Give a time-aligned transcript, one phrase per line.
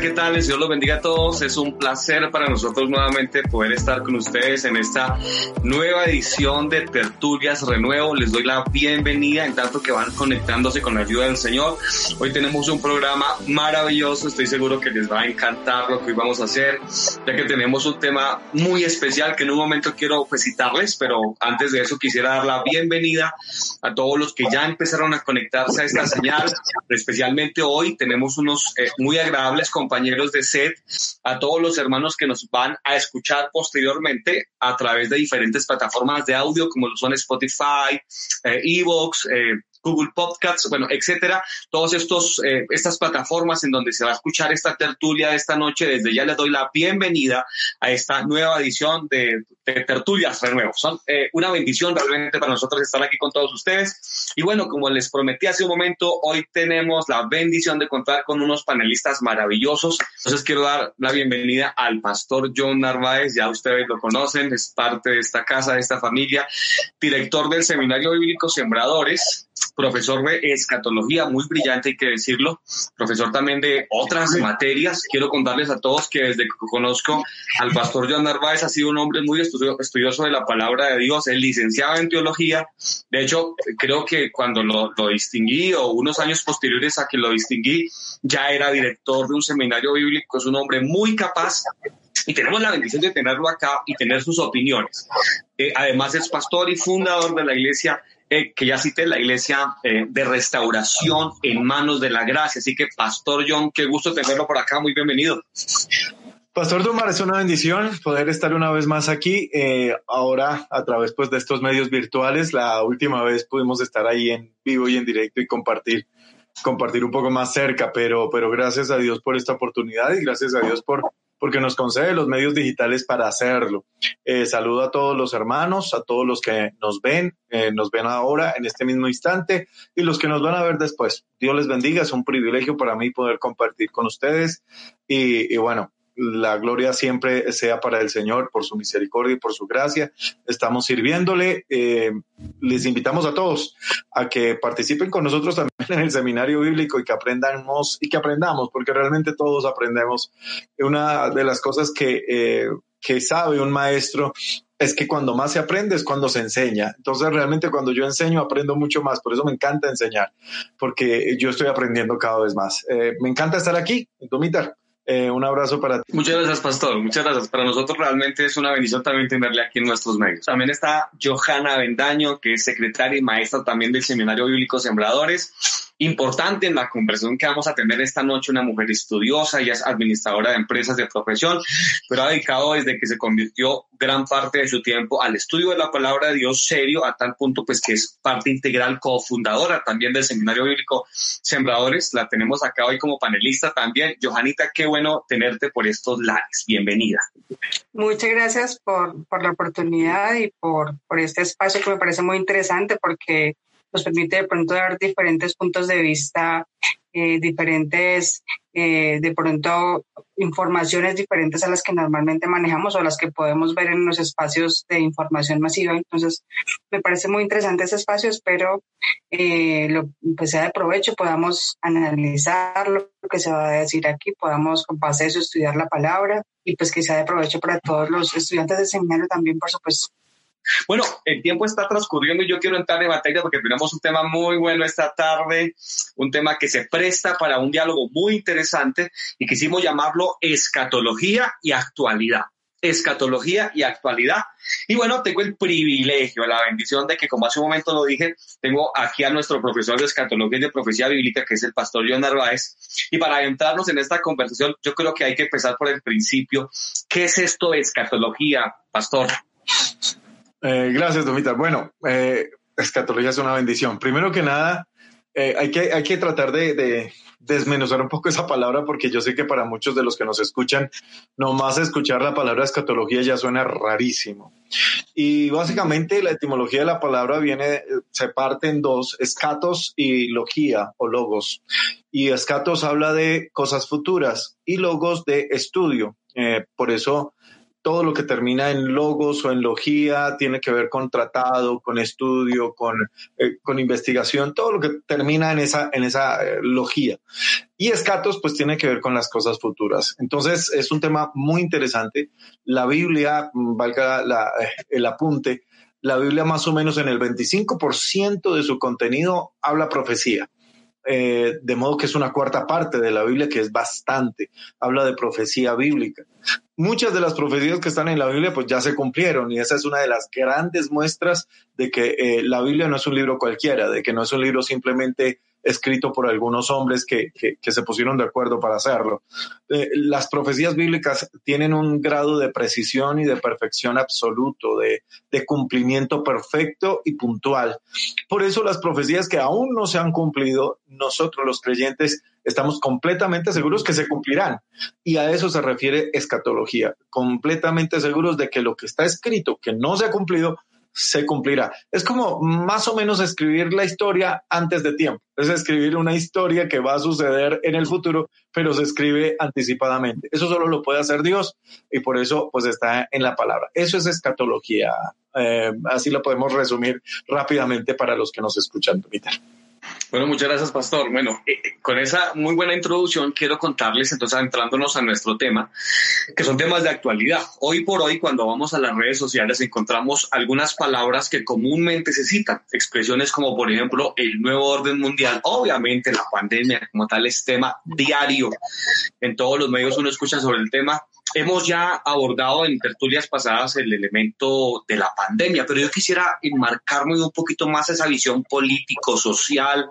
[0.00, 0.34] ¿Qué tal?
[0.34, 1.40] Dios los bendiga a todos.
[1.40, 5.18] Es un placer para nosotros nuevamente poder estar con ustedes en esta
[5.62, 8.14] nueva edición de Tertulias Renuevo.
[8.14, 11.78] Les doy la bienvenida en tanto que van conectándose con la ayuda del Señor.
[12.18, 14.28] Hoy tenemos un programa maravilloso.
[14.28, 16.78] Estoy seguro que les va a encantar lo que hoy vamos a hacer,
[17.26, 21.20] ya que tenemos un tema muy especial que en un momento quiero pues, citarles, pero
[21.40, 23.34] antes de eso quisiera dar la bienvenida
[23.80, 26.52] a todos los que ya empezaron a conectarse a esta señal.
[26.90, 29.86] Especialmente hoy tenemos unos eh, muy agradables compañeros
[30.32, 30.72] de SED,
[31.24, 36.26] a todos los hermanos que nos van a escuchar posteriormente a través de diferentes plataformas
[36.26, 37.98] de audio como lo son Spotify,
[38.44, 39.54] eh, Evox, eh,
[39.86, 41.44] Google Podcasts, bueno, etcétera.
[41.70, 45.86] Todas eh, estas plataformas en donde se va a escuchar esta tertulia de esta noche.
[45.86, 47.46] Desde ya les doy la bienvenida
[47.78, 50.72] a esta nueva edición de, Tertulias Renuevo.
[50.74, 54.32] Son eh, una bendición realmente para nosotros estar aquí con todos ustedes.
[54.36, 58.40] Y bueno, como les prometí hace un momento, hoy tenemos la bendición de contar con
[58.40, 59.98] unos panelistas maravillosos.
[60.18, 63.34] Entonces quiero dar la bienvenida al pastor John Narváez.
[63.34, 66.46] Ya ustedes lo conocen, es parte de esta casa, de esta familia,
[67.00, 72.60] director del Seminario Bíblico Sembradores profesor de escatología, muy brillante hay que decirlo,
[72.96, 75.02] profesor también de otras materias.
[75.08, 77.22] Quiero contarles a todos que desde que conozco
[77.60, 81.28] al pastor John Narváez ha sido un hombre muy estudioso de la palabra de Dios,
[81.28, 82.66] es licenciado en teología.
[83.10, 87.30] De hecho, creo que cuando lo, lo distinguí o unos años posteriores a que lo
[87.30, 87.88] distinguí,
[88.22, 91.62] ya era director de un seminario bíblico, es un hombre muy capaz
[92.26, 95.08] y tenemos la bendición de tenerlo acá y tener sus opiniones.
[95.58, 99.76] Eh, además es pastor y fundador de la iglesia eh, que ya cité, la iglesia
[99.82, 102.58] eh, de restauración en manos de la gracia.
[102.58, 105.42] Así que, Pastor John, qué gusto tenerlo por acá, muy bienvenido.
[106.52, 111.12] Pastor Tomar, es una bendición poder estar una vez más aquí, eh, ahora a través
[111.12, 112.52] pues, de estos medios virtuales.
[112.52, 116.06] La última vez pudimos estar ahí en vivo y en directo y compartir,
[116.62, 120.54] compartir un poco más cerca, pero, pero gracias a Dios por esta oportunidad y gracias
[120.54, 121.02] a Dios por
[121.38, 123.84] porque nos concede los medios digitales para hacerlo.
[124.24, 128.06] Eh, saludo a todos los hermanos, a todos los que nos ven, eh, nos ven
[128.06, 131.24] ahora en este mismo instante y los que nos van a ver después.
[131.38, 134.62] Dios les bendiga, es un privilegio para mí poder compartir con ustedes
[135.06, 139.52] y, y bueno, la gloria siempre sea para el Señor por su misericordia y por
[139.52, 140.12] su gracia.
[140.46, 141.66] Estamos sirviéndole.
[141.68, 142.12] Eh,
[142.60, 143.76] les invitamos a todos
[144.12, 148.16] a que participen con nosotros también en el seminario bíblico y que aprendamos y que
[148.16, 150.32] aprendamos, porque realmente todos aprendemos.
[150.78, 152.68] Una de las cosas que, eh,
[153.00, 154.32] que sabe un maestro
[154.78, 156.94] es que cuando más se aprende es cuando se enseña.
[156.96, 160.32] Entonces realmente cuando yo enseño aprendo mucho más, por eso me encanta enseñar,
[160.78, 162.84] porque yo estoy aprendiendo cada vez más.
[162.88, 164.76] Eh, me encanta estar aquí en Domitar
[165.06, 166.12] eh, un abrazo para ti.
[166.12, 166.98] Muchas gracias, Pastor.
[166.98, 167.48] Muchas gracias.
[167.48, 170.44] Para nosotros realmente es una bendición también tenerle aquí en nuestros medios.
[170.44, 176.66] También está Johanna Bendaño, que es secretaria y maestra también del Seminario Bíblico Sembradores importante
[176.66, 180.50] en la conversación que vamos a tener esta noche, una mujer estudiosa, y es administradora
[180.50, 181.58] de empresas de profesión,
[182.08, 185.78] pero ha dedicado desde que se convirtió gran parte de su tiempo al estudio de
[185.78, 190.12] la palabra de Dios serio, a tal punto pues que es parte integral, cofundadora también
[190.12, 192.12] del Seminario Bíblico Sembradores.
[192.12, 194.16] La tenemos acá hoy como panelista también.
[194.22, 196.64] Johanita, qué bueno tenerte por estos lares.
[196.66, 197.20] Bienvenida.
[197.92, 202.36] Muchas gracias por, por la oportunidad y por, por este espacio que me parece muy
[202.36, 203.54] interesante porque
[203.96, 206.66] nos permite de pronto dar diferentes puntos de vista,
[207.14, 208.42] eh, diferentes,
[208.74, 210.04] eh, de pronto,
[210.36, 214.84] informaciones diferentes a las que normalmente manejamos o las que podemos ver en los espacios
[214.90, 215.96] de información masiva.
[215.96, 216.44] Entonces,
[216.90, 218.28] me parece muy interesante ese espacio.
[218.28, 218.82] Espero
[219.30, 224.32] eh, lo pues sea de provecho, podamos analizar lo que se va a decir aquí,
[224.32, 228.10] podamos con base eso estudiar la palabra y pues que sea de provecho para todos
[228.10, 230.08] los estudiantes del seminario también, por supuesto.
[230.88, 234.22] Bueno, el tiempo está transcurriendo y yo quiero entrar en materia porque tenemos un tema
[234.22, 235.74] muy bueno esta tarde,
[236.16, 241.72] un tema que se presta para un diálogo muy interesante y quisimos llamarlo escatología y
[241.72, 242.42] actualidad.
[242.80, 244.42] escatología y actualidad.
[244.88, 248.34] Y bueno, tengo el privilegio, la bendición de que, como hace un momento lo dije,
[248.60, 252.04] tengo aquí a nuestro profesor de escatología y de profecía bíblica, que es el pastor
[252.08, 252.76] John Narváez.
[253.10, 256.70] Y para entrarnos en esta conversación, yo creo que hay que empezar por el principio.
[257.08, 259.28] ¿Qué es esto de escatología, pastor?
[260.68, 261.52] Eh, gracias, Domita.
[261.52, 264.00] Bueno, eh, escatología es una bendición.
[264.00, 264.88] Primero que nada,
[265.32, 269.36] eh, hay, que, hay que tratar de, desmenuzar un poco esa palabra porque yo sé
[269.36, 270.90] que para muchos de los que nos escuchan,
[271.36, 274.52] nomás escuchar la palabra escatología ya suena rarísimo.
[275.14, 280.94] Y básicamente la etimología de la palabra viene, se parte en dos, escatos y logía
[280.96, 281.62] o logos.
[282.10, 286.16] Y escatos habla de cosas futuras y logos de estudio.
[286.74, 287.34] por eso
[287.86, 292.00] todo lo que termina en logos o en logía tiene que ver con tratado, con
[292.00, 292.96] estudio, con,
[293.38, 297.18] eh, con investigación, todo lo que termina en esa, en esa eh, logía.
[297.76, 300.16] Y escatos, pues tiene que ver con las cosas futuras.
[300.18, 302.30] Entonces, es un tema muy interesante.
[302.64, 305.62] La Biblia, mm, valga eh, el apunte,
[306.00, 310.50] la Biblia más o menos en el 25% de su contenido habla profecía.
[311.08, 314.50] Eh, de modo que es una cuarta parte de la Biblia que es bastante,
[314.80, 316.24] habla de profecía bíblica.
[316.76, 319.76] Muchas de las profecías que están en la Biblia pues ya se cumplieron y esa
[319.76, 323.38] es una de las grandes muestras de que eh, la Biblia no es un libro
[323.38, 328.16] cualquiera, de que no es un libro simplemente escrito por algunos hombres que, se pusieron
[328.16, 329.22] de acuerdo para hacerlo.
[329.68, 335.44] Eh, las profecías bíblicas tienen un grado de precisión y de perfección absoluto, de, de
[335.44, 337.78] cumplimiento perfecto y puntual.
[338.28, 343.52] Por eso las profecías que aún no se han cumplido, nosotros los creyentes estamos completamente
[343.52, 344.60] seguros que se cumplirán.
[345.02, 349.72] Y a eso se refiere escatología, completamente seguros de que lo que está escrito, que
[349.72, 350.58] no se ha cumplido,
[350.98, 351.72] se cumplirá.
[351.92, 355.22] Es como más o menos escribir la historia antes de tiempo.
[355.36, 360.28] Es escribir una historia que va a suceder en el futuro, pero se escribe anticipadamente.
[360.32, 361.54] Eso solo lo puede hacer Dios
[361.90, 363.68] y por eso pues está en la palabra.
[363.74, 364.90] Eso es escatología.
[365.34, 369.02] Eh, así lo podemos resumir rápidamente para los que nos escuchan.
[370.10, 371.10] Bueno, muchas gracias, Pastor.
[371.10, 375.70] Bueno, eh, eh, con esa muy buena introducción quiero contarles, entonces, entrándonos a nuestro tema,
[376.36, 377.42] que son temas de actualidad.
[377.60, 382.24] Hoy por hoy, cuando vamos a las redes sociales, encontramos algunas palabras que comúnmente se
[382.24, 385.40] citan, expresiones como, por ejemplo, el nuevo orden mundial.
[385.42, 388.50] Obviamente, la pandemia como tal es tema diario.
[389.20, 391.02] En todos los medios uno escucha sobre el tema
[391.34, 397.20] hemos ya abordado en tertulias pasadas el elemento de la pandemia, pero yo quisiera enmarcarme
[397.20, 399.86] un poquito más esa visión político, social,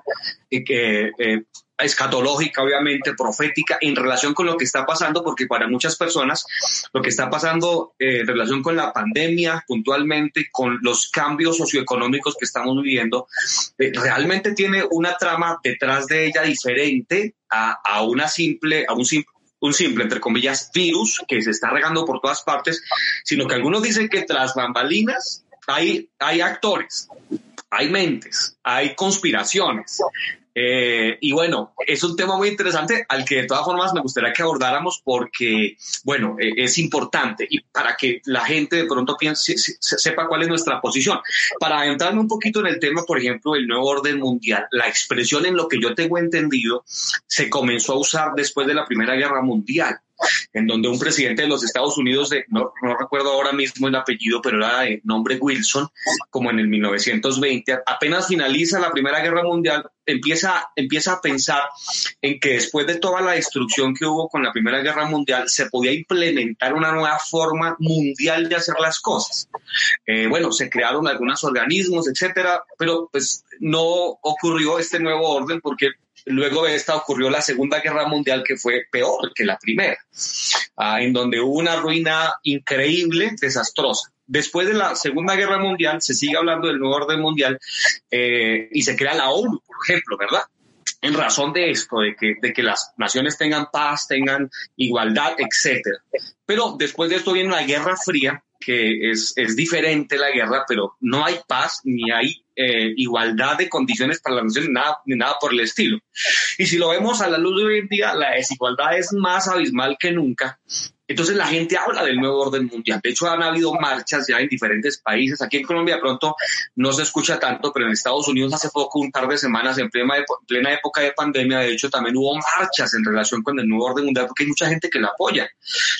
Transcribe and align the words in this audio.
y 0.49 0.63
que, 0.63 1.11
eh, 1.17 1.43
escatológica, 1.77 2.63
obviamente, 2.63 3.13
profética, 3.15 3.77
en 3.81 3.95
relación 3.95 4.33
con 4.33 4.45
lo 4.45 4.55
que 4.55 4.63
está 4.63 4.85
pasando, 4.85 5.23
porque 5.23 5.45
para 5.45 5.67
muchas 5.67 5.97
personas 5.97 6.45
lo 6.93 7.01
que 7.01 7.09
está 7.09 7.29
pasando 7.29 7.93
eh, 7.99 8.21
en 8.21 8.27
relación 8.27 8.63
con 8.63 8.75
la 8.75 8.93
pandemia, 8.93 9.63
puntualmente, 9.67 10.47
con 10.51 10.79
los 10.81 11.09
cambios 11.09 11.57
socioeconómicos 11.57 12.35
que 12.39 12.45
estamos 12.45 12.81
viviendo, 12.81 13.27
eh, 13.77 13.91
realmente 13.93 14.53
tiene 14.53 14.83
una 14.89 15.17
trama 15.17 15.59
detrás 15.61 16.07
de 16.07 16.27
ella 16.27 16.43
diferente 16.43 17.35
a, 17.49 17.77
a 17.83 18.03
una 18.03 18.27
simple, 18.27 18.85
a 18.87 18.93
un 18.93 19.05
simple 19.05 19.34
un 19.65 19.73
simple, 19.73 20.03
entre 20.03 20.19
comillas, 20.19 20.71
virus 20.73 21.21
que 21.27 21.41
se 21.41 21.51
está 21.51 21.69
regando 21.69 22.05
por 22.05 22.21
todas 22.21 22.41
partes, 22.43 22.83
sino 23.23 23.47
que 23.47 23.55
algunos 23.55 23.81
dicen 23.81 24.09
que 24.09 24.23
tras 24.23 24.53
bambalinas 24.55 25.43
hay, 25.67 26.09
hay 26.19 26.41
actores, 26.41 27.07
hay 27.69 27.89
mentes, 27.89 28.57
hay 28.63 28.95
conspiraciones, 28.95 29.99
eh, 30.57 31.17
y 31.19 31.33
bueno, 31.33 31.73
es 31.85 32.01
un 32.05 32.15
tema 32.15 32.37
muy 32.37 32.47
interesante 32.47 33.05
al 33.09 33.25
que 33.25 33.41
de 33.41 33.45
todas 33.45 33.65
formas 33.65 33.93
me 33.93 33.99
gustaría 33.99 34.31
que 34.31 34.41
abordáramos 34.41 35.01
porque, 35.03 35.75
bueno, 36.05 36.37
eh, 36.39 36.53
es 36.55 36.77
importante 36.77 37.45
y 37.49 37.59
para 37.59 37.97
que 37.97 38.21
la 38.23 38.45
gente 38.45 38.77
de 38.77 38.85
pronto 38.85 39.17
piense, 39.17 39.55
sepa 39.57 40.29
cuál 40.29 40.43
es 40.43 40.47
nuestra 40.47 40.79
posición. 40.79 41.19
Para 41.59 41.81
adentrarme 41.81 42.21
un 42.21 42.29
poquito 42.29 42.61
en 42.61 42.67
el 42.67 42.79
tema, 42.79 43.03
por 43.03 43.19
ejemplo, 43.19 43.53
el 43.55 43.67
nuevo 43.67 43.85
orden 43.85 44.17
mundial, 44.17 44.65
la 44.71 44.87
expresión 44.87 45.45
en 45.45 45.57
lo 45.57 45.67
que 45.67 45.81
yo 45.81 45.93
tengo 45.93 46.17
entendido 46.17 46.85
se 46.87 47.49
comenzó 47.49 47.93
a 47.93 47.99
usar 47.99 48.31
después 48.33 48.65
de 48.65 48.75
la 48.75 48.85
Primera 48.85 49.15
Guerra 49.15 49.41
Mundial 49.41 49.99
en 50.53 50.67
donde 50.67 50.87
un 50.87 50.99
presidente 50.99 51.43
de 51.43 51.47
los 51.47 51.63
Estados 51.63 51.97
Unidos, 51.97 52.29
de, 52.29 52.45
no, 52.47 52.71
recuerdo 52.99 53.31
ahora 53.31 53.51
mismo 53.51 53.87
el 53.87 53.95
apellido, 53.95 54.41
pero 54.41 54.57
era 54.57 54.81
de 54.81 55.01
nombre 55.03 55.37
Wilson, 55.39 55.87
como 56.29 56.49
en 56.49 56.59
el 56.59 56.67
1920, 56.67 57.79
apenas 57.85 58.27
finaliza 58.27 58.79
la 58.79 58.91
Primera 58.91 59.19
Guerra 59.19 59.43
Mundial, 59.43 59.89
empieza, 60.05 60.69
empieza 60.75 61.13
a 61.13 61.21
pensar 61.21 61.63
en 62.21 62.39
que 62.39 62.53
después 62.53 62.87
de 62.87 62.95
toda 62.95 63.21
la 63.21 63.33
destrucción 63.33 63.93
que 63.93 64.05
hubo 64.05 64.29
con 64.29 64.43
la 64.43 64.51
Primera 64.51 64.81
Guerra 64.81 65.05
Mundial, 65.05 65.49
se 65.49 65.67
podía 65.67 65.91
implementar 65.91 66.73
una 66.73 66.91
nueva 66.91 67.19
forma 67.19 67.75
mundial 67.79 68.47
de 68.49 68.55
hacer 68.55 68.75
las 68.79 68.99
cosas. 68.99 69.49
Eh, 70.05 70.27
bueno, 70.27 70.51
se 70.51 70.69
crearon 70.69 71.07
algunos 71.07 71.43
organismos, 71.43 72.07
etcétera, 72.07 72.63
pero 72.77 73.09
pues 73.11 73.43
no 73.59 73.83
ocurrió 74.21 74.79
este 74.79 74.99
nuevo 74.99 75.29
orden 75.29 75.61
porque 75.61 75.91
Luego 76.25 76.65
de 76.65 76.75
esta 76.75 76.95
ocurrió 76.95 77.29
la 77.29 77.41
Segunda 77.41 77.79
Guerra 77.79 78.07
Mundial, 78.07 78.43
que 78.43 78.57
fue 78.57 78.85
peor 78.91 79.31
que 79.33 79.45
la 79.45 79.57
primera, 79.57 79.97
ah, 80.75 81.01
en 81.01 81.13
donde 81.13 81.39
hubo 81.39 81.59
una 81.59 81.75
ruina 81.75 82.33
increíble, 82.43 83.35
desastrosa. 83.39 84.11
Después 84.25 84.67
de 84.67 84.73
la 84.73 84.95
Segunda 84.95 85.35
Guerra 85.35 85.59
Mundial, 85.59 86.01
se 86.01 86.15
sigue 86.15 86.37
hablando 86.37 86.67
del 86.67 86.79
nuevo 86.79 86.95
orden 86.95 87.21
mundial 87.21 87.59
eh, 88.09 88.69
y 88.71 88.81
se 88.81 88.95
crea 88.95 89.13
la 89.13 89.29
ONU, 89.29 89.61
por 89.65 89.75
ejemplo, 89.87 90.17
¿verdad? 90.17 90.41
en 91.01 91.13
razón 91.13 91.53
de 91.53 91.69
esto, 91.69 91.97
de 91.99 92.15
que, 92.15 92.63
las 92.63 92.93
naciones 92.97 93.37
tengan 93.37 93.67
paz, 93.71 94.07
tengan 94.07 94.49
igualdad, 94.75 95.35
etcétera. 95.37 95.97
Pero 96.45 96.75
después 96.79 97.11
de 97.11 97.17
esto 97.17 97.33
viene 97.33 97.51
la 97.51 97.63
Guerra 97.63 97.95
Fría, 97.95 98.43
que 98.59 99.11
es 99.11 99.35
diferente 99.55 100.17
la 100.17 100.31
guerra, 100.31 100.65
pero 100.67 100.95
no 101.01 101.23
hay 101.23 101.39
paz 101.47 101.81
ni 101.83 102.11
hay 102.11 102.44
eh, 102.55 102.93
igualdad 102.95 103.57
de 103.57 103.69
condiciones 103.69 104.19
para 104.21 104.37
la 104.37 104.43
nación, 104.43 104.65
ni 104.65 104.73
nada, 104.73 104.97
ni 105.05 105.15
nada 105.15 105.35
por 105.39 105.53
el 105.53 105.59
estilo. 105.59 105.99
Y 106.57 106.65
si 106.65 106.77
lo 106.77 106.89
vemos 106.89 107.21
a 107.21 107.29
la 107.29 107.37
luz 107.37 107.57
de 107.57 107.67
hoy 107.67 107.79
en 107.79 107.87
día, 107.87 108.13
la 108.13 108.31
desigualdad 108.31 108.97
es 108.97 109.11
más 109.13 109.47
abismal 109.47 109.97
que 109.99 110.11
nunca. 110.11 110.59
Entonces 111.07 111.35
la 111.35 111.47
gente 111.47 111.77
habla 111.77 112.03
del 112.03 112.17
nuevo 112.17 112.39
orden 112.39 112.65
mundial. 112.65 112.99
De 113.03 113.11
hecho, 113.11 113.29
han 113.29 113.43
habido 113.43 113.73
marchas 113.73 114.25
ya 114.27 114.39
en 114.39 114.47
diferentes 114.47 114.97
países. 114.97 115.41
Aquí 115.41 115.57
en 115.57 115.63
Colombia 115.63 115.99
pronto 115.99 116.35
no 116.75 116.91
se 116.93 117.03
escucha 117.03 117.39
tanto, 117.39 117.71
pero 117.71 117.85
en 117.85 117.91
Estados 117.91 118.27
Unidos 118.27 118.53
hace 118.53 118.69
poco, 118.69 118.99
un 118.99 119.11
par 119.11 119.27
de 119.27 119.37
semanas, 119.37 119.77
en 119.77 119.89
plena, 119.89 120.15
plena 120.47 120.73
época 120.73 121.01
de 121.01 121.11
pandemia, 121.11 121.59
de 121.59 121.73
hecho, 121.73 121.89
también 121.89 122.17
hubo 122.17 122.35
marchas 122.57 122.93
en 122.95 123.05
relación 123.05 123.43
con 123.43 123.59
el 123.59 123.67
nuevo 123.67 123.85
orden 123.85 124.05
mundial 124.05 124.25
porque 124.25 124.43
hay 124.43 124.49
mucha 124.49 124.67
gente 124.67 124.89
que 124.89 124.99
la 124.99 125.09
apoya. 125.09 125.47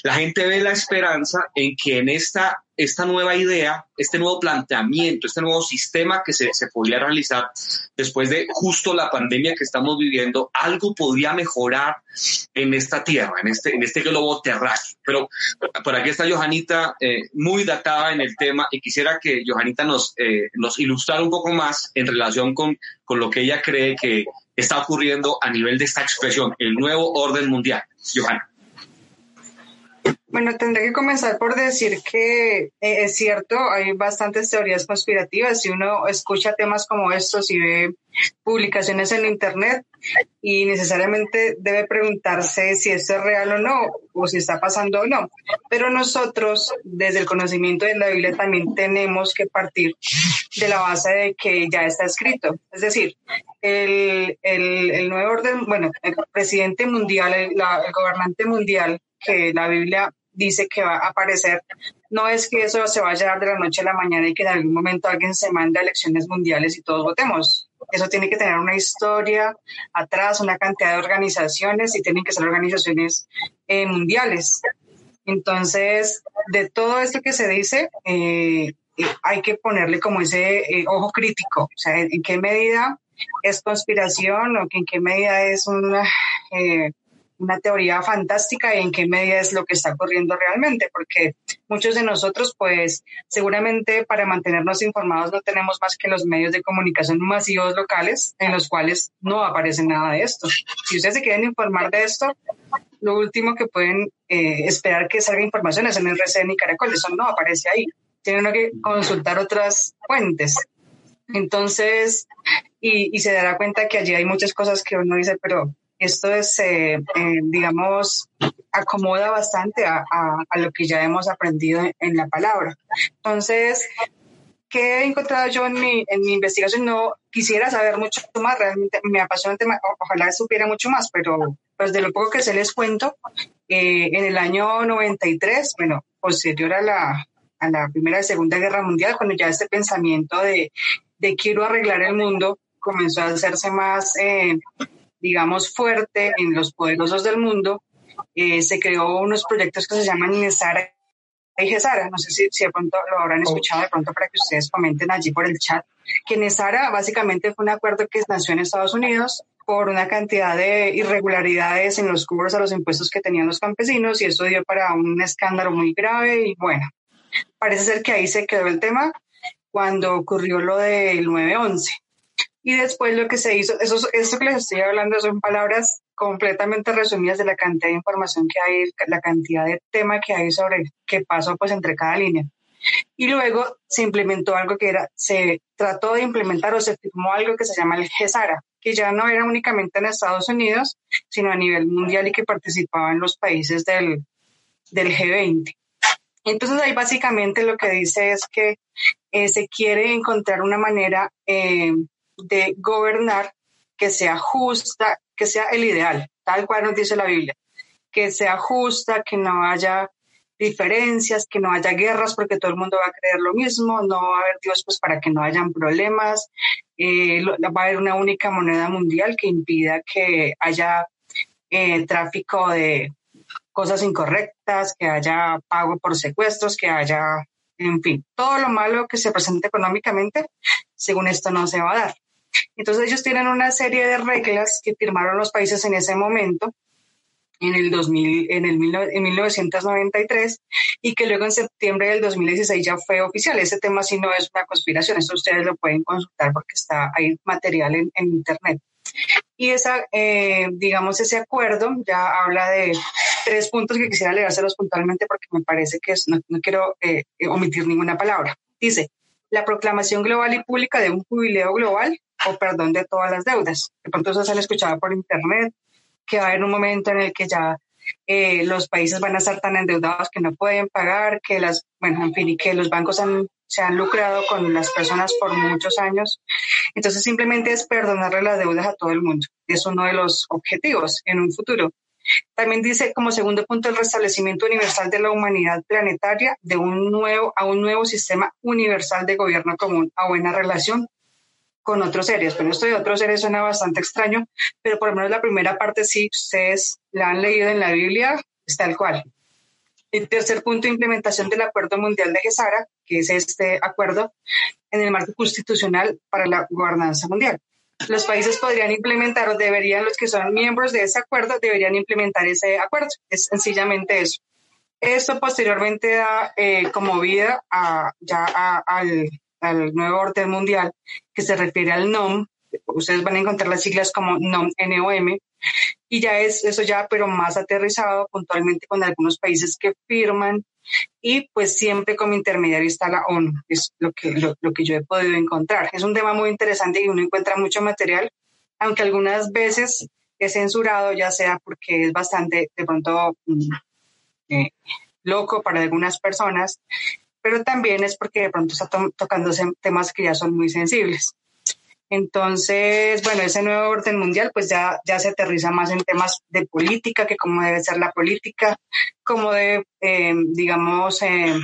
La 0.03 0.15
gente 0.15 0.47
ve 0.47 0.61
la 0.61 0.71
esperanza 0.71 1.49
en 1.53 1.75
que 1.75 1.99
en 1.99 2.09
esta 2.09 2.64
esta 2.77 3.05
nueva 3.05 3.35
idea, 3.35 3.85
este 3.97 4.19
nuevo 4.19 4.39
planteamiento, 4.39 5.27
este 5.27 5.41
nuevo 5.41 5.61
sistema 5.61 6.21
que 6.25 6.33
se, 6.33 6.53
se 6.53 6.67
podía 6.67 6.99
realizar 6.99 7.49
después 7.95 8.29
de 8.29 8.47
justo 8.51 8.93
la 8.93 9.09
pandemia 9.09 9.55
que 9.55 9.63
estamos 9.63 9.97
viviendo, 9.97 10.49
algo 10.53 10.93
podría 10.93 11.33
mejorar 11.33 11.97
en 12.53 12.73
esta 12.73 13.03
tierra, 13.03 13.33
en 13.41 13.47
este, 13.47 13.75
en 13.75 13.83
este 13.83 14.01
globo 14.01 14.41
terráqueo. 14.41 14.97
Pero 15.05 15.29
por 15.83 15.95
aquí 15.95 16.09
está 16.09 16.29
Johanita, 16.29 16.95
eh, 16.99 17.29
muy 17.33 17.63
datada 17.63 18.13
en 18.13 18.21
el 18.21 18.35
tema, 18.35 18.67
y 18.71 18.81
quisiera 18.81 19.19
que 19.21 19.43
Johanita 19.45 19.83
nos, 19.83 20.13
eh, 20.17 20.49
nos 20.55 20.79
ilustrara 20.79 21.23
un 21.23 21.29
poco 21.29 21.51
más 21.51 21.91
en 21.95 22.07
relación 22.07 22.53
con, 22.53 22.77
con 23.03 23.19
lo 23.19 23.29
que 23.29 23.41
ella 23.41 23.61
cree 23.61 23.95
que 23.95 24.25
está 24.55 24.79
ocurriendo 24.79 25.37
a 25.41 25.49
nivel 25.49 25.77
de 25.77 25.85
esta 25.85 26.01
expresión, 26.01 26.53
el 26.59 26.73
nuevo 26.73 27.13
orden 27.13 27.49
mundial. 27.49 27.83
Johanna. 28.13 28.49
Bueno, 30.35 30.57
tendré 30.57 30.83
que 30.83 30.91
comenzar 30.91 31.37
por 31.37 31.55
decir 31.55 32.01
que 32.03 32.57
eh, 32.57 32.71
es 32.81 33.15
cierto, 33.15 33.57
hay 33.71 33.93
bastantes 33.93 34.49
teorías 34.49 34.85
conspirativas. 34.85 35.61
Si 35.61 35.69
uno 35.69 36.09
escucha 36.09 36.55
temas 36.55 36.85
como 36.87 37.13
estos 37.13 37.49
y 37.51 37.57
ve 37.57 37.95
publicaciones 38.43 39.13
en 39.13 39.27
Internet 39.27 39.85
y 40.41 40.65
necesariamente 40.65 41.55
debe 41.57 41.87
preguntarse 41.87 42.75
si 42.75 42.91
es 42.91 43.07
real 43.07 43.53
o 43.53 43.59
no, 43.59 43.93
o 44.11 44.27
si 44.27 44.35
está 44.35 44.59
pasando 44.59 44.99
o 44.99 45.07
no. 45.07 45.29
Pero 45.69 45.89
nosotros, 45.89 46.73
desde 46.83 47.19
el 47.19 47.25
conocimiento 47.25 47.85
de 47.85 47.97
la 47.97 48.09
Biblia, 48.09 48.35
también 48.35 48.75
tenemos 48.75 49.33
que 49.33 49.47
partir 49.47 49.95
de 50.59 50.67
la 50.67 50.81
base 50.81 51.11
de 51.11 51.35
que 51.35 51.69
ya 51.71 51.85
está 51.85 52.03
escrito. 52.03 52.57
Es 52.73 52.81
decir, 52.81 53.15
el, 53.61 54.37
el, 54.41 55.07
nuevo 55.07 55.31
orden, 55.31 55.65
bueno, 55.65 55.91
el 56.03 56.13
presidente 56.33 56.85
mundial, 56.87 57.33
el 57.33 57.53
gobernante 57.93 58.43
mundial 58.43 58.99
que 59.17 59.53
la 59.53 59.69
Biblia 59.69 60.11
dice 60.35 60.67
que 60.67 60.83
va 60.83 60.97
a 60.97 61.09
aparecer, 61.09 61.63
no 62.09 62.27
es 62.27 62.49
que 62.49 62.63
eso 62.63 62.85
se 62.87 63.01
vaya 63.01 63.25
a 63.25 63.29
dar 63.29 63.39
de 63.39 63.45
la 63.47 63.59
noche 63.59 63.81
a 63.81 63.85
la 63.85 63.93
mañana 63.93 64.27
y 64.27 64.33
que 64.33 64.43
en 64.43 64.49
algún 64.49 64.73
momento 64.73 65.07
alguien 65.07 65.33
se 65.33 65.51
mande 65.51 65.79
a 65.79 65.81
elecciones 65.81 66.27
mundiales 66.29 66.77
y 66.77 66.81
todos 66.81 67.03
votemos. 67.03 67.69
Eso 67.91 68.07
tiene 68.07 68.29
que 68.29 68.37
tener 68.37 68.57
una 68.57 68.75
historia 68.75 69.55
atrás, 69.93 70.39
una 70.39 70.57
cantidad 70.57 70.93
de 70.93 71.03
organizaciones 71.03 71.95
y 71.95 72.01
tienen 72.01 72.23
que 72.23 72.31
ser 72.31 72.45
organizaciones 72.45 73.27
eh, 73.67 73.85
mundiales. 73.85 74.61
Entonces, 75.25 76.23
de 76.51 76.69
todo 76.69 76.99
esto 76.99 77.21
que 77.21 77.33
se 77.33 77.47
dice, 77.47 77.89
eh, 78.03 78.73
eh, 78.97 79.05
hay 79.23 79.41
que 79.41 79.55
ponerle 79.55 79.99
como 79.99 80.21
ese 80.21 80.85
ojo 80.87 81.11
crítico, 81.11 81.63
o 81.63 81.69
sea, 81.75 81.99
en, 81.99 82.21
qué 82.21 82.37
medida 82.37 82.99
es 83.41 83.61
conspiración 83.61 84.55
o 84.57 84.67
en 84.69 84.85
qué 84.85 84.99
medida 84.99 85.43
es 85.43 85.67
una 85.67 86.03
una 87.37 87.59
teoría 87.59 88.01
fantástica 88.01 88.75
y 88.75 88.81
en 88.81 88.91
qué 88.91 89.07
medida 89.07 89.39
es 89.39 89.53
lo 89.53 89.65
que 89.65 89.73
está 89.73 89.93
ocurriendo 89.93 90.35
realmente, 90.35 90.89
porque 90.91 91.35
muchos 91.67 91.95
de 91.95 92.03
nosotros, 92.03 92.55
pues 92.57 93.03
seguramente 93.27 94.05
para 94.05 94.25
mantenernos 94.25 94.81
informados 94.81 95.31
no 95.31 95.41
tenemos 95.41 95.77
más 95.81 95.97
que 95.97 96.07
los 96.07 96.25
medios 96.25 96.51
de 96.53 96.61
comunicación 96.61 97.19
masivos 97.19 97.75
locales 97.75 98.35
en 98.39 98.51
los 98.51 98.69
cuales 98.69 99.11
no 99.19 99.43
aparece 99.43 99.83
nada 99.83 100.13
de 100.13 100.21
esto. 100.21 100.47
Si 100.85 100.97
ustedes 100.97 101.15
se 101.15 101.21
quieren 101.21 101.43
informar 101.43 101.91
de 101.91 102.03
esto, 102.03 102.35
lo 103.01 103.17
último 103.17 103.55
que 103.55 103.67
pueden 103.67 104.09
eh, 104.27 104.65
esperar 104.65 105.07
que 105.07 105.21
salga 105.21 105.43
información 105.43 105.87
es 105.87 105.97
en 105.97 106.07
RCN 106.07 106.51
y 106.51 106.55
Caracol, 106.55 106.93
eso 106.93 107.09
no 107.09 107.27
aparece 107.27 107.69
ahí. 107.69 107.85
Tienen 108.21 108.51
que 108.51 108.71
consultar 108.81 109.37
otras 109.37 109.95
fuentes. 110.07 110.55
Entonces, 111.27 112.27
y, 112.79 113.15
y 113.15 113.19
se 113.19 113.33
dará 113.33 113.57
cuenta 113.57 113.87
que 113.87 113.97
allí 113.97 114.15
hay 114.15 114.25
muchas 114.25 114.53
cosas 114.53 114.83
que 114.83 114.97
uno 114.97 115.15
dice, 115.15 115.37
pero 115.41 115.75
esto 115.99 116.33
es, 116.33 116.59
eh, 116.59 116.93
eh, 116.93 117.39
digamos, 117.43 118.27
acomoda 118.71 119.31
bastante 119.31 119.85
a, 119.85 120.03
lo 120.55 120.71
que 120.71 120.85
ya 120.85 121.03
hemos 121.03 121.29
aprendido 121.29 121.81
en, 121.99 122.15
la 122.15 122.27
palabra. 122.27 122.75
Entonces, 123.17 123.87
¿qué 124.69 124.99
he 124.99 125.05
encontrado 125.05 125.47
yo 125.49 125.65
en 125.65 125.73
mi, 125.73 126.03
en 126.07 126.21
mi 126.21 126.33
investigación? 126.33 126.85
No 126.85 127.15
quisiera 127.31 127.69
saber 127.71 127.97
mucho 127.97 128.21
más, 128.41 128.59
realmente 128.59 128.99
me 129.03 129.21
apasiona 129.21 129.53
el 129.53 129.59
tema, 129.59 129.79
ojalá 129.99 130.31
supiera 130.31 130.67
mucho 130.67 130.89
más, 130.89 131.09
pero 131.11 131.57
pues 131.77 131.93
de 131.93 132.01
lo 132.01 132.11
poco 132.11 132.31
que 132.31 132.41
se 132.41 132.53
les 132.53 132.73
cuento, 132.73 133.17
eh, 133.67 134.09
en 134.13 134.25
el 134.25 134.37
año 134.37 134.85
93, 134.85 135.73
bueno, 135.77 136.05
posterior 136.19 136.73
a 136.73 136.81
la, 136.81 137.25
a 137.59 137.69
la 137.69 137.89
Primera 137.89 138.19
y 138.19 138.23
Segunda 138.23 138.57
Guerra 138.57 138.81
Mundial, 138.81 139.15
cuando 139.17 139.35
ya 139.35 139.47
este 139.47 139.67
pensamiento 139.67 140.41
de, 140.41 140.71
de 141.17 141.35
quiero 141.35 141.63
arreglar 141.63 142.01
el 142.01 142.15
mundo 142.15 142.59
comenzó 142.79 143.21
a 143.21 143.27
hacerse 143.27 143.71
más 143.71 144.13
digamos, 145.25 145.73
fuerte 145.73 146.33
en 146.37 146.53
los 146.53 146.71
poderosos 146.71 147.23
del 147.23 147.37
mundo, 147.37 147.81
eh, 148.35 148.61
se 148.61 148.79
creó 148.79 149.17
unos 149.21 149.43
proyectos 149.49 149.87
que 149.87 149.95
se 149.95 150.05
llaman 150.05 150.39
Nesara 150.39 150.93
y 151.57 151.67
Gesara. 151.67 152.11
No 152.11 152.17
sé 152.19 152.29
si, 152.29 152.47
si 152.51 152.63
de 152.63 152.71
pronto 152.71 152.95
lo 153.09 153.19
habrán 153.19 153.41
escuchado 153.41 153.81
de 153.81 153.89
pronto 153.89 154.13
para 154.13 154.27
que 154.27 154.37
ustedes 154.39 154.69
comenten 154.69 155.09
allí 155.09 155.31
por 155.31 155.47
el 155.47 155.57
chat. 155.57 155.83
Que 156.27 156.37
Nesara 156.37 156.91
básicamente 156.91 157.55
fue 157.55 157.63
un 157.63 157.69
acuerdo 157.69 158.07
que 158.07 158.21
nació 158.27 158.53
en 158.53 158.59
Estados 158.59 158.93
Unidos 158.93 159.43
por 159.65 159.89
una 159.89 160.07
cantidad 160.07 160.55
de 160.55 160.91
irregularidades 160.91 161.97
en 161.97 162.07
los 162.07 162.27
cubos 162.27 162.53
a 162.53 162.59
los 162.59 162.71
impuestos 162.71 163.09
que 163.09 163.19
tenían 163.19 163.47
los 163.47 163.59
campesinos 163.59 164.21
y 164.21 164.25
eso 164.25 164.43
dio 164.43 164.63
para 164.63 164.93
un 164.93 165.19
escándalo 165.23 165.71
muy 165.71 165.93
grave 165.93 166.49
y 166.49 166.55
bueno, 166.55 166.87
parece 167.57 167.85
ser 167.85 168.03
que 168.03 168.11
ahí 168.11 168.27
se 168.27 168.45
quedó 168.45 168.67
el 168.67 168.79
tema 168.79 169.11
cuando 169.71 170.15
ocurrió 170.15 170.59
lo 170.59 170.77
del 170.77 171.25
9-11. 171.25 172.04
Y 172.67 172.75
después 172.75 173.15
lo 173.15 173.27
que 173.27 173.37
se 173.37 173.55
hizo, 173.55 173.79
eso, 173.79 173.95
esto 174.11 174.39
que 174.39 174.45
les 174.45 174.55
estoy 174.55 174.81
hablando 174.81 175.19
son 175.19 175.39
palabras 175.39 176.01
completamente 176.15 176.91
resumidas 176.93 177.37
de 177.37 177.45
la 177.45 177.55
cantidad 177.55 177.89
de 177.89 177.95
información 177.95 178.47
que 178.47 178.59
hay, 178.59 178.85
la 179.05 179.21
cantidad 179.21 179.65
de 179.67 179.83
tema 179.91 180.19
que 180.19 180.33
hay 180.33 180.49
sobre 180.49 180.85
qué 181.05 181.21
pasó 181.21 181.55
pues 181.57 181.71
entre 181.71 181.93
cada 181.93 182.17
línea. 182.17 182.43
Y 183.15 183.27
luego 183.27 183.77
se 183.87 184.01
implementó 184.01 184.55
algo 184.55 184.77
que 184.77 184.89
era, 184.89 185.07
se 185.13 185.61
trató 185.75 186.15
de 186.15 186.23
implementar 186.23 186.73
o 186.73 186.81
se 186.81 186.97
firmó 186.97 187.33
algo 187.33 187.55
que 187.55 187.65
se 187.65 187.79
llama 187.79 187.97
el 187.97 188.09
GESARA, 188.09 188.59
que 188.81 188.95
ya 188.95 189.11
no 189.11 189.27
era 189.29 189.43
únicamente 189.43 189.99
en 189.99 190.07
Estados 190.07 190.49
Unidos, 190.49 190.97
sino 191.29 191.51
a 191.51 191.55
nivel 191.55 191.85
mundial 191.85 192.27
y 192.27 192.31
que 192.31 192.45
participaba 192.45 193.11
en 193.11 193.19
los 193.19 193.37
países 193.37 193.85
del, 193.85 194.25
del 194.89 195.15
G20. 195.15 195.71
Entonces 196.45 196.81
ahí 196.81 196.93
básicamente 196.93 197.61
lo 197.61 197.77
que 197.77 197.91
dice 197.91 198.31
es 198.31 198.47
que 198.51 198.79
eh, 199.31 199.49
se 199.49 199.67
quiere 199.67 200.11
encontrar 200.13 200.63
una 200.63 200.79
manera 200.79 201.31
eh, 201.45 201.93
de 202.37 202.75
gobernar 202.77 203.53
que 203.97 204.09
sea 204.09 204.37
justa, 204.37 205.19
que 205.35 205.45
sea 205.45 205.65
el 205.65 205.83
ideal, 205.83 206.29
tal 206.43 206.65
cual 206.65 206.83
nos 206.83 206.95
dice 206.95 207.15
la 207.15 207.25
Biblia, 207.25 207.55
que 208.11 208.31
sea 208.31 208.57
justa, 208.57 209.23
que 209.23 209.37
no 209.37 209.63
haya 209.63 210.09
diferencias, 210.57 211.47
que 211.49 211.59
no 211.59 211.71
haya 211.71 211.91
guerras 211.91 212.35
porque 212.35 212.57
todo 212.57 212.71
el 212.71 212.77
mundo 212.77 212.97
va 212.97 213.07
a 213.07 213.11
creer 213.11 213.39
lo 213.39 213.53
mismo, 213.53 214.01
no 214.01 214.21
va 214.21 214.37
a 214.37 214.41
haber 214.41 214.57
Dios 214.61 214.83
pues 214.85 214.99
para 214.99 215.19
que 215.19 215.29
no 215.29 215.43
hayan 215.43 215.73
problemas, 215.73 216.49
eh, 216.97 217.43
va 217.43 217.81
a 217.81 217.83
haber 217.85 217.97
una 217.97 218.15
única 218.15 218.51
moneda 218.51 218.89
mundial 218.89 219.35
que 219.37 219.47
impida 219.47 220.01
que 220.01 220.53
haya 220.59 221.05
eh, 221.69 222.05
tráfico 222.05 222.69
de 222.69 223.11
cosas 223.71 224.01
incorrectas, 224.03 224.95
que 224.97 225.07
haya 225.09 225.59
pago 225.67 225.97
por 225.97 226.15
secuestros, 226.15 226.77
que 226.77 226.87
haya, 226.87 227.43
en 227.77 228.01
fin, 228.01 228.25
todo 228.33 228.57
lo 228.59 228.69
malo 228.69 229.07
que 229.07 229.17
se 229.17 229.33
presente 229.33 229.67
económicamente, 229.67 230.45
según 230.95 231.27
esto 231.27 231.51
no 231.51 231.67
se 231.67 231.81
va 231.81 231.91
a 231.91 231.99
dar. 231.99 232.15
Entonces 232.75 233.07
ellos 233.07 233.23
tienen 233.23 233.47
una 233.47 233.71
serie 233.71 234.05
de 234.05 234.17
reglas 234.17 234.81
que 234.83 234.95
firmaron 234.95 235.37
los 235.37 235.51
países 235.51 235.83
en 235.85 235.93
ese 235.93 236.15
momento, 236.15 236.73
en 237.59 237.75
el, 237.75 237.89
2000, 237.89 238.51
en 238.51 238.65
el 238.65 238.77
1993, 238.77 240.59
y 241.01 241.13
que 241.13 241.25
luego 241.25 241.45
en 241.45 241.51
septiembre 241.51 242.09
del 242.09 242.21
2016 242.21 242.85
ya 242.85 242.97
fue 242.97 243.21
oficial. 243.21 243.57
Ese 243.59 243.79
tema 243.79 244.03
sí 244.03 244.19
no 244.19 244.33
es 244.33 244.49
una 244.53 244.65
conspiración, 244.65 245.17
eso 245.17 245.33
ustedes 245.33 245.65
lo 245.65 245.75
pueden 245.75 246.03
consultar 246.03 246.51
porque 246.53 246.73
está 246.73 247.11
ahí 247.15 247.37
material 247.43 247.95
en, 247.95 248.11
Internet. 248.15 248.79
Y 249.55 249.69
esa, 249.69 250.05
eh, 250.11 250.67
digamos, 250.73 251.19
ese 251.21 251.37
acuerdo 251.37 251.89
ya 252.05 252.43
habla 252.43 252.69
de 252.71 252.91
tres 253.45 253.69
puntos 253.69 253.97
que 253.97 254.09
quisiera 254.09 254.33
leérselos 254.33 254.75
puntualmente 254.75 255.25
porque 255.27 255.47
me 255.51 255.61
parece 255.61 255.99
que 255.99 256.13
no, 256.27 256.59
quiero 256.61 256.97
eh, 256.99 257.23
omitir 257.47 257.87
ninguna 257.87 258.17
palabra. 258.17 258.57
Dice, 258.79 259.09
la 259.55 259.63
proclamación 259.63 260.21
global 260.21 260.53
y 260.53 260.63
pública 260.63 260.99
de 260.99 261.09
un 261.09 261.23
jubileo 261.23 261.73
global 261.73 262.19
o 262.45 262.57
perdón 262.57 262.91
de 262.91 263.05
todas 263.05 263.31
las 263.31 263.45
deudas. 263.45 263.89
De 264.03 264.11
pronto 264.11 264.31
eso 264.31 264.43
se 264.43 264.51
han 264.51 264.57
escuchado 264.57 264.99
por 264.99 265.13
internet, 265.13 265.73
que 266.27 266.39
va 266.39 266.47
a 266.47 266.49
haber 266.49 266.63
un 266.65 266.71
momento 266.71 267.11
en 267.11 267.21
el 267.21 267.31
que 267.31 267.47
ya 267.47 267.77
eh, 268.27 268.65
los 268.65 268.89
países 268.89 269.21
van 269.21 269.33
a 269.33 269.37
estar 269.37 269.61
tan 269.61 269.77
endeudados 269.77 270.29
que 270.29 270.41
no 270.41 270.53
pueden 270.53 270.89
pagar, 270.89 271.39
que 271.39 271.61
las, 271.61 271.85
bueno, 272.01 272.25
en 272.25 272.33
fin, 272.33 272.49
y 272.49 272.57
que 272.57 272.73
los 272.73 272.89
bancos 272.89 273.21
se 273.67 273.81
han 273.81 273.97
lucrado 273.97 274.43
con 274.49 274.73
las 274.73 274.91
personas 274.91 275.31
por 275.39 275.55
muchos 275.55 275.97
años. 275.99 276.41
Entonces 276.93 277.23
simplemente 277.23 277.71
es 277.71 277.87
perdonarle 277.87 278.41
las 278.41 278.59
deudas 278.59 278.87
a 278.87 278.93
todo 278.93 279.11
el 279.11 279.21
mundo. 279.21 279.47
Es 279.67 279.85
uno 279.85 280.03
de 280.03 280.13
los 280.13 280.47
objetivos 280.49 281.21
en 281.23 281.39
un 281.39 281.53
futuro. 281.53 281.91
También 282.55 282.81
dice 282.81 283.13
como 283.13 283.31
segundo 283.31 283.65
punto 283.65 283.89
el 283.89 283.95
restablecimiento 283.95 284.65
universal 284.65 285.09
de 285.09 285.19
la 285.19 285.31
humanidad 285.31 285.83
planetaria 285.87 286.57
de 286.61 286.77
un 286.77 287.11
nuevo 287.11 287.53
a 287.55 287.65
un 287.65 287.81
nuevo 287.81 288.05
sistema 288.05 288.53
universal 288.61 289.25
de 289.25 289.35
gobierno 289.35 289.75
común 289.77 290.11
a 290.15 290.27
buena 290.27 290.51
relación 290.51 291.07
con 291.83 292.01
otros 292.01 292.25
seres. 292.25 292.55
Pero 292.55 292.71
esto 292.71 292.87
de 292.87 292.95
otros 292.95 293.19
seres 293.19 293.41
suena 293.41 293.61
bastante 293.61 293.99
extraño, 293.99 294.47
pero 294.81 294.97
por 294.97 295.09
lo 295.09 295.15
menos 295.15 295.29
la 295.29 295.41
primera 295.41 295.77
parte 295.77 296.03
sí, 296.03 296.29
ustedes 296.31 296.99
la 297.11 297.29
han 297.29 297.41
leído 297.41 297.69
en 297.69 297.79
la 297.79 297.91
Biblia, 297.91 298.41
es 298.65 298.75
tal 298.75 298.97
cual. 298.97 299.23
El 300.11 300.27
tercer 300.27 300.63
punto, 300.63 300.87
implementación 300.87 301.49
del 301.49 301.61
Acuerdo 301.61 301.97
Mundial 301.97 302.33
de 302.33 302.39
Gesara, 302.39 302.87
que 303.05 303.19
es 303.19 303.29
este 303.29 303.79
acuerdo 303.81 304.33
en 304.89 305.01
el 305.01 305.11
marco 305.11 305.33
constitucional 305.35 306.19
para 306.29 306.47
la 306.47 306.65
gobernanza 306.69 307.27
mundial. 307.27 307.59
Los 308.07 308.25
países 308.25 308.57
podrían 308.57 308.91
implementar 308.91 309.49
o 309.49 309.57
deberían, 309.57 310.03
los 310.05 310.17
que 310.17 310.27
son 310.27 310.53
miembros 310.53 310.91
de 310.91 311.03
ese 311.03 311.19
acuerdo, 311.19 311.59
deberían 311.61 311.95
implementar 311.95 312.45
ese 312.47 312.77
acuerdo. 312.77 313.07
Es 313.29 313.45
sencillamente 313.45 314.21
eso. 314.21 314.41
Esto 314.99 315.39
posteriormente 315.39 316.15
da 316.15 316.53
eh, 316.55 316.91
como 316.91 317.19
vida 317.19 317.63
a, 317.69 318.11
ya 318.19 318.45
al, 318.85 319.29
al, 319.59 319.93
nuevo 319.93 320.19
orden 320.19 320.49
mundial 320.49 320.91
que 321.33 321.41
se 321.41 321.55
refiere 321.55 321.91
al 321.91 322.11
NOM. 322.11 322.47
Ustedes 322.85 323.23
van 323.23 323.35
a 323.35 323.39
encontrar 323.39 323.69
las 323.69 323.81
siglas 323.81 324.11
como 324.11 324.37
NOM, 324.39 324.71
NOM, 324.77 325.37
y 326.09 326.19
ya 326.19 326.39
es 326.39 326.63
eso 326.63 326.81
ya, 326.83 327.07
pero 327.09 327.27
más 327.27 327.57
aterrizado 327.57 328.27
puntualmente 328.31 328.87
con 328.87 329.03
algunos 329.03 329.37
países 329.37 329.77
que 329.77 329.93
firman 330.07 330.63
y 331.21 331.49
pues 331.53 331.77
siempre 331.77 332.15
como 332.15 332.33
intermediario 332.33 332.87
está 332.87 333.09
la 333.09 333.23
ONU, 333.27 333.53
es 333.67 333.91
lo 333.99 334.11
que, 334.13 334.31
lo, 334.31 334.55
lo, 334.61 334.71
que 334.71 334.83
yo 334.83 334.95
he 334.95 335.03
podido 335.03 335.35
encontrar. 335.35 335.89
Es 335.91 336.03
un 336.03 336.13
tema 336.13 336.33
muy 336.33 336.49
interesante 336.49 337.03
y 337.03 337.07
uno 337.07 337.21
encuentra 337.21 337.57
mucho 337.57 337.81
material, 337.81 338.31
aunque 338.79 339.01
algunas 339.01 339.51
veces 339.51 340.07
es 340.37 340.53
censurado, 340.53 341.13
ya 341.13 341.31
sea 341.31 341.59
porque 341.63 342.05
es 342.05 342.13
bastante 342.13 342.69
de 342.75 342.85
pronto 342.85 343.35
mm, 343.45 343.69
eh, 344.49 344.69
loco 345.23 345.61
para 345.61 345.81
algunas 345.81 346.19
personas, 346.19 346.79
pero 347.41 347.63
también 347.63 348.03
es 348.03 348.17
porque 348.17 348.41
de 348.41 348.49
pronto 348.49 348.73
está 348.73 348.89
tocando 349.15 349.51
temas 349.81 350.13
que 350.13 350.23
ya 350.23 350.35
son 350.35 350.55
muy 350.55 350.69
sensibles. 350.69 351.33
Entonces, 352.09 353.23
bueno, 353.23 353.41
ese 353.41 353.63
nuevo 353.63 353.89
orden 353.89 354.19
mundial 354.19 354.51
pues 354.53 354.69
ya, 354.69 354.99
ya 355.05 355.19
se 355.19 355.29
aterriza 355.29 355.71
más 355.71 355.91
en 355.91 356.03
temas 356.03 356.41
de 356.49 356.65
política, 356.65 357.25
que 357.25 357.35
cómo 357.35 357.63
debe 357.63 357.83
ser 357.83 357.97
la 357.97 358.11
política, 358.11 358.75
cómo 359.23 359.51
debe, 359.51 359.85
eh, 360.01 360.33
digamos, 360.53 361.21
eh, 361.23 361.55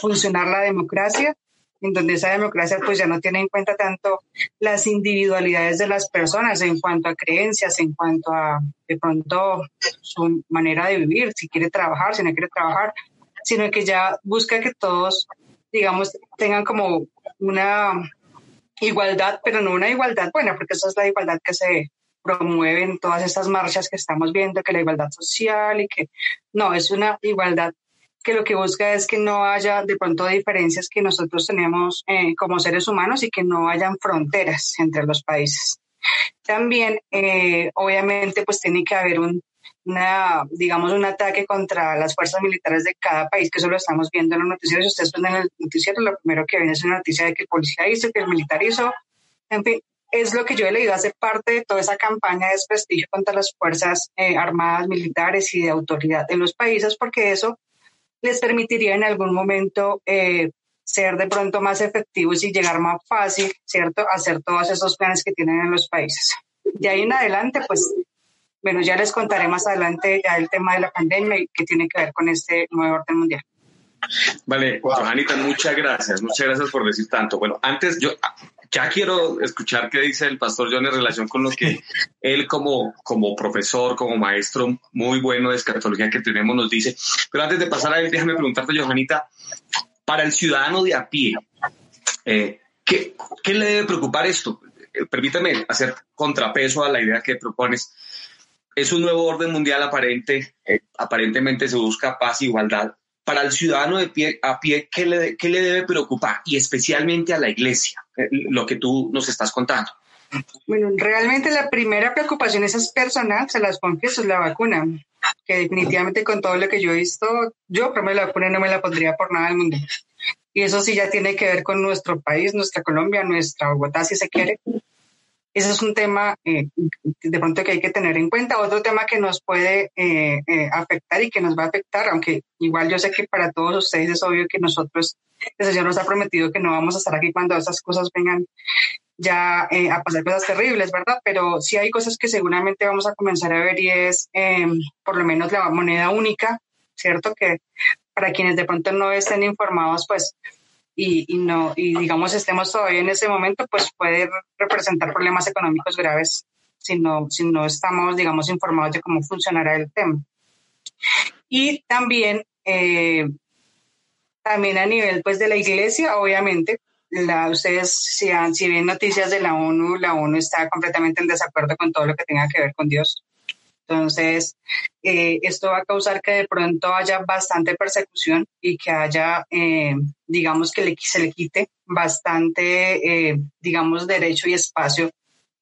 funcionar 0.00 0.48
la 0.48 0.60
democracia, 0.60 1.34
en 1.80 1.92
donde 1.92 2.14
esa 2.14 2.30
democracia 2.30 2.78
pues 2.84 2.98
ya 2.98 3.06
no 3.06 3.20
tiene 3.20 3.40
en 3.40 3.48
cuenta 3.48 3.76
tanto 3.76 4.20
las 4.58 4.86
individualidades 4.86 5.78
de 5.78 5.86
las 5.86 6.08
personas 6.10 6.60
en 6.60 6.80
cuanto 6.80 7.08
a 7.08 7.14
creencias, 7.14 7.78
en 7.78 7.92
cuanto 7.94 8.32
a 8.32 8.60
de 8.88 8.98
pronto 8.98 9.62
su 10.00 10.42
manera 10.48 10.88
de 10.88 10.98
vivir, 10.98 11.32
si 11.36 11.48
quiere 11.48 11.70
trabajar, 11.70 12.14
si 12.14 12.24
no 12.24 12.32
quiere 12.32 12.48
trabajar, 12.48 12.92
sino 13.44 13.70
que 13.70 13.84
ya 13.84 14.18
busca 14.24 14.60
que 14.60 14.72
todos, 14.74 15.28
digamos, 15.72 16.18
tengan 16.36 16.64
como 16.64 17.06
una 17.38 17.92
igualdad, 18.80 19.40
pero 19.44 19.60
no 19.60 19.72
una 19.72 19.88
igualdad 19.90 20.30
buena, 20.32 20.56
porque 20.56 20.74
esa 20.74 20.88
es 20.88 20.96
la 20.96 21.06
igualdad 21.06 21.38
que 21.42 21.54
se 21.54 21.90
promueve 22.22 22.82
en 22.82 22.98
todas 22.98 23.22
estas 23.22 23.48
marchas 23.48 23.88
que 23.88 23.96
estamos 23.96 24.32
viendo, 24.32 24.62
que 24.62 24.72
la 24.72 24.80
igualdad 24.80 25.10
social 25.10 25.80
y 25.80 25.88
que 25.88 26.08
no, 26.52 26.74
es 26.74 26.90
una 26.90 27.18
igualdad 27.22 27.72
que 28.22 28.34
lo 28.34 28.44
que 28.44 28.54
busca 28.54 28.92
es 28.92 29.06
que 29.06 29.16
no 29.16 29.44
haya 29.44 29.82
de 29.84 29.96
pronto 29.96 30.26
diferencias 30.26 30.88
que 30.88 31.00
nosotros 31.00 31.46
tenemos 31.46 32.04
eh, 32.06 32.34
como 32.36 32.58
seres 32.58 32.86
humanos 32.88 33.22
y 33.22 33.30
que 33.30 33.44
no 33.44 33.68
hayan 33.68 33.96
fronteras 33.98 34.74
entre 34.78 35.04
los 35.04 35.22
países. 35.22 35.80
También, 36.42 36.98
eh, 37.10 37.70
obviamente, 37.74 38.42
pues 38.44 38.60
tiene 38.60 38.84
que 38.84 38.94
haber 38.94 39.20
un, 39.20 39.42
una, 39.84 40.44
digamos, 40.50 40.92
un 40.92 41.04
ataque 41.04 41.46
contra 41.46 41.96
las 41.96 42.14
fuerzas 42.14 42.42
militares 42.42 42.84
de 42.84 42.94
cada 42.98 43.28
país, 43.28 43.50
que 43.50 43.58
eso 43.58 43.68
lo 43.68 43.76
estamos 43.76 44.08
viendo 44.12 44.34
en 44.34 44.42
los 44.42 44.50
noticieros. 44.50 44.84
Si 44.86 45.02
ustedes 45.02 45.12
ven 45.12 45.26
en 45.26 45.42
el 45.42 45.48
noticiero, 45.58 46.02
lo 46.02 46.16
primero 46.18 46.44
que 46.46 46.58
viene 46.58 46.72
es 46.72 46.84
una 46.84 46.98
noticia 46.98 47.26
de 47.26 47.34
que 47.34 47.42
el 47.42 47.48
policía 47.48 47.88
hizo, 47.88 48.10
que 48.12 48.20
el 48.20 48.28
militar 48.28 48.62
hizo. 48.62 48.92
En 49.50 49.64
fin, 49.64 49.80
es 50.10 50.34
lo 50.34 50.44
que 50.44 50.54
yo 50.54 50.66
he 50.66 50.72
leído, 50.72 50.94
hace 50.94 51.12
parte 51.18 51.52
de 51.52 51.64
toda 51.64 51.80
esa 51.80 51.96
campaña 51.96 52.46
de 52.46 52.52
desprestigio 52.54 53.06
contra 53.10 53.34
las 53.34 53.54
fuerzas 53.56 54.10
eh, 54.16 54.36
armadas, 54.36 54.88
militares 54.88 55.54
y 55.54 55.62
de 55.62 55.70
autoridad 55.70 56.26
en 56.30 56.38
los 56.40 56.54
países, 56.54 56.96
porque 56.96 57.32
eso 57.32 57.58
les 58.22 58.40
permitiría 58.40 58.94
en 58.94 59.04
algún 59.04 59.32
momento 59.32 60.02
eh, 60.06 60.50
ser 60.82 61.16
de 61.16 61.28
pronto 61.28 61.60
más 61.60 61.80
efectivos 61.80 62.42
y 62.42 62.52
llegar 62.52 62.80
más 62.80 63.00
fácil, 63.06 63.52
¿cierto?, 63.64 64.02
a 64.02 64.14
hacer 64.14 64.42
todos 64.42 64.70
esos 64.70 64.96
planes 64.96 65.22
que 65.22 65.32
tienen 65.32 65.60
en 65.60 65.70
los 65.70 65.88
países. 65.88 66.34
De 66.64 66.88
ahí 66.88 67.02
en 67.02 67.12
adelante, 67.12 67.60
pues, 67.66 67.94
bueno, 68.68 68.84
ya 68.84 68.96
les 68.96 69.12
contaré 69.12 69.48
más 69.48 69.66
adelante 69.66 70.20
ya 70.22 70.36
el 70.36 70.50
tema 70.50 70.74
de 70.74 70.80
la 70.80 70.90
pandemia 70.90 71.38
y 71.38 71.48
que 71.48 71.64
tiene 71.64 71.88
que 71.88 72.02
ver 72.02 72.12
con 72.12 72.28
este 72.28 72.66
nuevo 72.70 72.96
orden 72.96 73.18
mundial. 73.18 73.42
Vale, 74.44 74.80
Johanita, 74.82 75.36
muchas 75.36 75.74
gracias, 75.74 76.20
muchas 76.20 76.46
gracias 76.46 76.70
por 76.70 76.84
decir 76.84 77.08
tanto. 77.08 77.38
Bueno, 77.38 77.58
antes 77.62 77.98
yo 77.98 78.10
ya 78.70 78.90
quiero 78.90 79.40
escuchar 79.40 79.88
qué 79.88 80.00
dice 80.00 80.26
el 80.26 80.36
pastor 80.36 80.68
John 80.70 80.84
en 80.84 80.92
relación 80.92 81.28
con 81.28 81.42
lo 81.42 81.50
que 81.50 81.80
él 82.20 82.46
como, 82.46 82.94
como 83.02 83.34
profesor, 83.34 83.96
como 83.96 84.18
maestro 84.18 84.78
muy 84.92 85.20
bueno 85.20 85.50
de 85.50 85.56
escatología 85.56 86.10
que 86.10 86.20
tenemos 86.20 86.54
nos 86.54 86.68
dice. 86.68 86.94
Pero 87.32 87.44
antes 87.44 87.58
de 87.58 87.68
pasar 87.68 87.94
a 87.94 88.00
él, 88.00 88.10
déjame 88.10 88.34
preguntarte, 88.34 88.78
Johanita, 88.78 89.28
para 90.04 90.24
el 90.24 90.32
ciudadano 90.32 90.82
de 90.82 90.94
a 90.94 91.08
pie, 91.08 91.34
eh, 92.26 92.60
¿qué, 92.84 93.16
¿qué, 93.42 93.54
le 93.54 93.64
debe 93.64 93.86
preocupar 93.86 94.26
esto? 94.26 94.60
Eh, 94.92 95.06
permítame 95.06 95.64
hacer 95.68 95.94
contrapeso 96.14 96.84
a 96.84 96.90
la 96.90 97.00
idea 97.00 97.22
que 97.22 97.36
propones. 97.36 97.94
Es 98.78 98.92
un 98.92 99.02
nuevo 99.02 99.24
orden 99.24 99.50
mundial 99.50 99.82
aparente, 99.82 100.54
eh, 100.64 100.80
aparentemente 100.96 101.66
se 101.66 101.74
busca 101.74 102.16
paz 102.16 102.42
e 102.42 102.44
igualdad. 102.44 102.94
Para 103.24 103.42
el 103.42 103.50
ciudadano 103.50 103.98
de 103.98 104.08
pie, 104.08 104.38
a 104.40 104.60
pie, 104.60 104.88
¿qué 104.88 105.04
le, 105.04 105.36
¿qué 105.36 105.48
le 105.48 105.60
debe 105.60 105.82
preocupar? 105.84 106.42
Y 106.44 106.56
especialmente 106.56 107.34
a 107.34 107.38
la 107.38 107.48
iglesia, 107.48 108.00
lo 108.30 108.64
que 108.66 108.76
tú 108.76 109.10
nos 109.12 109.28
estás 109.28 109.50
contando. 109.50 109.90
Bueno, 110.68 110.90
realmente 110.96 111.50
la 111.50 111.68
primera 111.68 112.14
preocupación 112.14 112.62
es 112.62 112.92
personal, 112.92 113.50
se 113.50 113.58
las 113.58 113.80
confieso, 113.80 114.20
es 114.20 114.28
la 114.28 114.38
vacuna, 114.38 114.86
que 115.44 115.58
definitivamente 115.58 116.22
con 116.22 116.40
todo 116.40 116.56
lo 116.56 116.68
que 116.68 116.80
yo 116.80 116.92
he 116.92 116.96
visto, 116.96 117.26
yo 117.66 117.92
por 117.92 118.14
la 118.14 118.26
vacuna 118.26 118.48
no 118.48 118.60
me 118.60 118.68
la 118.68 118.80
pondría 118.80 119.16
por 119.16 119.32
nada 119.32 119.48
del 119.48 119.56
mundo. 119.56 119.76
Y 120.54 120.62
eso 120.62 120.80
sí 120.82 120.94
ya 120.94 121.10
tiene 121.10 121.34
que 121.34 121.46
ver 121.46 121.62
con 121.64 121.82
nuestro 121.82 122.20
país, 122.20 122.54
nuestra 122.54 122.84
Colombia, 122.84 123.24
nuestra 123.24 123.72
Bogotá, 123.72 124.04
si 124.04 124.14
se 124.14 124.28
quiere. 124.28 124.60
Ese 125.54 125.70
es 125.70 125.82
un 125.82 125.94
tema 125.94 126.36
eh, 126.44 126.68
de 127.22 127.38
pronto 127.38 127.64
que 127.64 127.72
hay 127.72 127.80
que 127.80 127.90
tener 127.90 128.16
en 128.16 128.30
cuenta. 128.30 128.60
Otro 128.60 128.82
tema 128.82 129.06
que 129.06 129.18
nos 129.18 129.40
puede 129.42 129.90
eh, 129.96 130.40
eh, 130.46 130.68
afectar 130.72 131.22
y 131.22 131.30
que 131.30 131.40
nos 131.40 131.56
va 131.56 131.64
a 131.64 131.68
afectar, 131.68 132.08
aunque 132.08 132.42
igual 132.58 132.88
yo 132.88 132.98
sé 132.98 133.10
que 133.10 133.26
para 133.26 133.50
todos 133.50 133.84
ustedes 133.84 134.10
es 134.10 134.22
obvio 134.22 134.46
que 134.48 134.58
nosotros, 134.58 135.16
el 135.56 135.66
Señor 135.66 135.84
nos 135.84 135.98
ha 135.98 136.04
prometido 136.04 136.52
que 136.52 136.60
no 136.60 136.72
vamos 136.72 136.94
a 136.94 136.98
estar 136.98 137.14
aquí 137.14 137.32
cuando 137.32 137.56
esas 137.56 137.80
cosas 137.80 138.08
vengan 138.14 138.46
ya 139.16 139.62
a 139.62 140.02
pasar 140.04 140.22
cosas 140.22 140.46
terribles, 140.46 140.92
¿verdad? 140.92 141.18
Pero 141.24 141.60
sí 141.60 141.76
hay 141.76 141.90
cosas 141.90 142.16
que 142.16 142.28
seguramente 142.28 142.86
vamos 142.86 143.06
a 143.06 143.14
comenzar 143.14 143.52
a 143.52 143.64
ver 143.64 143.80
y 143.80 143.90
es 143.90 144.28
em, 144.32 144.78
por 145.04 145.16
lo 145.16 145.24
menos 145.24 145.50
la 145.50 145.68
moneda 145.70 146.10
única, 146.10 146.60
¿cierto? 146.94 147.34
Que 147.34 147.58
para 148.14 148.32
quienes 148.32 148.54
de 148.54 148.64
pronto 148.64 148.92
no 148.92 149.10
estén 149.10 149.42
informados, 149.42 150.06
pues, 150.06 150.34
y, 151.00 151.32
y 151.32 151.38
no, 151.38 151.74
y 151.76 151.96
digamos 151.96 152.34
estemos 152.34 152.72
todavía 152.72 152.98
en 152.98 153.08
ese 153.08 153.28
momento, 153.28 153.64
pues 153.70 153.88
puede 153.96 154.28
representar 154.58 155.12
problemas 155.12 155.46
económicos 155.46 155.96
graves 155.96 156.44
si 156.76 156.98
no, 156.98 157.28
si 157.30 157.44
no 157.44 157.66
estamos, 157.66 158.16
digamos, 158.16 158.48
informados 158.48 158.94
de 158.94 159.00
cómo 159.00 159.22
funcionará 159.22 159.76
el 159.76 159.92
tema. 159.92 160.20
Y 161.48 161.84
también, 161.86 162.42
eh, 162.64 163.28
también 164.42 164.76
a 164.76 164.86
nivel, 164.86 165.22
pues, 165.22 165.38
de 165.38 165.46
la 165.46 165.54
iglesia, 165.54 166.16
obviamente, 166.16 166.80
la, 167.10 167.48
ustedes 167.48 167.94
si, 167.94 168.30
si 168.54 168.68
ven 168.68 168.86
noticias 168.86 169.30
de 169.30 169.38
la 169.38 169.54
ONU, 169.54 169.98
la 169.98 170.14
ONU 170.14 170.36
está 170.36 170.68
completamente 170.68 171.22
en 171.22 171.28
desacuerdo 171.28 171.76
con 171.76 171.92
todo 171.92 172.06
lo 172.06 172.16
que 172.16 172.24
tenga 172.24 172.48
que 172.52 172.60
ver 172.60 172.74
con 172.74 172.88
Dios. 172.88 173.22
Entonces, 173.88 174.54
eh, 175.02 175.38
esto 175.42 175.68
va 175.68 175.78
a 175.78 175.84
causar 175.84 176.20
que 176.20 176.32
de 176.32 176.48
pronto 176.48 176.94
haya 176.94 177.20
bastante 177.20 177.74
persecución 177.74 178.44
y 178.60 178.76
que 178.76 178.90
haya, 178.90 179.46
eh, 179.50 179.94
digamos, 180.26 180.72
que 180.72 180.94
se 181.00 181.20
le 181.20 181.32
quite 181.32 181.70
bastante, 181.86 183.30
eh, 183.30 183.40
digamos, 183.60 184.06
derecho 184.06 184.48
y 184.48 184.54
espacio 184.54 185.10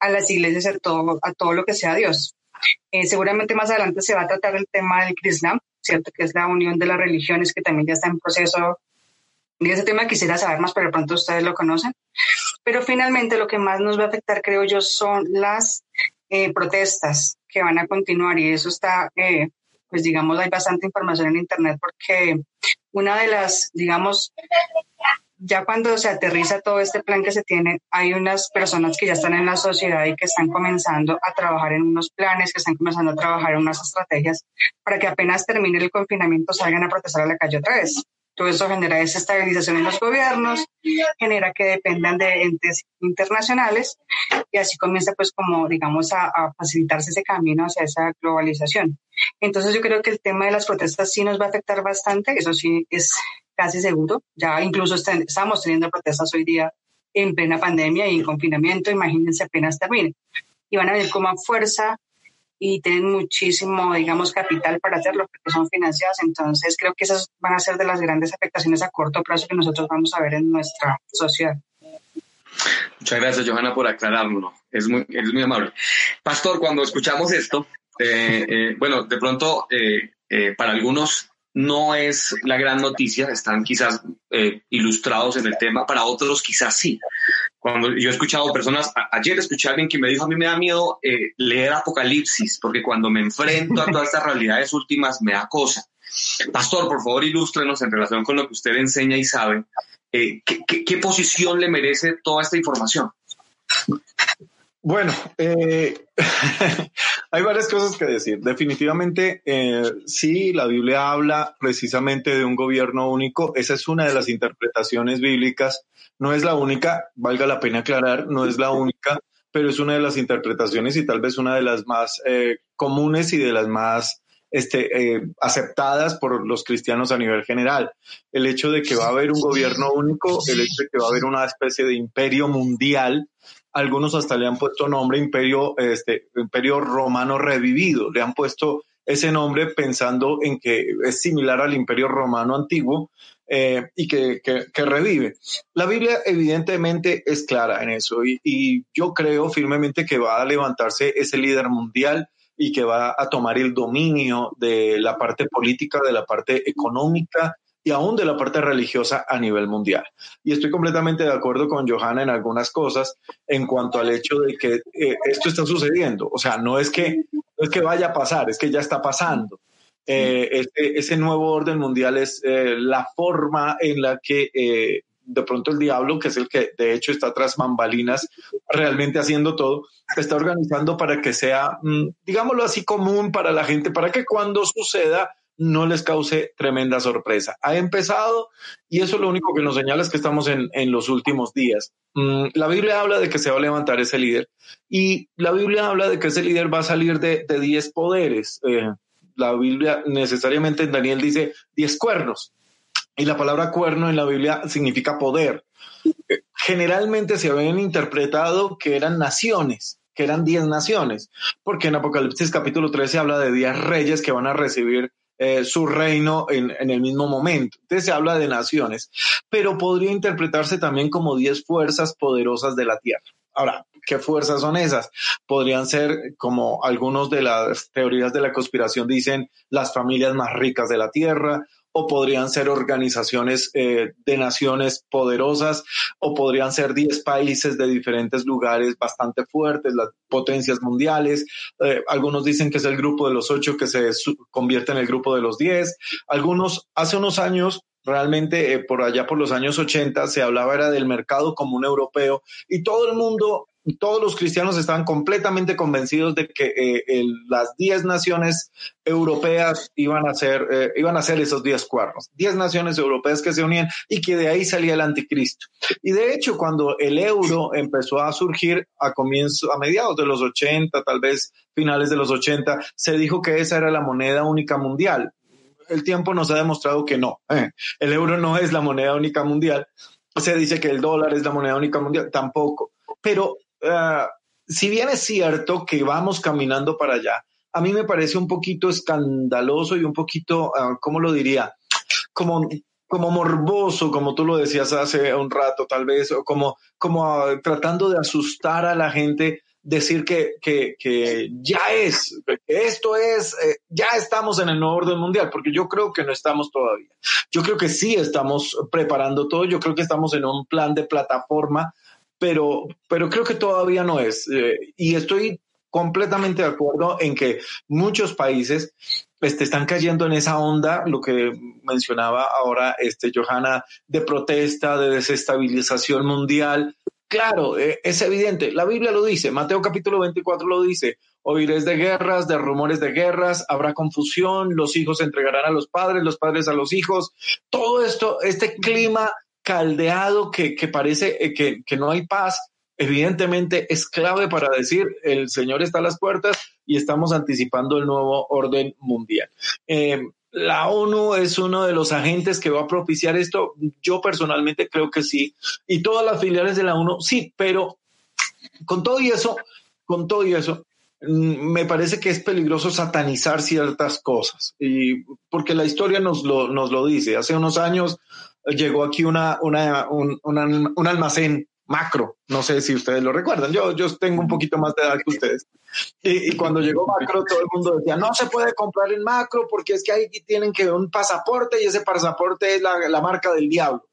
a 0.01 0.11
las 0.11 0.29
iglesias, 0.29 0.67
a 0.67 0.79
todo, 0.79 1.21
a 1.23 1.33
todo 1.33 1.53
lo 1.53 1.65
que 1.65 1.75
sea 1.75 1.95
Dios. 1.95 2.35
seguramente 3.05 3.55
más 3.55 3.71
adelante 3.71 4.03
se 4.03 4.15
va 4.15 4.23
a 4.23 4.27
tratar 4.27 4.57
el 4.57 4.67
tema 4.73 5.05
del 5.05 5.15
Islam, 5.23 5.61
¿cierto? 5.81 6.11
Que 6.13 6.25
es 6.25 6.35
la 6.35 6.47
unión 6.49 6.79
de 6.79 6.87
las 6.87 6.97
religiones 6.97 7.53
que 7.53 7.63
también 7.63 7.87
ya 7.87 7.93
está 7.93 8.09
en 8.09 8.19
proceso 8.19 8.79
y 9.59 9.71
ese 9.71 9.85
tema 9.85 10.07
quisiera 10.07 10.37
saber 10.37 10.59
más, 10.59 10.73
pero 10.75 10.87
de 10.87 10.93
pronto 10.93 11.15
ustedes 11.15 11.43
lo 11.43 11.55
conocen. 11.55 11.93
Pero 12.63 12.83
finalmente 12.83 13.39
lo 13.39 13.47
que 13.47 13.59
más 13.59 13.81
nos 13.81 13.99
va 13.99 14.05
a 14.05 14.09
afectar, 14.09 14.43
creo 14.43 14.65
yo, 14.65 14.81
son 14.81 15.25
las 15.31 15.83
eh, 16.29 16.53
protestas 16.53 17.37
que 17.49 17.63
van 17.63 17.79
a 17.79 17.87
continuar 17.87 18.39
y 18.39 18.53
eso 18.53 18.69
está, 18.69 19.11
eh, 19.17 19.49
pues 19.89 20.03
digamos, 20.03 20.39
hay 20.39 20.49
bastante 20.49 20.87
información 20.87 21.29
en 21.29 21.37
Internet 21.37 21.79
porque 21.81 22.41
una 22.93 23.21
de 23.21 23.29
las, 23.29 23.71
digamos, 23.73 24.33
ya 25.39 25.65
cuando 25.65 25.97
se 25.99 26.09
aterriza 26.09 26.61
todo 26.61 26.81
este 26.81 27.03
plan 27.03 27.23
que 27.23 27.31
se 27.31 27.43
tiene, 27.43 27.79
hay 27.91 28.15
unas 28.15 28.51
personas 28.51 28.97
que 28.99 29.07
ya 29.07 29.13
están 29.13 29.35
en 29.35 29.47
la 29.47 29.57
sociedad 29.57 30.05
y 30.07 30.17
que 30.17 30.25
están 30.25 30.49
comenzando 30.49 31.19
a 31.23 31.33
trabajar 31.35 31.75
en 31.75 31.83
unos 31.83 32.11
planes, 32.11 32.53
que 32.53 32.59
están 32.59 32.75
comenzando 32.75 33.13
a 33.13 33.17
trabajar 33.17 33.53
en 33.53 33.59
unas 33.59 33.81
estrategias 33.81 34.45
para 34.83 34.99
que 34.99 35.07
apenas 35.07 35.45
termine 35.45 35.79
el 35.79 35.91
confinamiento 35.91 36.53
salgan 36.53 36.85
a 36.85 36.89
protestar 36.89 37.25
a 37.25 37.27
la 37.27 37.37
calle 37.37 37.59
otra 37.59 37.77
vez 37.77 38.03
Todo 38.37 38.49
eso 38.49 38.69
genera 38.69 38.99
desestabilización 38.99 39.79
en 39.79 39.85
los 39.85 39.99
gobiernos, 39.99 40.65
genera 41.19 41.53
que 41.55 41.65
dependan 41.65 42.19
de 42.19 42.43
entes 42.43 42.85
internacionales 43.01 43.97
y 44.53 44.59
así 44.59 44.77
comienza 44.77 45.15
pues 45.15 45.33
como 45.33 45.67
digamos 45.69 46.13
a, 46.13 46.53
facilitarse 46.57 47.11
ese 47.11 47.23
camino 47.23 47.65
hacia 47.65 47.85
esa 47.85 48.13
globalización. 48.21 48.99
Entonces 49.41 49.75
yo 49.75 49.81
creo 49.81 50.03
que 50.03 50.11
el 50.11 50.21
tema 50.21 50.45
de 50.45 50.51
las 50.51 50.67
protestas 50.67 51.11
sí 51.11 51.25
nos 51.25 51.41
va 51.41 51.47
a 51.47 51.49
afectar 51.49 51.83
bastante, 51.83 52.35
eso 52.37 52.53
sí 52.53 52.87
es 52.91 53.11
casi 53.57 53.81
seguro. 53.81 54.23
Ya 54.35 54.61
incluso 54.61 54.97
estamos 54.97 55.63
teniendo 55.63 55.89
protestas 55.89 56.33
hoy 56.35 56.45
día 56.45 56.71
en 57.15 57.35
plena 57.35 57.59
pandemia 57.59 58.07
y 58.07 58.17
en 58.17 58.25
confinamiento, 58.25 58.91
imagínense 58.91 59.45
apenas 59.45 59.79
termine. 59.79 60.13
Y 60.69 60.77
van 60.77 60.91
a 60.91 60.93
ver 60.93 61.09
cómo 61.09 61.35
fuerza 61.39 61.99
y 62.59 62.81
tienen 62.81 63.11
muchísimo, 63.11 63.95
digamos, 63.95 64.33
capital 64.33 64.81
para 64.81 64.97
hacerlo 64.97 65.27
porque 65.29 65.51
son 65.51 65.69
financiadas. 65.69 66.19
Entonces, 66.23 66.77
creo 66.79 66.95
que 66.95 67.05
esas 67.05 67.31
van 67.39 67.55
a 67.55 67.59
ser 67.59 67.77
de 67.77 67.85
las 67.85 68.01
grandes 68.01 68.33
afectaciones 68.33 68.83
a 68.83 68.91
corto 68.91 69.23
plazo 69.23 69.47
que 69.49 69.57
nosotros 69.57 69.87
vamos 69.89 70.13
a 70.15 70.23
ver 70.23 70.35
en 70.35 70.51
nuestra 70.51 70.99
sociedad. 71.13 71.57
Muchas 73.01 73.21
gracias, 73.21 73.49
Johanna, 73.49 73.75
por 73.75 73.87
aclarármelo. 73.87 74.53
Es 74.71 74.89
muy, 74.89 75.07
es 75.09 75.33
muy 75.33 75.43
amable. 75.43 75.73
Pastor, 76.23 76.59
cuando 76.59 76.83
escuchamos 76.83 77.33
esto, 77.33 77.67
eh, 77.99 78.47
eh, 78.49 78.75
bueno, 78.79 79.05
de 79.05 79.19
pronto, 79.19 79.67
eh, 79.71 80.55
para 80.57 80.73
algunos 80.73 81.31
no 81.57 81.95
es 81.95 82.35
la 82.43 82.59
gran 82.59 82.83
noticia, 82.83 83.29
están 83.29 83.65
quizás 83.65 84.03
ilustrados 84.69 85.39
en 85.39 85.47
el 85.47 85.57
tema, 85.59 85.87
para 85.87 86.05
otros 86.05 86.43
quizás 86.43 86.79
sí. 86.79 87.01
Cuando 87.67 87.89
yo 87.97 88.11
he 88.11 88.13
escuchado 88.13 88.53
personas, 88.53 88.93
ayer 89.11 89.39
escuché 89.41 89.67
a 89.67 89.71
alguien 89.73 89.89
que 89.89 89.99
me 89.99 90.09
dijo, 90.09 90.25
a 90.25 90.29
mí 90.29 90.37
me 90.37 90.45
da 90.45 90.57
miedo 90.57 91.01
eh, 91.03 91.33
leer 91.39 91.73
Apocalipsis, 91.73 92.61
porque 92.61 92.81
cuando 92.81 93.11
me 93.11 93.21
enfrento 93.21 93.83
a 93.83 93.87
todas 93.87 94.07
estas 94.07 94.23
realidades 94.23 94.73
últimas 94.73 95.21
me 95.21 95.33
da 95.33 95.49
cosa. 95.51 95.85
Pastor, 96.53 96.87
por 96.87 97.03
favor, 97.03 97.25
ilústrenos 97.25 97.83
en 97.83 97.91
relación 97.91 98.23
con 98.23 98.37
lo 98.37 98.47
que 98.47 98.53
usted 98.53 98.77
enseña 98.77 99.17
y 99.17 99.25
sabe. 99.25 99.65
Eh, 100.13 100.43
¿qué, 100.45 100.99
posición 100.99 101.59
le 101.59 101.69
merece 101.69 102.19
toda 102.23 102.43
esta 102.43 102.57
información? 102.57 103.11
Bueno, 104.89 105.13
eh, 105.37 106.07
hay 107.33 107.43
varias 107.43 107.69
cosas 107.69 107.97
que 107.97 108.05
decir. 108.05 108.39
Definitivamente, 108.39 109.43
sí, 110.07 110.53
la 110.53 110.67
Biblia 110.67 111.11
habla 111.11 111.57
precisamente 111.59 112.37
de 112.37 112.45
un 112.45 112.55
gobierno 112.55 113.11
único. 113.11 113.53
Esa 113.57 113.75
es 113.75 113.89
una 113.89 114.07
de 114.07 114.15
las 114.15 114.29
interpretaciones 114.29 115.21
bíblicas 115.21 115.85
no 116.19 116.33
es 116.33 116.45
la 116.45 116.55
única, 116.55 117.11
valga 117.15 117.47
la 117.47 117.61
pena 117.61 117.81
aclarar, 117.81 118.27
no 118.29 118.47
es 118.47 118.59
la 118.59 118.71
única, 118.71 119.19
pero 119.51 119.69
es 119.69 119.79
una 119.79 119.95
de 119.95 120.01
las 120.01 120.17
interpretaciones 120.17 120.97
y 120.97 121.07
tal 121.07 121.21
vez 121.21 121.39
una 121.39 121.55
de 121.55 121.63
las 121.63 121.87
más 121.87 122.21
eh, 122.27 122.59
comunes 122.75 123.33
y 123.33 123.39
de 123.39 123.53
las 123.53 123.69
más 123.69 124.23
este, 124.51 125.15
eh, 125.15 125.23
aceptadas 125.41 126.15
por 126.17 126.47
los 126.47 126.65
cristianos 126.65 127.13
a 127.13 127.19
nivel 127.19 127.45
general. 127.45 127.93
El 128.33 128.47
hecho 128.47 128.71
de 128.71 128.83
que 128.83 128.97
va 128.97 129.07
a 129.07 129.11
haber 129.11 129.33
un 129.33 129.41
gobierno 129.41 129.93
único, 129.93 130.39
el 130.47 130.61
hecho 130.61 130.83
de 130.83 130.89
que 130.91 130.99
va 130.99 131.07
a 131.07 131.11
haber 131.11 131.25
una 131.25 131.45
especie 131.45 131.85
de 131.85 131.95
imperio 131.95 132.49
mundial, 132.49 133.29
algunos 133.77 134.15
hasta 134.15 134.39
le 134.39 134.47
han 134.47 134.57
puesto 134.57 134.89
nombre 134.89 135.19
imperio, 135.19 135.77
este, 135.77 136.29
imperio 136.35 136.81
romano 136.81 137.37
revivido, 137.37 138.11
le 138.11 138.23
han 138.23 138.33
puesto 138.33 138.85
ese 139.05 139.31
nombre 139.31 139.67
pensando 139.67 140.39
en 140.43 140.59
que 140.59 140.87
es 141.05 141.21
similar 141.21 141.61
al 141.61 141.75
imperio 141.75 142.09
romano 142.09 142.57
antiguo, 142.57 143.11
eh, 143.47 143.91
y 143.95 144.09
que, 144.09 144.41
que, 144.43 144.85
revive. 144.85 145.35
La 145.75 145.87
Biblia 145.87 146.19
evidentemente 146.25 147.23
es 147.27 147.45
clara 147.45 147.81
en 147.83 147.91
eso 147.91 148.25
y, 148.25 148.41
y, 148.43 148.83
yo 148.93 149.15
creo 149.15 149.51
firmemente 149.51 150.05
que 150.05 150.19
va 150.19 150.43
a 150.43 150.45
levantarse 150.45 151.13
ese 151.15 151.37
líder 151.37 151.69
mundial 151.69 152.29
y 152.57 152.73
que 152.73 152.83
va 152.83 153.15
a 153.17 153.29
tomar 153.29 153.57
el 153.59 153.73
dominio 153.73 154.51
de 154.57 154.99
la 154.99 155.17
parte 155.17 155.47
política, 155.47 156.01
de 156.05 156.13
la 156.13 156.25
parte 156.25 156.69
económica 156.69 157.55
y 157.87 157.93
aún 157.93 158.17
de 158.17 158.25
la 158.25 158.37
parte 158.37 158.61
religiosa 158.61 159.25
a 159.29 159.39
nivel 159.39 159.69
mundial. 159.69 160.03
Y 160.43 160.53
estoy 160.53 160.73
completamente 160.73 161.23
de 161.23 161.33
acuerdo 161.33 161.69
con 161.69 161.87
Johanna 161.87 162.25
en 162.25 162.31
algunas 162.31 162.73
cosas 162.73 163.17
en 163.47 163.65
cuanto 163.65 164.01
al 164.01 164.11
hecho 164.11 164.41
de 164.41 164.57
que 164.57 164.81
eh, 164.93 165.17
esto 165.25 165.49
está 165.49 165.65
sucediendo. 165.65 166.29
O 166.29 166.37
sea, 166.37 166.59
no 166.59 166.81
es 166.81 166.91
que, 166.91 167.23
no 167.33 167.43
es 167.57 167.71
que 167.71 167.81
vaya 167.81 168.09
a 168.09 168.13
pasar, 168.13 168.51
es 168.51 168.59
que 168.59 168.73
ya 168.73 168.81
está 168.81 169.01
pasando. 169.01 169.61
Eh, 170.05 170.67
ese, 170.75 171.17
nuevo 171.17 171.53
orden 171.53 171.79
mundial 171.79 172.17
es 172.17 172.43
eh, 172.43 172.75
la 172.77 173.07
forma 173.15 173.77
en 173.79 174.03
la 174.03 174.19
que 174.21 174.51
de 175.25 175.43
pronto 175.45 175.71
el 175.71 175.79
diablo, 175.79 176.19
que 176.19 176.27
es 176.27 176.37
el 176.37 176.49
que 176.49 176.73
de 176.77 176.93
hecho 176.93 177.13
está 177.13 177.33
tras 177.33 177.55
bambalinas, 177.57 178.29
realmente 178.69 179.21
haciendo 179.21 179.55
todo, 179.55 179.87
está 180.17 180.35
organizando 180.35 180.97
para 180.97 181.23
que 181.23 181.33
sea, 181.33 181.79
mm, 181.83 182.09
digámoslo 182.25 182.65
así, 182.65 182.85
común 182.85 183.31
para 183.31 183.53
la 183.53 183.63
gente, 183.63 183.93
para 183.93 184.11
que 184.11 184.25
cuando 184.25 184.67
suceda 184.67 185.31
no 185.59 185.87
les 185.87 186.03
cause 186.03 186.53
tremenda 186.57 187.01
sorpresa. 187.01 187.57
Ha 187.63 187.77
empezado 187.77 188.51
y 188.89 189.01
eso 189.01 189.19
lo 189.19 189.29
único 189.29 189.55
que 189.55 189.63
nos 189.63 189.75
señala 189.75 190.03
es 190.03 190.11
que 190.11 190.17
estamos 190.17 190.49
en, 190.49 190.71
los 190.91 191.09
últimos 191.09 191.53
días. 191.53 191.93
Mm, 192.15 192.47
la 192.55 192.69
Biblia 192.69 193.01
habla 193.01 193.19
de 193.19 193.29
que 193.29 193.39
se 193.39 193.51
va 193.51 193.59
a 193.59 193.61
levantar 193.61 194.01
ese 194.01 194.19
líder 194.19 194.49
y 194.89 195.29
la 195.37 195.53
Biblia 195.53 195.89
habla 195.89 196.09
de 196.09 196.19
que 196.19 196.29
ese 196.29 196.43
líder 196.43 196.73
va 196.73 196.81
a 196.81 196.85
salir 196.85 197.21
de 197.21 197.45
10 197.49 197.93
poderes 197.93 198.61
la 199.37 199.53
Biblia 199.53 200.03
necesariamente 200.07 200.83
en 200.83 200.93
Daniel 200.93 201.21
dice 201.21 201.53
diez 201.77 201.97
cuernos. 201.99 202.53
Y 203.15 203.25
la 203.25 203.37
palabra 203.37 203.71
cuerno 203.71 204.11
en 204.11 204.17
la 204.17 204.25
Biblia 204.25 204.63
significa 204.67 205.19
poder. 205.19 205.65
Generalmente 206.55 207.39
se 207.39 207.51
habían 207.51 207.79
interpretado 207.79 208.77
que 208.79 208.97
eran 208.97 209.19
naciones, 209.19 210.01
que 210.15 210.25
eran 210.25 210.45
diez 210.45 210.67
naciones, 210.67 211.31
porque 211.63 211.89
en 211.89 211.97
Apocalipsis 211.97 212.51
capítulo 212.51 212.91
13 212.91 213.19
habla 213.19 213.39
de 213.39 213.53
diez 213.53 213.79
reyes 213.79 214.23
que 214.23 214.33
van 214.33 214.47
a 214.47 214.53
recibir 214.53 215.13
eh, 215.39 215.65
su 215.65 215.87
reino 215.87 216.47
en, 216.49 216.73
en, 216.79 216.91
el 216.91 217.01
mismo 217.01 217.27
momento. 217.27 217.79
Entonces 217.83 218.07
se 218.07 218.13
habla 218.13 218.39
de 218.39 218.49
naciones, 218.49 219.11
pero 219.49 219.77
podría 219.77 220.11
interpretarse 220.11 220.79
también 220.79 221.11
como 221.11 221.37
diez 221.37 221.65
fuerzas 221.65 222.15
poderosas 222.17 222.77
de 222.77 222.85
la 222.85 222.99
tierra. 222.99 223.25
Ahora, 223.57 223.87
¿qué 224.07 224.19
fuerzas 224.19 224.61
son 224.61 224.77
esas? 224.77 225.11
Podrían 225.47 225.87
ser, 225.87 226.35
como 226.37 226.85
algunos 226.85 227.29
de 227.31 227.43
las 227.43 227.91
teorías 227.91 228.33
de 228.33 228.41
la 228.41 228.53
conspiración 228.53 229.09
dicen, 229.09 229.51
las 229.71 229.93
familias 229.93 230.35
más 230.35 230.53
ricas 230.55 230.89
de 230.89 230.99
la 230.99 231.11
Tierra, 231.11 231.67
o 231.99 232.07
podrían 232.07 232.51
ser 232.51 232.69
organizaciones 232.69 233.71
eh, 233.73 234.13
de 234.27 234.37
naciones 234.37 235.07
poderosas, 235.11 235.83
o 236.19 236.35
podrían 236.35 236.71
ser 236.71 236.93
10 236.93 237.23
países 237.23 237.79
de 237.79 237.87
diferentes 237.87 238.45
lugares 238.45 238.99
bastante 238.99 239.47
fuertes, 239.47 239.95
las 239.95 240.11
potencias 240.29 240.83
mundiales. 240.83 241.47
Eh, 241.81 242.03
algunos 242.07 242.45
dicen 242.45 242.71
que 242.71 242.77
es 242.77 242.85
el 242.85 242.99
grupo 242.99 243.29
de 243.29 243.33
los 243.33 243.51
ocho 243.51 243.79
que 243.79 243.87
se 243.87 244.11
convierte 244.51 244.93
en 244.93 244.99
el 244.99 245.07
grupo 245.07 245.35
de 245.35 245.41
los 245.41 245.57
10. 245.57 245.97
Algunos, 246.29 246.87
hace 246.95 247.17
unos 247.17 247.39
años, 247.39 247.81
realmente 248.05 248.75
eh, 248.75 248.79
por 248.81 249.01
allá 249.01 249.27
por 249.27 249.39
los 249.39 249.51
años 249.51 249.79
80 249.79 250.27
se 250.27 250.43
hablaba 250.43 250.75
era 250.75 250.91
del 250.91 251.07
mercado 251.07 251.55
común 251.55 251.87
europeo 251.87 252.43
y 252.69 252.83
todo 252.83 253.11
el 253.11 253.17
mundo, 253.17 253.69
todos 253.95 254.21
los 254.21 254.35
cristianos 254.35 254.77
estaban 254.77 255.05
completamente 255.05 255.77
convencidos 255.77 256.35
de 256.35 256.49
que 256.49 256.75
eh, 256.77 257.25
las 257.49 257.77
10 257.79 258.05
naciones 258.05 258.73
europeas 259.05 259.93
iban 259.95 260.29
a 260.29 260.35
ser, 260.35 260.67
eh, 260.71 260.93
iban 260.97 261.17
a 261.17 261.23
ser 261.23 261.41
esos 261.41 261.63
10 261.63 261.85
cuernos, 261.87 262.29
10 262.35 262.57
naciones 262.57 262.99
europeas 262.99 263.41
que 263.41 263.53
se 263.53 263.63
unían 263.63 263.89
y 264.09 264.21
que 264.21 264.37
de 264.37 264.49
ahí 264.49 264.65
salía 264.65 264.95
el 264.95 265.01
anticristo. 265.01 265.67
Y 266.03 266.11
de 266.11 266.35
hecho, 266.35 266.59
cuando 266.59 266.99
el 266.99 267.19
euro 267.19 267.75
empezó 267.75 268.19
a 268.19 268.33
surgir 268.33 268.89
a 268.99 269.13
comienzo, 269.13 269.73
a 269.73 269.79
mediados 269.79 270.17
de 270.17 270.27
los 270.27 270.43
80, 270.43 271.03
tal 271.05 271.21
vez 271.21 271.53
finales 271.75 272.11
de 272.11 272.17
los 272.17 272.31
80, 272.31 272.81
se 272.97 273.17
dijo 273.17 273.41
que 273.41 273.61
esa 273.61 273.77
era 273.77 273.91
la 273.91 274.01
moneda 274.01 274.43
única 274.43 274.77
mundial 274.77 275.33
el 275.89 276.03
tiempo 276.03 276.35
nos 276.35 276.51
ha 276.51 276.57
demostrado 276.57 277.05
que 277.05 277.17
no. 277.17 277.41
Eh, 277.49 277.71
el 278.01 278.13
euro 278.13 278.37
no 278.39 278.59
es 278.59 278.73
la 278.73 278.81
moneda 278.81 279.15
única 279.15 279.45
mundial. 279.45 279.87
Se 280.35 280.57
dice 280.57 280.81
que 280.81 280.91
el 280.91 281.01
dólar 281.01 281.33
es 281.35 281.45
la 281.45 281.53
moneda 281.53 281.77
única 281.77 282.01
mundial, 282.01 282.29
tampoco. 282.33 282.93
Pero 283.21 283.57
eh, 283.87 284.27
si 284.67 284.91
bien 284.91 285.09
es 285.09 285.21
cierto 285.21 285.85
que 285.85 286.03
vamos 286.03 286.41
caminando 286.41 286.97
para 286.97 287.15
allá, 287.15 287.45
a 287.73 287.81
mí 287.81 287.93
me 287.93 288.05
parece 288.05 288.39
un 288.39 288.49
poquito 288.49 288.89
escandaloso 288.89 289.97
y 289.97 290.05
un 290.05 290.13
poquito, 290.13 290.73
uh, 290.73 290.97
¿cómo 291.01 291.21
lo 291.21 291.33
diría? 291.33 291.75
Como 292.33 292.69
como 293.09 293.31
morboso, 293.31 294.11
como 294.11 294.35
tú 294.35 294.45
lo 294.45 294.57
decías 294.57 294.93
hace 294.93 295.33
un 295.35 295.51
rato, 295.51 295.87
tal 295.87 296.05
vez, 296.05 296.33
o 296.33 296.43
como, 296.43 296.77
como 296.99 297.45
tratando 297.63 298.09
de 298.09 298.19
asustar 298.19 298.85
a 298.85 298.97
la 298.97 299.11
gente 299.11 299.63
decir 299.83 300.25
que, 300.25 300.55
que, 300.61 300.97
que 300.99 301.49
ya 301.63 301.93
es, 301.93 302.43
esto 302.67 303.15
es, 303.15 303.55
eh, 303.63 303.77
ya 303.89 304.09
estamos 304.17 304.59
en 304.59 304.69
el 304.69 304.81
nuevo 304.81 304.97
orden 304.97 305.19
mundial, 305.19 305.49
porque 305.51 305.71
yo 305.73 305.89
creo 305.89 306.13
que 306.13 306.25
no 306.25 306.33
estamos 306.33 306.73
todavía. 306.73 307.11
Yo 307.53 307.63
creo 307.63 307.77
que 307.77 307.89
sí 307.89 308.17
estamos 308.17 308.77
preparando 308.91 309.47
todo, 309.47 309.65
yo 309.65 309.79
creo 309.79 309.95
que 309.95 310.03
estamos 310.03 310.35
en 310.35 310.45
un 310.45 310.67
plan 310.67 310.93
de 310.93 311.05
plataforma, 311.05 311.93
pero, 312.39 312.87
pero 313.09 313.29
creo 313.29 313.45
que 313.45 313.55
todavía 313.55 314.05
no 314.05 314.21
es. 314.21 314.49
Eh, 314.49 314.93
y 314.97 315.15
estoy 315.15 315.61
completamente 315.91 316.63
de 316.63 316.69
acuerdo 316.69 317.17
en 317.21 317.35
que 317.35 317.61
muchos 317.89 318.35
países 318.35 318.95
este, 319.41 319.65
están 319.65 319.87
cayendo 319.87 320.27
en 320.27 320.33
esa 320.33 320.59
onda, 320.59 321.05
lo 321.07 321.21
que 321.21 321.53
mencionaba 321.83 322.45
ahora 322.45 322.97
este, 322.99 323.31
Johanna, 323.35 323.85
de 324.07 324.21
protesta, 324.21 324.99
de 324.99 325.11
desestabilización 325.11 326.27
mundial, 326.27 326.95
Claro, 327.29 327.77
eh, 327.77 327.99
es 328.05 328.23
evidente. 328.23 328.71
La 328.71 328.85
Biblia 328.85 329.11
lo 329.11 329.25
dice, 329.25 329.51
Mateo 329.51 329.83
capítulo 329.83 330.21
24 330.21 330.67
lo 330.67 330.83
dice. 330.83 331.19
oiréis 331.43 331.85
de 331.85 331.97
guerras, 331.97 332.47
de 332.47 332.57
rumores 332.57 333.01
de 333.01 333.11
guerras, 333.11 333.65
habrá 333.69 333.95
confusión, 333.95 334.77
los 334.77 334.97
hijos 334.97 335.21
entregarán 335.21 335.65
a 335.65 335.71
los 335.71 335.89
padres, 335.89 336.23
los 336.23 336.39
padres 336.39 336.69
a 336.69 336.73
los 336.73 336.93
hijos. 336.93 337.33
Todo 337.69 338.05
esto, 338.05 338.41
este 338.43 338.77
clima 338.77 339.33
caldeado 339.67 340.53
que, 340.53 340.77
que 340.77 340.87
parece 340.87 341.45
eh, 341.45 341.53
que, 341.53 341.83
que 341.83 341.97
no 341.97 342.13
hay 342.13 342.25
paz, 342.25 342.71
evidentemente 342.97 343.93
es 343.93 344.09
clave 344.09 344.47
para 344.47 344.69
decir 344.69 345.17
el 345.25 345.51
Señor 345.51 345.83
está 345.83 345.99
a 345.99 346.03
las 346.03 346.21
puertas 346.21 346.57
y 346.87 346.97
estamos 346.97 347.33
anticipando 347.33 347.99
el 347.99 348.07
nuevo 348.07 348.47
orden 348.47 348.95
mundial. 349.01 349.49
Eh, 349.89 350.23
la 350.53 350.87
ONU 350.87 351.35
es 351.35 351.59
uno 351.59 351.83
de 351.83 351.93
los 351.93 352.13
agentes 352.13 352.61
que 352.61 352.71
va 352.71 352.83
a 352.83 352.87
propiciar 352.87 353.37
esto. 353.37 353.75
Yo 354.01 354.21
personalmente 354.21 354.89
creo 354.89 355.11
que 355.11 355.25
sí. 355.25 355.53
Y 355.85 356.01
todas 356.01 356.25
las 356.25 356.41
filiales 356.41 356.77
de 356.77 356.85
la 356.85 356.95
ONU, 356.95 357.21
sí, 357.21 357.53
pero 357.57 357.99
con 358.85 359.03
todo 359.03 359.19
y 359.19 359.31
eso, 359.31 359.57
con 360.05 360.29
todo 360.29 360.47
y 360.47 360.55
eso, 360.55 360.87
mm, 361.23 361.73
me 361.73 361.87
parece 361.87 362.21
que 362.21 362.31
es 362.31 362.39
peligroso 362.39 362.93
satanizar 362.93 363.61
ciertas 363.61 364.21
cosas. 364.21 364.77
Y 364.79 365.25
porque 365.51 365.75
la 365.75 365.85
historia 365.85 366.21
nos 366.21 366.45
lo, 366.45 366.69
nos 366.69 366.93
lo 366.93 367.05
dice. 367.05 367.37
Hace 367.37 367.57
unos 367.57 367.79
años 367.79 368.21
llegó 368.67 369.05
aquí 369.05 369.25
una, 369.25 369.59
una, 369.63 370.09
un, 370.09 370.41
un 370.43 371.07
almacén 371.07 371.69
Macro. 371.87 372.37
No 372.49 372.63
sé 372.63 372.81
si 372.81 372.95
ustedes 372.95 373.23
lo 373.23 373.33
recuerdan. 373.33 373.73
Yo, 373.73 373.93
yo 373.93 374.15
tengo 374.17 374.41
un 374.41 374.49
poquito 374.49 374.77
más 374.79 374.95
de 374.95 375.03
edad 375.03 375.19
que 375.25 375.31
ustedes. 375.31 375.67
Y, 376.23 376.57
cuando 376.57 376.81
llegó 376.81 377.07
Macro, 377.07 377.45
todo 377.45 377.61
el 377.61 377.67
mundo 377.73 377.97
decía, 377.99 378.17
no 378.17 378.35
se 378.35 378.47
puede 378.47 378.75
comprar 378.75 379.13
en 379.13 379.23
Macro 379.23 379.67
porque 379.71 379.95
es 379.95 380.03
que 380.03 380.13
ahí 380.13 380.29
tienen 380.47 380.73
que 380.73 380.91
un 380.91 381.11
pasaporte 381.11 381.83
y 381.83 381.87
ese 381.87 382.01
pasaporte 382.01 382.75
es 382.75 382.83
la, 382.83 383.09
la 383.09 383.21
marca 383.21 383.53
del 383.53 383.69
diablo. 383.69 384.05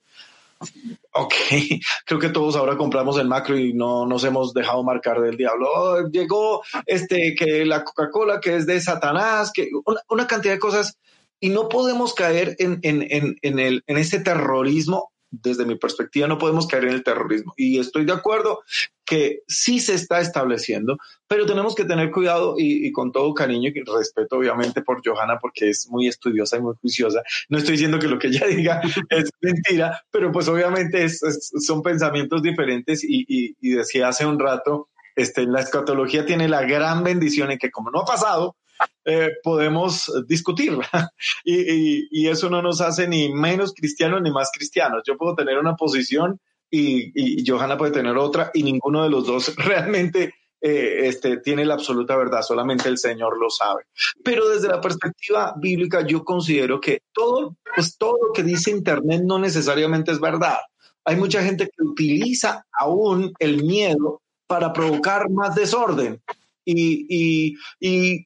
Ok, 1.11 1.33
creo 2.05 2.19
que 2.19 2.29
todos 2.29 2.55
ahora 2.55 2.77
compramos 2.77 3.19
en 3.19 3.27
macro 3.27 3.57
y 3.57 3.73
no 3.73 4.05
nos 4.05 4.23
hemos 4.23 4.53
dejado 4.53 4.81
marcar 4.81 5.19
del 5.19 5.35
diablo. 5.35 5.67
Oh, 5.75 6.09
llegó 6.09 6.63
este 6.85 7.35
que 7.35 7.65
la 7.65 7.83
Coca-Cola 7.83 8.39
que 8.39 8.55
es 8.55 8.65
de 8.65 8.79
Satanás, 8.79 9.51
que 9.53 9.69
una, 9.85 9.99
una, 10.09 10.25
cantidad 10.25 10.53
de 10.53 10.59
cosas 10.59 10.97
y 11.43 11.49
no 11.49 11.67
podemos 11.67 12.13
caer 12.13 12.55
en, 12.57 12.79
en, 12.83 13.05
en, 13.09 13.35
en, 13.41 13.59
el, 13.59 13.83
en 13.87 13.97
ese 13.97 14.21
terrorismo 14.21 15.11
desde 15.29 15.65
mi 15.65 15.75
perspectiva, 15.75 16.25
no 16.25 16.37
podemos 16.37 16.67
caer 16.67 16.85
en 16.85 16.91
el 16.91 17.03
terrorismo. 17.03 17.53
Y 17.57 17.79
estoy 17.79 18.05
de 18.05 18.13
acuerdo 18.13 18.61
que 19.03 19.41
sí 19.45 19.81
se 19.81 19.93
está 19.93 20.21
estableciendo, 20.21 20.97
pero 21.27 21.45
tenemos 21.45 21.75
que 21.75 21.83
tener 21.83 22.11
cuidado 22.11 22.55
y, 22.57 22.89
con 22.93 23.11
todo 23.11 23.33
cariño 23.33 23.71
y 23.75 23.83
respeto, 23.83 24.37
obviamente, 24.37 24.83
por 24.83 25.01
Johanna, 25.05 25.37
porque 25.41 25.69
es 25.69 25.85
muy 25.89 26.07
estudiosa 26.07 26.55
y 26.55 26.61
muy 26.61 26.75
juiciosa. 26.79 27.21
No 27.49 27.57
estoy 27.57 27.73
diciendo 27.73 27.99
que 27.99 28.07
lo 28.07 28.19
que 28.19 28.27
ella 28.27 28.47
diga 28.47 28.81
es 29.09 29.29
mentira, 29.41 30.01
pero 30.11 30.31
pues 30.31 30.47
obviamente 30.47 31.09
son 31.09 31.81
pensamientos 31.81 32.41
diferentes 32.41 33.03
y, 33.03 33.25
y, 33.27 33.69
decía 33.71 34.07
hace 34.07 34.25
un 34.25 34.39
rato, 34.39 34.87
este, 35.13 35.45
la 35.45 35.59
escatología 35.59 36.25
tiene 36.25 36.47
la 36.47 36.61
gran 36.61 37.03
bendición 37.03 37.51
en 37.51 37.57
que 37.57 37.69
como 37.69 37.91
no 37.91 37.99
ha 37.99 38.05
pasado, 38.05 38.55
eh, 39.05 39.31
podemos 39.43 40.11
discutirla. 40.27 40.87
y, 41.43 42.07
y, 42.11 42.27
eso 42.27 42.49
no 42.49 42.61
nos 42.61 42.81
hace 42.81 43.07
ni 43.07 43.33
menos 43.33 43.73
cristianos 43.73 44.21
ni 44.21 44.31
más 44.31 44.49
cristianos. 44.53 45.03
Yo 45.05 45.17
puedo 45.17 45.35
tener 45.35 45.57
una 45.57 45.75
posición 45.75 46.39
y, 46.69 47.11
y 47.13 47.45
Johanna 47.45 47.77
puede 47.77 47.91
tener 47.91 48.17
otra 48.17 48.49
y 48.53 48.63
ninguno 48.63 49.03
de 49.03 49.09
los 49.09 49.27
dos 49.27 49.55
realmente 49.57 50.33
eh, 50.65 51.09
este, 51.09 51.37
tiene 51.41 51.65
la 51.65 51.73
absoluta 51.73 52.15
verdad, 52.15 52.41
solamente 52.41 52.87
el 52.87 52.97
Señor 52.97 53.37
lo 53.37 53.49
sabe. 53.49 53.83
Pero 54.23 54.47
desde 54.47 54.69
la 54.69 54.79
perspectiva 54.79 55.53
bíblica 55.57 56.07
yo 56.07 56.23
considero 56.23 56.79
que 56.79 57.01
todo, 57.11 57.57
pues 57.75 57.97
todo 57.97 58.17
lo 58.27 58.31
que 58.31 58.43
dice 58.43 58.71
Internet 58.71 59.23
no 59.25 59.39
necesariamente 59.39 60.13
es 60.13 60.21
verdad. 60.21 60.55
Hay 61.03 61.17
mucha 61.17 61.43
gente 61.43 61.65
que 61.65 61.83
utiliza 61.83 62.65
aún 62.71 63.33
el 63.39 63.61
miedo 63.65 64.21
para 64.47 64.71
provocar 64.71 65.29
más 65.29 65.53
desorden. 65.53 66.21
Y, 66.65 67.55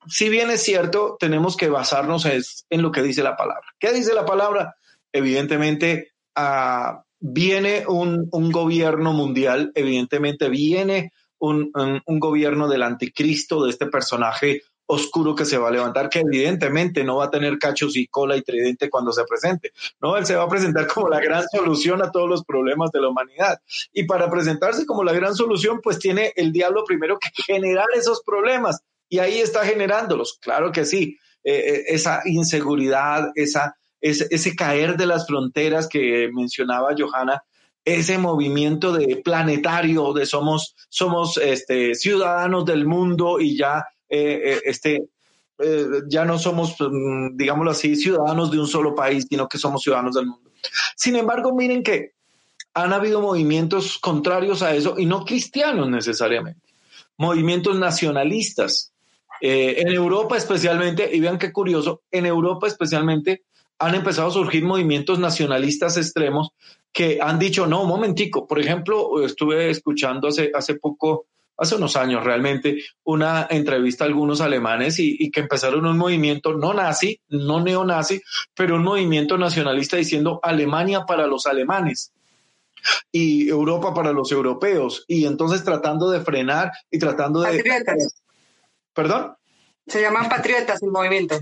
si 0.07 0.29
bien 0.29 0.49
es 0.49 0.63
cierto, 0.63 1.17
tenemos 1.19 1.57
que 1.57 1.69
basarnos 1.69 2.25
en 2.25 2.81
lo 2.81 2.91
que 2.91 3.01
dice 3.01 3.23
la 3.23 3.35
palabra. 3.35 3.67
¿Qué 3.79 3.91
dice 3.93 4.13
la 4.13 4.25
palabra? 4.25 4.75
Evidentemente, 5.11 6.11
ah, 6.35 7.03
viene 7.19 7.85
un, 7.87 8.29
gobierno 8.51 9.13
mundial, 9.13 9.71
evidentemente 9.75 10.49
viene 10.49 11.11
un, 11.39 11.71
un, 11.73 12.19
gobierno 12.19 12.67
del 12.67 12.83
anticristo, 12.83 13.63
de 13.63 13.71
este 13.71 13.87
personaje 13.87 14.61
oscuro 14.87 15.35
que 15.35 15.45
se 15.45 15.57
va 15.57 15.67
a 15.67 15.71
levantar, 15.71 16.09
que 16.09 16.19
evidentemente 16.19 17.03
no 17.03 17.17
va 17.17 17.25
a 17.25 17.29
tener 17.29 17.59
cachos 17.59 17.95
y 17.95 18.07
cola 18.07 18.35
y 18.35 18.41
tridente 18.41 18.89
cuando 18.89 19.11
se 19.11 19.23
presente, 19.25 19.71
¿no? 20.01 20.17
Él 20.17 20.25
se 20.25 20.35
va 20.35 20.43
a 20.43 20.49
presentar 20.49 20.87
como 20.87 21.09
la 21.09 21.19
gran 21.19 21.43
solución 21.49 22.01
a 22.01 22.11
todos 22.11 22.27
los 22.27 22.43
problemas 22.43 22.91
de 22.91 23.01
la 23.01 23.09
humanidad. 23.09 23.59
Y 23.93 24.03
para 24.03 24.29
presentarse 24.29 24.85
como 24.85 25.03
la 25.03 25.13
gran 25.13 25.35
solución, 25.35 25.81
pues 25.83 25.99
tiene 25.99 26.33
el 26.35 26.51
diablo 26.51 26.83
primero 26.85 27.19
que 27.19 27.29
generar 27.43 27.87
esos 27.95 28.23
problemas. 28.23 28.81
Y 29.09 29.19
ahí 29.19 29.39
está 29.39 29.65
generándolos, 29.65 30.37
claro 30.41 30.71
que 30.71 30.85
sí. 30.85 31.17
Eh, 31.43 31.75
eh, 31.75 31.83
esa 31.89 32.21
inseguridad, 32.25 33.31
esa, 33.35 33.77
ese, 34.01 34.27
ese 34.31 34.55
caer 34.55 34.97
de 34.97 35.05
las 35.05 35.27
fronteras 35.27 35.87
que 35.87 36.29
mencionaba 36.33 36.95
Johanna, 36.97 37.43
ese 37.85 38.17
movimiento 38.17 38.91
de 38.91 39.21
planetario, 39.23 40.11
de 40.11 40.25
somos, 40.25 40.75
somos 40.89 41.37
este, 41.37 41.95
ciudadanos 41.95 42.65
del 42.65 42.85
mundo 42.85 43.39
y 43.39 43.57
ya 43.57 43.85
eh, 44.09 44.41
eh, 44.43 44.61
este, 44.65 45.03
eh, 45.59 45.85
ya 46.07 46.25
no 46.25 46.39
somos, 46.39 46.75
mm, 46.79 47.35
digámoslo 47.35 47.71
así, 47.71 47.95
ciudadanos 47.95 48.51
de 48.51 48.59
un 48.59 48.67
solo 48.67 48.95
país, 48.95 49.25
sino 49.29 49.47
que 49.47 49.57
somos 49.57 49.81
ciudadanos 49.81 50.15
del 50.15 50.27
mundo. 50.27 50.51
Sin 50.95 51.15
embargo, 51.15 51.53
miren 51.53 51.83
que 51.83 52.13
han 52.73 52.93
habido 52.93 53.21
movimientos 53.21 53.97
contrarios 53.97 54.61
a 54.61 54.75
eso 54.75 54.95
y 54.97 55.05
no 55.05 55.25
cristianos 55.25 55.89
necesariamente, 55.89 56.61
movimientos 57.17 57.77
nacionalistas. 57.77 58.93
en 59.39 59.87
Europa 59.89 60.35
especialmente, 60.35 61.07
y 61.13 61.19
vean 61.19 61.37
qué 61.37 61.51
curioso, 61.51 62.01
en 62.09 62.25
Europa 62.25 62.65
especialmente 62.65 63.43
han 63.77 63.93
empezado 63.93 64.29
a 64.29 64.31
surgir 64.31 64.63
movimientos 64.63 65.19
nacionalistas 65.19 65.95
extremos 65.97 66.49
que 66.91 67.19
han 67.21 67.37
dicho, 67.37 67.67
no, 67.67 67.85
momentico, 67.85 68.47
por 68.47 68.59
ejemplo, 68.59 69.23
estuve 69.23 69.69
escuchando 69.69 70.29
hace, 70.29 70.49
hace 70.55 70.73
poco 70.75 71.27
hace 71.57 71.75
unos 71.75 71.95
años 71.95 72.23
realmente, 72.23 72.83
una 73.03 73.47
entrevista 73.49 74.03
a 74.03 74.07
algunos 74.07 74.41
alemanes 74.41 74.99
y, 74.99 75.29
que 75.31 75.41
empezaron 75.41 75.85
un 75.85 75.97
movimiento 75.97 76.53
no 76.53 76.73
nazi, 76.73 77.19
no 77.29 77.61
neonazi, 77.61 78.21
pero 78.53 78.75
un 78.75 78.83
movimiento 78.83 79.37
nacionalista 79.37 79.97
diciendo 79.97 80.39
Alemania 80.43 81.05
para 81.05 81.27
los 81.27 81.45
alemanes 81.47 82.13
y 83.11 83.49
Europa 83.49 83.93
para 83.93 84.11
los 84.11 84.31
europeos. 84.31 85.03
Y 85.07 85.25
entonces 85.25 85.63
tratando 85.63 86.09
de 86.09 86.21
frenar 86.21 86.71
y 86.91 86.99
tratando 86.99 87.41
de... 87.41 87.63
¿Perdón? 88.93 89.33
Se 89.85 90.01
llaman 90.01 90.29
patriotas 90.29 90.81
el 90.83 90.91
movimiento. 90.91 91.39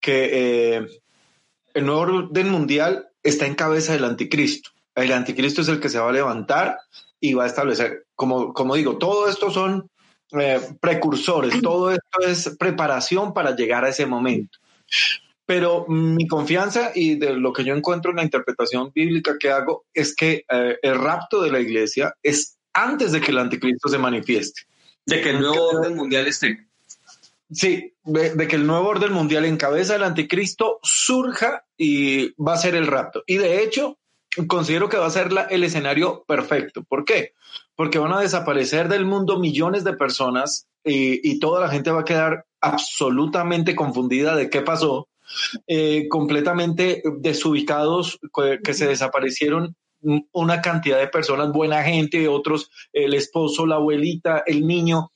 que 0.00 0.76
eh, 0.76 0.86
el 1.74 1.84
nuevo 1.84 2.00
orden 2.00 2.48
mundial 2.48 3.09
está 3.22 3.46
en 3.46 3.54
cabeza 3.54 3.92
del 3.92 4.04
anticristo. 4.04 4.70
El 4.94 5.12
anticristo 5.12 5.60
es 5.60 5.68
el 5.68 5.80
que 5.80 5.88
se 5.88 5.98
va 5.98 6.08
a 6.08 6.12
levantar 6.12 6.78
y 7.20 7.34
va 7.34 7.44
a 7.44 7.46
establecer, 7.46 8.06
como, 8.14 8.52
como 8.52 8.74
digo, 8.74 8.98
todo 8.98 9.28
esto 9.28 9.50
son 9.50 9.88
precursores, 10.80 11.60
todo 11.60 11.90
esto 11.90 12.20
es 12.26 12.56
preparación 12.58 13.34
para 13.34 13.54
llegar 13.54 13.84
a 13.84 13.88
ese 13.88 14.06
momento. 14.06 14.58
Pero 15.44 15.84
mi 15.88 16.28
confianza 16.28 16.92
y 16.94 17.16
de 17.16 17.34
lo 17.34 17.52
que 17.52 17.64
yo 17.64 17.74
encuentro 17.74 18.10
en 18.10 18.18
la 18.18 18.22
interpretación 18.22 18.92
bíblica 18.94 19.36
que 19.38 19.50
hago 19.50 19.84
es 19.92 20.14
que 20.14 20.44
eh, 20.48 20.78
el 20.80 20.94
rapto 20.96 21.42
de 21.42 21.50
la 21.50 21.58
iglesia 21.58 22.14
es 22.22 22.56
antes 22.72 23.10
de 23.12 23.20
que 23.20 23.32
el 23.32 23.38
anticristo 23.38 23.88
se 23.88 23.98
manifieste. 23.98 24.62
De 25.04 25.20
que 25.20 25.30
el 25.30 25.40
nuevo 25.40 25.70
orden 25.70 25.96
mundial 25.96 26.28
esté. 26.28 26.69
Sí, 27.50 27.94
de, 28.04 28.48
que 28.48 28.56
el 28.56 28.66
nuevo 28.66 28.88
orden 28.88 29.12
mundial 29.12 29.44
encabeza 29.44 29.96
el 29.96 30.04
anticristo 30.04 30.78
surja 30.82 31.64
y 31.76 32.30
va 32.40 32.54
a 32.54 32.58
ser 32.58 32.74
el 32.74 32.86
rapto. 32.86 33.22
Y 33.26 33.38
de 33.38 33.62
hecho, 33.62 33.98
considero 34.46 34.88
que 34.88 34.98
va 34.98 35.06
a 35.06 35.10
ser 35.10 35.30
el 35.50 35.64
escenario 35.64 36.24
perfecto. 36.26 36.84
¿Por 36.84 37.04
qué? 37.04 37.32
Porque 37.74 37.98
van 37.98 38.12
a 38.12 38.20
desaparecer 38.20 38.88
del 38.88 39.04
mundo 39.04 39.38
millones 39.38 39.82
de 39.84 39.94
personas 39.94 40.68
y, 40.84 41.28
y 41.28 41.40
toda 41.40 41.60
la 41.60 41.68
gente 41.68 41.90
va 41.90 42.02
a 42.02 42.04
quedar 42.04 42.46
absolutamente 42.60 43.74
confundida 43.74 44.36
de 44.36 44.48
qué 44.48 44.60
pasó 44.60 45.08
eh, 45.66 46.08
completamente 46.08 47.02
desubicados, 47.18 48.18
que 48.64 48.74
se 48.74 48.86
desaparecieron 48.86 49.76
una 50.32 50.62
cantidad 50.62 50.98
de 50.98 51.08
personas, 51.08 51.52
buena 51.52 51.82
gente, 51.82 52.26
otros, 52.26 52.70
el 52.92 53.14
esposo, 53.14 53.66
la 53.66 53.76
abuelita, 53.76 54.42
el 54.46 54.66
niño, 54.66 55.12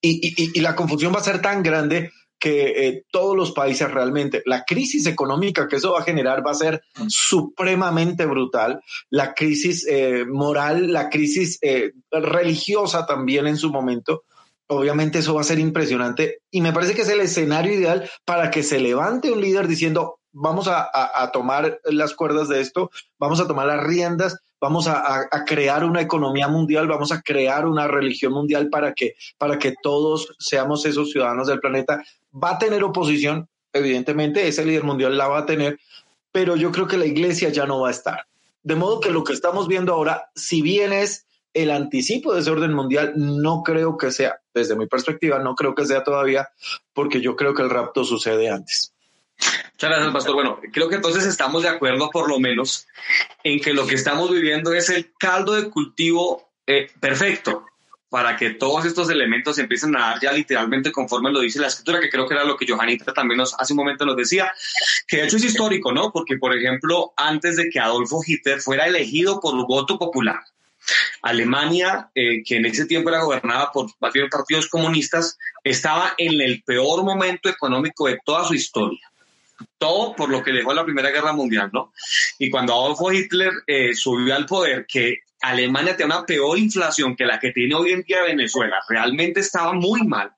y, 0.00 0.60
la 0.60 0.74
confusión 0.74 1.14
va 1.14 1.18
a 1.18 1.24
ser 1.24 1.42
tan 1.42 1.62
grande 1.62 2.12
que 2.38 2.88
eh, 2.88 3.04
todos 3.10 3.36
los 3.36 3.52
países 3.52 3.90
realmente, 3.90 4.42
la 4.46 4.64
crisis 4.64 5.06
económica 5.06 5.68
que 5.68 5.76
eso 5.76 5.92
va 5.92 6.00
a 6.00 6.04
generar 6.04 6.44
va 6.46 6.52
a 6.52 6.54
ser 6.54 6.82
supremamente 7.08 8.24
brutal, 8.24 8.80
la 9.10 9.34
crisis 9.34 9.86
eh, 9.86 10.24
moral, 10.26 10.90
la 10.90 11.10
crisis 11.10 11.58
religiosa 12.10 13.04
también 13.04 13.46
en 13.46 13.58
su 13.58 13.70
momento, 13.70 14.24
obviamente 14.70 15.18
eso 15.18 15.34
va 15.34 15.40
a 15.40 15.44
ser 15.44 15.58
impresionante 15.58 16.38
y 16.50 16.60
me 16.60 16.72
parece 16.72 16.94
que 16.94 17.02
es 17.02 17.08
el 17.08 17.20
escenario 17.20 17.74
ideal 17.74 18.08
para 18.24 18.50
que 18.50 18.62
se 18.62 18.78
levante 18.78 19.30
un 19.30 19.40
líder 19.40 19.66
diciendo, 19.66 20.20
vamos 20.32 20.68
a, 20.68 21.30
tomar 21.32 21.80
las 21.84 22.14
cuerdas 22.14 22.48
de 22.48 22.60
esto, 22.60 22.90
vamos 23.18 23.40
a 23.40 23.48
tomar 23.48 23.66
las 23.66 23.82
riendas, 23.82 24.38
vamos 24.60 24.86
a, 24.86 25.28
crear 25.46 25.84
una 25.84 26.02
economía 26.02 26.46
mundial, 26.46 26.86
vamos 26.86 27.12
a 27.12 27.22
crear 27.22 27.66
una 27.66 27.88
religión 27.88 28.32
mundial 28.32 28.68
para 28.68 28.92
que, 28.92 29.14
para 29.38 29.58
que 29.58 29.74
todos 29.82 30.34
seamos 30.38 30.84
esos 30.84 31.10
ciudadanos 31.10 31.48
del 31.48 31.60
planeta. 31.60 32.02
Va 32.32 32.52
a 32.52 32.58
tener 32.58 32.84
oposición, 32.84 33.48
evidentemente, 33.72 34.46
ese 34.46 34.64
líder 34.64 34.84
mundial 34.84 35.16
la 35.16 35.28
va 35.28 35.38
a 35.40 35.46
tener, 35.46 35.78
pero 36.30 36.56
yo 36.56 36.70
creo 36.70 36.86
que 36.86 36.98
la 36.98 37.06
iglesia 37.06 37.48
ya 37.48 37.66
no 37.66 37.80
va 37.80 37.88
a 37.88 37.92
estar. 37.92 38.26
De 38.62 38.76
modo 38.76 39.00
que 39.00 39.10
lo 39.10 39.24
que 39.24 39.32
estamos 39.32 39.66
viendo 39.66 39.94
ahora, 39.94 40.30
si 40.34 40.60
bien 40.60 40.92
es 40.92 41.26
el 41.54 41.70
anticipo 41.70 42.32
de 42.32 42.40
ese 42.40 42.50
orden 42.50 42.74
mundial 42.74 43.12
no 43.16 43.62
creo 43.62 43.96
que 43.96 44.12
sea, 44.12 44.40
desde 44.54 44.76
mi 44.76 44.86
perspectiva, 44.86 45.38
no 45.38 45.54
creo 45.54 45.74
que 45.74 45.86
sea 45.86 46.04
todavía, 46.04 46.48
porque 46.92 47.20
yo 47.20 47.34
creo 47.34 47.54
que 47.54 47.62
el 47.62 47.70
rapto 47.70 48.04
sucede 48.04 48.50
antes. 48.50 48.92
Muchas 49.72 49.90
gracias, 49.90 50.12
Pastor. 50.12 50.34
Bueno, 50.34 50.60
creo 50.72 50.88
que 50.88 50.96
entonces 50.96 51.24
estamos 51.24 51.62
de 51.62 51.68
acuerdo 51.68 52.10
por 52.10 52.28
lo 52.28 52.38
menos 52.38 52.86
en 53.42 53.60
que 53.60 53.72
lo 53.72 53.86
que 53.86 53.94
estamos 53.94 54.30
viviendo 54.30 54.72
es 54.74 54.90
el 54.90 55.12
caldo 55.18 55.54
de 55.54 55.70
cultivo 55.70 56.50
eh, 56.66 56.90
perfecto 57.00 57.64
para 58.10 58.36
que 58.36 58.50
todos 58.50 58.84
estos 58.84 59.08
elementos 59.08 59.58
empiecen 59.58 59.96
a 59.96 60.00
dar 60.00 60.20
ya 60.20 60.32
literalmente 60.32 60.90
conforme 60.90 61.30
lo 61.30 61.40
dice 61.40 61.60
la 61.60 61.68
escritura, 61.68 62.00
que 62.00 62.10
creo 62.10 62.26
que 62.26 62.34
era 62.34 62.44
lo 62.44 62.56
que 62.56 62.66
Johanita 62.66 63.14
también 63.14 63.38
nos, 63.38 63.54
hace 63.58 63.72
un 63.72 63.78
momento 63.78 64.04
nos 64.04 64.16
decía, 64.16 64.52
que 65.06 65.18
de 65.18 65.24
hecho 65.24 65.36
es 65.36 65.44
histórico, 65.44 65.92
¿no? 65.92 66.10
Porque, 66.12 66.36
por 66.36 66.54
ejemplo, 66.54 67.12
antes 67.16 67.56
de 67.56 67.70
que 67.70 67.78
Adolfo 67.78 68.20
Hitler 68.26 68.60
fuera 68.60 68.86
elegido 68.86 69.40
por 69.40 69.54
voto 69.64 69.96
popular, 69.96 70.40
Alemania, 71.22 72.10
eh, 72.14 72.42
que 72.44 72.56
en 72.56 72.66
ese 72.66 72.86
tiempo 72.86 73.10
era 73.10 73.22
gobernada 73.22 73.70
por 73.72 73.88
varios 74.00 74.28
partidos 74.28 74.68
comunistas, 74.68 75.38
estaba 75.62 76.12
en 76.18 76.40
el 76.40 76.62
peor 76.64 77.04
momento 77.04 77.48
económico 77.48 78.08
de 78.08 78.18
toda 78.24 78.44
su 78.44 78.54
historia. 78.54 79.09
Todo 79.78 80.14
por 80.14 80.30
lo 80.30 80.42
que 80.42 80.52
dejó 80.52 80.72
la 80.72 80.84
Primera 80.84 81.10
Guerra 81.10 81.32
Mundial, 81.32 81.70
¿no? 81.72 81.92
Y 82.38 82.50
cuando 82.50 82.74
Adolfo 82.74 83.12
Hitler 83.12 83.52
eh, 83.66 83.94
subió 83.94 84.34
al 84.34 84.46
poder, 84.46 84.86
que 84.86 85.20
Alemania 85.40 85.96
tenía 85.96 86.16
una 86.16 86.26
peor 86.26 86.58
inflación 86.58 87.16
que 87.16 87.24
la 87.24 87.38
que 87.38 87.52
tiene 87.52 87.74
hoy 87.74 87.92
en 87.92 88.02
día 88.02 88.22
Venezuela, 88.22 88.76
realmente 88.88 89.40
estaba 89.40 89.72
muy 89.72 90.02
mal. 90.06 90.32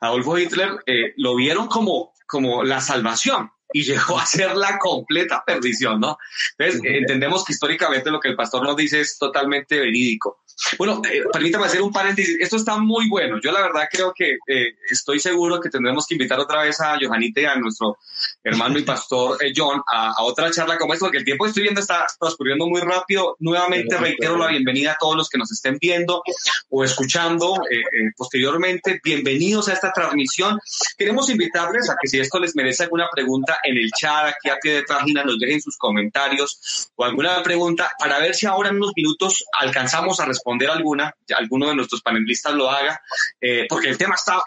Adolfo 0.00 0.38
Hitler 0.38 0.70
eh, 0.86 1.14
lo 1.16 1.34
vieron 1.34 1.66
como, 1.66 2.12
como 2.26 2.62
la 2.62 2.80
salvación 2.80 3.50
y 3.72 3.82
llegó 3.82 4.18
a 4.18 4.26
ser 4.26 4.56
la 4.56 4.78
completa 4.78 5.42
perdición, 5.46 6.00
¿no? 6.00 6.18
Entonces, 6.56 6.80
entendemos 6.84 7.44
que 7.44 7.52
históricamente 7.52 8.10
lo 8.10 8.20
que 8.20 8.28
el 8.28 8.36
pastor 8.36 8.62
nos 8.62 8.76
dice 8.76 9.00
es 9.00 9.18
totalmente 9.18 9.78
verídico. 9.78 10.42
Bueno, 10.76 11.00
eh, 11.08 11.22
permítame 11.32 11.66
hacer 11.66 11.82
un 11.82 11.92
paréntesis. 11.92 12.36
Esto 12.40 12.56
está 12.56 12.78
muy 12.78 13.08
bueno. 13.08 13.38
Yo 13.40 13.52
la 13.52 13.60
verdad 13.60 13.88
creo 13.90 14.12
que 14.12 14.38
eh, 14.46 14.74
estoy 14.90 15.20
seguro 15.20 15.60
que 15.60 15.70
tendremos 15.70 16.06
que 16.06 16.14
invitar 16.14 16.40
otra 16.40 16.62
vez 16.62 16.80
a 16.80 16.98
Johanita 17.00 17.40
y 17.40 17.44
a 17.44 17.54
nuestro 17.54 17.96
hermano 18.42 18.76
y 18.78 18.82
pastor 18.82 19.42
eh, 19.42 19.52
John 19.54 19.80
a, 19.86 20.14
otra 20.24 20.50
charla 20.50 20.76
como 20.76 20.94
esta, 20.94 21.06
porque 21.06 21.18
el 21.18 21.24
tiempo 21.24 21.44
que 21.44 21.50
estoy 21.50 21.62
viendo 21.62 21.80
está 21.80 22.06
transcurriendo 22.18 22.66
muy 22.66 22.80
rápido. 22.80 23.36
Nuevamente 23.38 23.96
reitero 23.98 24.36
la 24.36 24.48
bienvenida 24.48 24.92
a 24.92 24.96
todos 24.98 25.16
los 25.16 25.28
que 25.28 25.38
nos 25.38 25.52
estén 25.52 25.78
viendo 25.80 26.22
o 26.70 26.84
escuchando 26.84 27.54
posteriormente. 28.16 29.00
Bienvenidos 29.04 29.68
a 29.68 29.74
esta 29.74 29.92
transmisión. 29.92 30.58
Queremos 30.96 31.30
invitarles 31.30 31.88
a 31.88 31.96
que 32.00 32.08
si 32.08 32.18
esto 32.18 32.40
les 32.40 32.56
merece 32.56 32.82
alguna 32.82 33.08
pregunta 33.12 33.57
en 33.62 33.76
el 33.76 33.90
chat, 33.90 34.26
aquí 34.26 34.48
a 34.50 34.56
pie 34.56 34.74
de 34.74 34.82
página, 34.82 35.24
nos 35.24 35.38
dejen 35.38 35.60
sus 35.60 35.76
comentarios 35.76 36.90
o 36.96 37.04
alguna 37.04 37.42
pregunta 37.42 37.90
para 37.98 38.18
ver 38.18 38.34
si 38.34 38.46
ahora 38.46 38.70
en 38.70 38.76
unos 38.76 38.92
minutos 38.96 39.44
alcanzamos 39.58 40.20
a 40.20 40.26
responder 40.26 40.70
alguna, 40.70 41.14
alguno 41.36 41.68
de 41.68 41.76
nuestros 41.76 42.02
panelistas 42.02 42.54
lo 42.54 42.70
haga, 42.70 43.00
eh, 43.40 43.66
porque 43.68 43.88
el 43.88 43.98
tema 43.98 44.14
está 44.14 44.42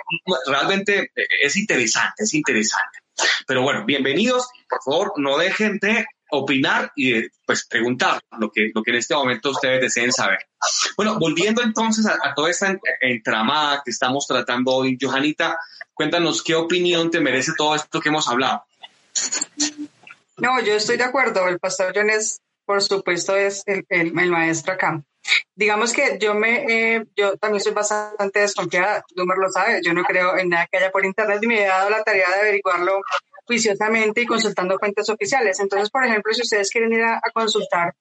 realmente, 0.48 1.12
eh, 1.16 1.28
es 1.42 1.56
interesante, 1.58 2.24
es 2.24 2.34
interesante. 2.34 3.00
Pero 3.46 3.62
bueno, 3.62 3.86
bienvenidos, 3.86 4.48
por 4.70 4.82
favor, 4.84 5.14
no 5.18 5.38
dejen 5.38 5.78
de 5.80 6.06
opinar 6.32 6.92
y 6.96 7.28
pues 7.46 7.68
preguntar 7.68 8.22
lo 8.40 8.50
que, 8.50 8.72
lo 8.74 8.82
que 8.82 8.92
en 8.92 8.98
este 8.98 9.14
momento 9.14 9.52
ustedes 9.52 9.82
deseen 9.82 10.12
saber. 10.12 10.40
Bueno, 10.96 11.20
volviendo 11.20 11.62
entonces 11.62 12.06
a, 12.06 12.34
toda 12.34 12.50
esta 12.50 12.78
entramada 13.02 13.82
que 13.84 13.92
estamos 13.92 14.26
tratando 14.26 14.72
hoy, 14.72 14.98
Johanita, 15.00 15.58
cuéntanos 15.94 16.42
qué 16.42 16.56
opinión 16.56 17.12
te 17.12 17.20
merece 17.20 17.52
todo 17.58 17.76
esto 17.76 18.00
que 18.00 18.10
hemos 18.10 18.28
hablado. 18.28 18.64
No, 20.38 20.60
yo 20.62 20.76
estoy 20.76 20.98
de 20.98 21.04
acuerdo. 21.04 21.48
El 21.48 21.60
pastor 21.60 21.94
John 21.96 22.10
es, 22.10 22.42
por 22.66 22.82
supuesto, 22.82 23.36
es 23.36 23.64
el, 23.66 23.86
el 23.90 24.32
maestro 24.32 24.74
acá. 24.74 25.04
Digamos 25.56 25.94
que 25.94 26.18
yo 26.20 26.34
me, 26.34 26.66
eh, 26.68 27.06
yo 27.16 27.38
también 27.38 27.62
soy 27.62 27.74
bastante 27.74 28.40
desconfiada, 28.40 29.04
Dumer 29.16 29.38
lo 29.38 29.52
sabe, 29.52 29.82
yo 29.84 29.94
no 29.94 30.04
creo 30.04 30.38
en 30.38 30.50
nada 30.50 30.68
que 30.72 30.78
haya 30.78 30.92
por 30.92 31.06
internet 31.06 31.40
y 31.44 31.48
me 31.48 31.62
he 31.62 31.68
dado 31.68 31.90
la 31.90 32.04
tarea 32.04 32.28
de 32.30 32.42
averiguarlo 32.42 33.02
juiciosamente 33.46 34.22
y 34.22 34.26
consultando 34.26 34.80
fuentes 34.80 35.10
oficiales. 35.10 35.60
Entonces, 35.60 35.90
por 35.90 36.06
ejemplo, 36.06 36.34
si 36.34 36.42
ustedes 36.42 36.72
quieren 36.72 36.94
ir 36.94 37.04
a, 37.04 37.22
consultar 37.34 37.94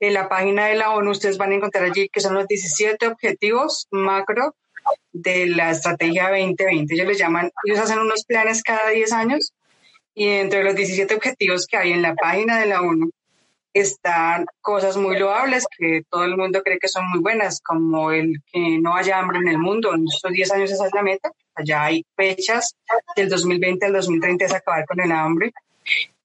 en 0.00 0.14
la 0.14 0.28
página 0.28 0.66
de 0.66 0.76
la 0.76 0.90
ONU, 0.90 1.10
ustedes 1.10 1.36
van 1.36 1.52
a 1.52 1.56
encontrar 1.56 1.84
allí 1.84 2.08
que 2.08 2.20
son 2.20 2.34
los 2.34 2.46
17 2.46 3.06
objetivos 3.06 3.86
macro 3.90 4.54
de 5.12 5.46
la 5.46 5.72
estrategia 5.72 6.30
2020. 6.30 6.94
Ellos 6.94 7.06
les 7.06 7.18
llaman, 7.18 7.50
ellos 7.64 7.80
hacen 7.80 7.98
unos 7.98 8.24
planes 8.24 8.62
cada 8.62 8.90
10 8.90 9.12
años 9.12 9.52
y 10.16 10.28
entre 10.28 10.64
los 10.64 10.74
17 10.74 11.14
objetivos 11.14 11.66
que 11.66 11.76
hay 11.76 11.92
en 11.92 12.00
la 12.00 12.14
página 12.14 12.58
de 12.58 12.66
la 12.66 12.80
ONU 12.80 13.10
están 13.74 14.46
cosas 14.62 14.96
muy 14.96 15.18
loables 15.18 15.66
que 15.76 16.04
todo 16.10 16.24
el 16.24 16.38
mundo 16.38 16.62
cree 16.62 16.78
que 16.78 16.88
son 16.88 17.10
muy 17.10 17.20
buenas, 17.20 17.60
como 17.60 18.10
el 18.10 18.40
que 18.50 18.78
no 18.80 18.96
haya 18.96 19.18
hambre 19.18 19.38
en 19.40 19.48
el 19.48 19.58
mundo. 19.58 19.94
En 19.94 20.06
estos 20.08 20.32
10 20.32 20.52
años 20.52 20.70
esa 20.70 20.86
es 20.86 20.94
la 20.94 21.02
meta. 21.02 21.30
Allá 21.54 21.84
hay 21.84 22.06
fechas 22.16 22.74
del 23.14 23.28
2020 23.28 23.84
al 23.84 23.92
2030 23.92 24.46
es 24.46 24.54
acabar 24.54 24.86
con 24.86 24.98
el 25.00 25.12
hambre. 25.12 25.52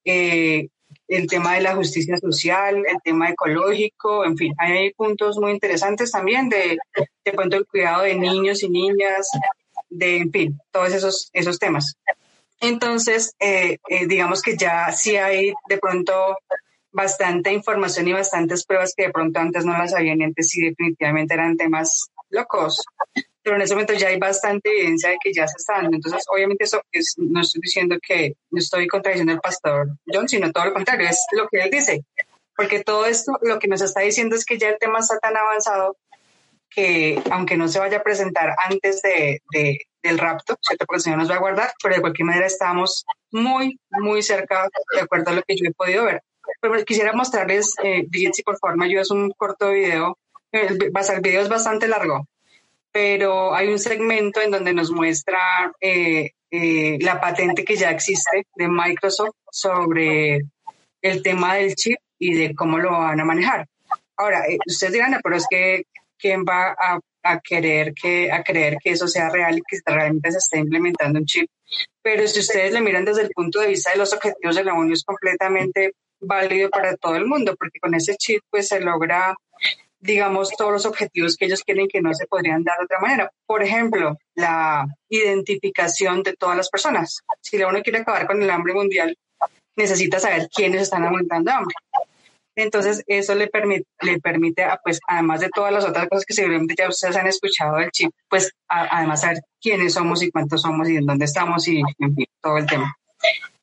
Eh, 0.06 0.70
el 1.10 1.28
tema 1.28 1.56
de 1.56 1.62
la 1.62 1.76
justicia 1.76 2.16
social, 2.16 2.86
el 2.88 3.02
tema 3.04 3.30
ecológico, 3.30 4.24
en 4.24 4.38
fin, 4.38 4.54
hay 4.58 4.94
puntos 4.94 5.38
muy 5.38 5.52
interesantes 5.52 6.12
también 6.12 6.48
de, 6.48 6.78
de 7.26 7.32
pronto 7.34 7.58
el 7.58 7.68
cuidado 7.68 8.04
de 8.04 8.16
niños 8.16 8.64
y 8.64 8.70
niñas, 8.70 9.30
de, 9.89 10.18
en 10.18 10.32
fin, 10.32 10.60
todos 10.72 10.94
esos, 10.94 11.30
esos 11.34 11.60
temas. 11.60 11.98
Entonces, 12.62 13.34
eh, 13.39 13.78
eh, 13.89 14.05
digamos 14.05 14.41
que 14.41 14.55
ya 14.55 14.91
sí 14.91 15.18
hay 15.18 15.51
de 15.68 15.78
pronto 15.80 16.38
bastante 16.91 17.51
información 17.51 18.07
y 18.07 18.14
bastantes 18.14 18.66
pruebas 18.66 18.93
que 18.95 19.07
de 19.07 19.12
pronto 19.12 19.39
antes 19.39 19.66
no 19.66 19.76
las 19.78 19.95
habían 19.95 20.22
y 20.22 20.26
antes 20.26 20.49
sí 20.49 20.62
definitivamente 20.62 21.34
eran 21.34 21.57
temas 21.57 22.12
locos. 22.30 22.78
Pero 23.41 23.55
en 23.55 23.64
ese 23.64 23.74
momento 23.74 23.93
ya 23.93 24.09
hay 24.09 24.20
bastante 24.20 24.70
evidencia 24.70 25.09
de 25.09 25.18
que 25.24 25.34
ya 25.34 25.47
se 25.47 25.55
está 25.57 25.74
dando. 25.82 25.95
Entonces, 25.95 26.24
obviamente 26.32 26.66
eso 26.66 26.82
es, 26.91 27.16
no 27.18 27.41
estoy 27.41 27.62
diciendo 27.62 27.97
que 27.99 28.36
no 28.51 28.59
estoy 28.59 28.88
contradiciendo 28.88 29.34
al 29.34 29.41
pastor 29.41 29.88
John, 30.05 30.30
sino 30.30 30.51
todo 30.51 30.66
lo 30.66 30.74
contrario, 30.74 31.09
es 31.09 31.26
lo 31.32 31.47
que 31.47 31.62
él 31.62 31.72
dice. 31.72 32.05
Porque 32.55 32.84
todo 32.84 33.07
esto 33.07 33.39
lo 33.41 33.57
que 33.57 33.68
nos 33.68 33.82
está 33.82 34.01
diciendo 34.01 34.36
es 34.36 34.45
que 34.45 34.59
ya 34.59 34.70
el 34.70 34.78
tema 34.78 34.99
está 34.99 35.18
tan 35.18 35.36
avanzado 35.36 35.97
que 36.70 37.22
aunque 37.32 37.57
no 37.57 37.68
se 37.68 37.80
vaya 37.80 37.97
a 37.97 38.03
presentar 38.03 38.55
antes 38.70 39.01
de, 39.01 39.41
de, 39.51 39.80
del 40.04 40.18
rapto, 40.18 40.58
¿cierto? 40.62 40.86
Porque 40.86 40.97
el 40.97 41.04
Señor 41.04 41.20
nos 41.20 41.30
va 41.30 41.36
a 41.36 41.39
guardar, 41.39 41.74
pero 41.82 41.95
de 41.95 42.02
cualquier 42.02 42.26
manera 42.26 42.45
estamos 42.45 43.06
muy, 43.32 43.80
muy 43.89 44.24
cerca 44.24 44.68
de 44.93 45.02
acuerdo 45.02 45.32
a 45.32 45.36
lo 45.36 45.43
que 45.43 45.56
yo 45.56 45.66
he 45.66 45.74
podido 45.74 46.06
ver. 46.06 46.22
Pero 46.60 46.84
quisiera 46.84 47.14
mostrarles, 47.14 47.76
eh, 47.84 48.08
si 48.12 48.43
por 48.43 48.58
favor 48.58 48.78
me 48.78 48.86
ayudas 48.86 49.12
un 49.12 49.32
corto 49.32 49.70
video. 49.70 50.18
El, 50.52 50.78
el 50.84 51.22
video 51.22 51.41
es 51.41 51.49
bastante 51.49 51.88
largo, 51.88 52.28
pero 52.91 53.56
hay 53.56 53.70
un 53.70 53.80
segmento 53.80 54.41
en 54.41 54.52
donde 54.52 54.74
nos 54.74 54.91
muestra 54.91 55.39
eh, 55.80 56.32
eh, 56.49 56.97
la 56.99 57.22
patente 57.22 57.64
que 57.64 57.78
ya 57.78 57.91
existe 57.91 58.45
de 58.56 58.68
Microsoft 58.68 59.36
sobre 59.49 60.41
el 61.02 61.24
tema 61.24 61.56
del 61.56 61.76
chip 61.76 61.97
y 62.20 62.34
de 62.34 62.54
cómo 62.54 62.78
lo 62.78 62.91
van 62.91 63.20
a 63.22 63.26
manejar. 63.26 63.68
Ahora, 64.18 64.45
eh, 64.47 64.58
ustedes 64.66 64.93
dirán, 64.93 65.18
pero 65.24 65.38
es 65.38 65.45
que 65.49 65.86
quién 66.18 66.43
va 66.43 66.76
a, 66.78 66.99
a, 67.24 67.39
querer 67.39 67.93
que, 67.93 68.32
a 68.32 68.43
creer 68.43 68.78
que 68.84 68.91
eso 68.91 69.07
sea 69.07 69.30
real 69.30 69.57
y 69.57 69.61
que 69.61 69.80
realmente 69.86 70.32
se 70.32 70.38
esté 70.38 70.57
implementando 70.59 71.19
un 71.19 71.26
chip. 71.26 71.49
Pero 72.01 72.28
si 72.28 72.39
ustedes 72.39 72.74
le 72.74 72.82
miran 72.82 73.05
desde 73.05 73.24
el 73.24 73.30
punto 73.30 73.59
de 73.59 73.67
vista 73.67 73.91
de 73.91 73.97
los 73.97 74.13
objetivos 74.13 74.55
de 74.55 74.63
la 74.63 74.74
ONU, 74.74 74.93
es 74.93 75.03
completamente 75.03 75.93
válido 76.19 76.69
para 76.69 76.95
todo 76.97 77.15
el 77.15 77.26
mundo, 77.26 77.55
porque 77.57 77.80
con 77.80 77.93
ese 77.93 78.15
chip 78.15 78.41
pues 78.49 78.67
se 78.67 78.80
logra, 78.80 79.36
digamos, 79.99 80.51
todos 80.57 80.72
los 80.72 80.86
objetivos 80.86 81.36
que 81.36 81.45
ellos 81.45 81.63
quieren 81.63 81.88
que 81.88 82.01
no 82.01 82.13
se 82.13 82.28
podrían 82.28 82.63
dar 82.63 82.78
de 82.80 82.86
otra 82.86 82.99
manera. 82.99 83.32
Por 83.45 83.63
ejemplo, 83.63 84.17
la 84.36 84.86
identificación 85.09 86.24
de 86.24 86.34
todas 86.34 86.57
las 86.57 86.69
personas. 86.69 87.22
Si 87.41 87.57
la 87.57 87.67
ONU 87.67 87.82
quiere 87.82 87.99
acabar 87.99 88.28
con 88.28 88.41
el 88.41 88.49
hambre 88.49 88.74
mundial, 88.74 89.15
necesita 89.76 90.19
saber 90.19 90.49
quiénes 90.53 90.84
están 90.84 91.03
aguantando 91.03 91.51
hambre. 91.51 91.76
Entonces, 92.56 93.04
eso 93.08 93.34
le 93.36 93.47
permite, 93.47 93.86
le 94.02 94.20
permite 94.20 94.66
pues, 94.84 94.99
además 95.08 95.39
de 95.39 95.49
todas 95.49 95.72
las 95.72 95.86
otras 95.86 96.08
cosas 96.10 96.26
que 96.26 96.34
seguramente 96.34 96.76
ya 96.78 96.89
ustedes 96.89 97.16
han 97.16 97.28
escuchado 97.28 97.78
del 97.78 97.91
chip, 97.91 98.12
pues, 98.30 98.52
además 98.68 99.22
saber 99.22 99.41
quiénes 99.62 99.93
somos 99.93 100.22
y 100.22 100.32
cuántos 100.32 100.62
somos 100.62 100.89
y 100.89 100.97
en 100.97 101.06
dónde 101.06 101.26
estamos 101.26 101.68
y, 101.68 101.82
en 101.99 102.16
fin, 102.16 102.26
todo 102.41 102.58
el 102.58 102.66
tema. 102.66 102.95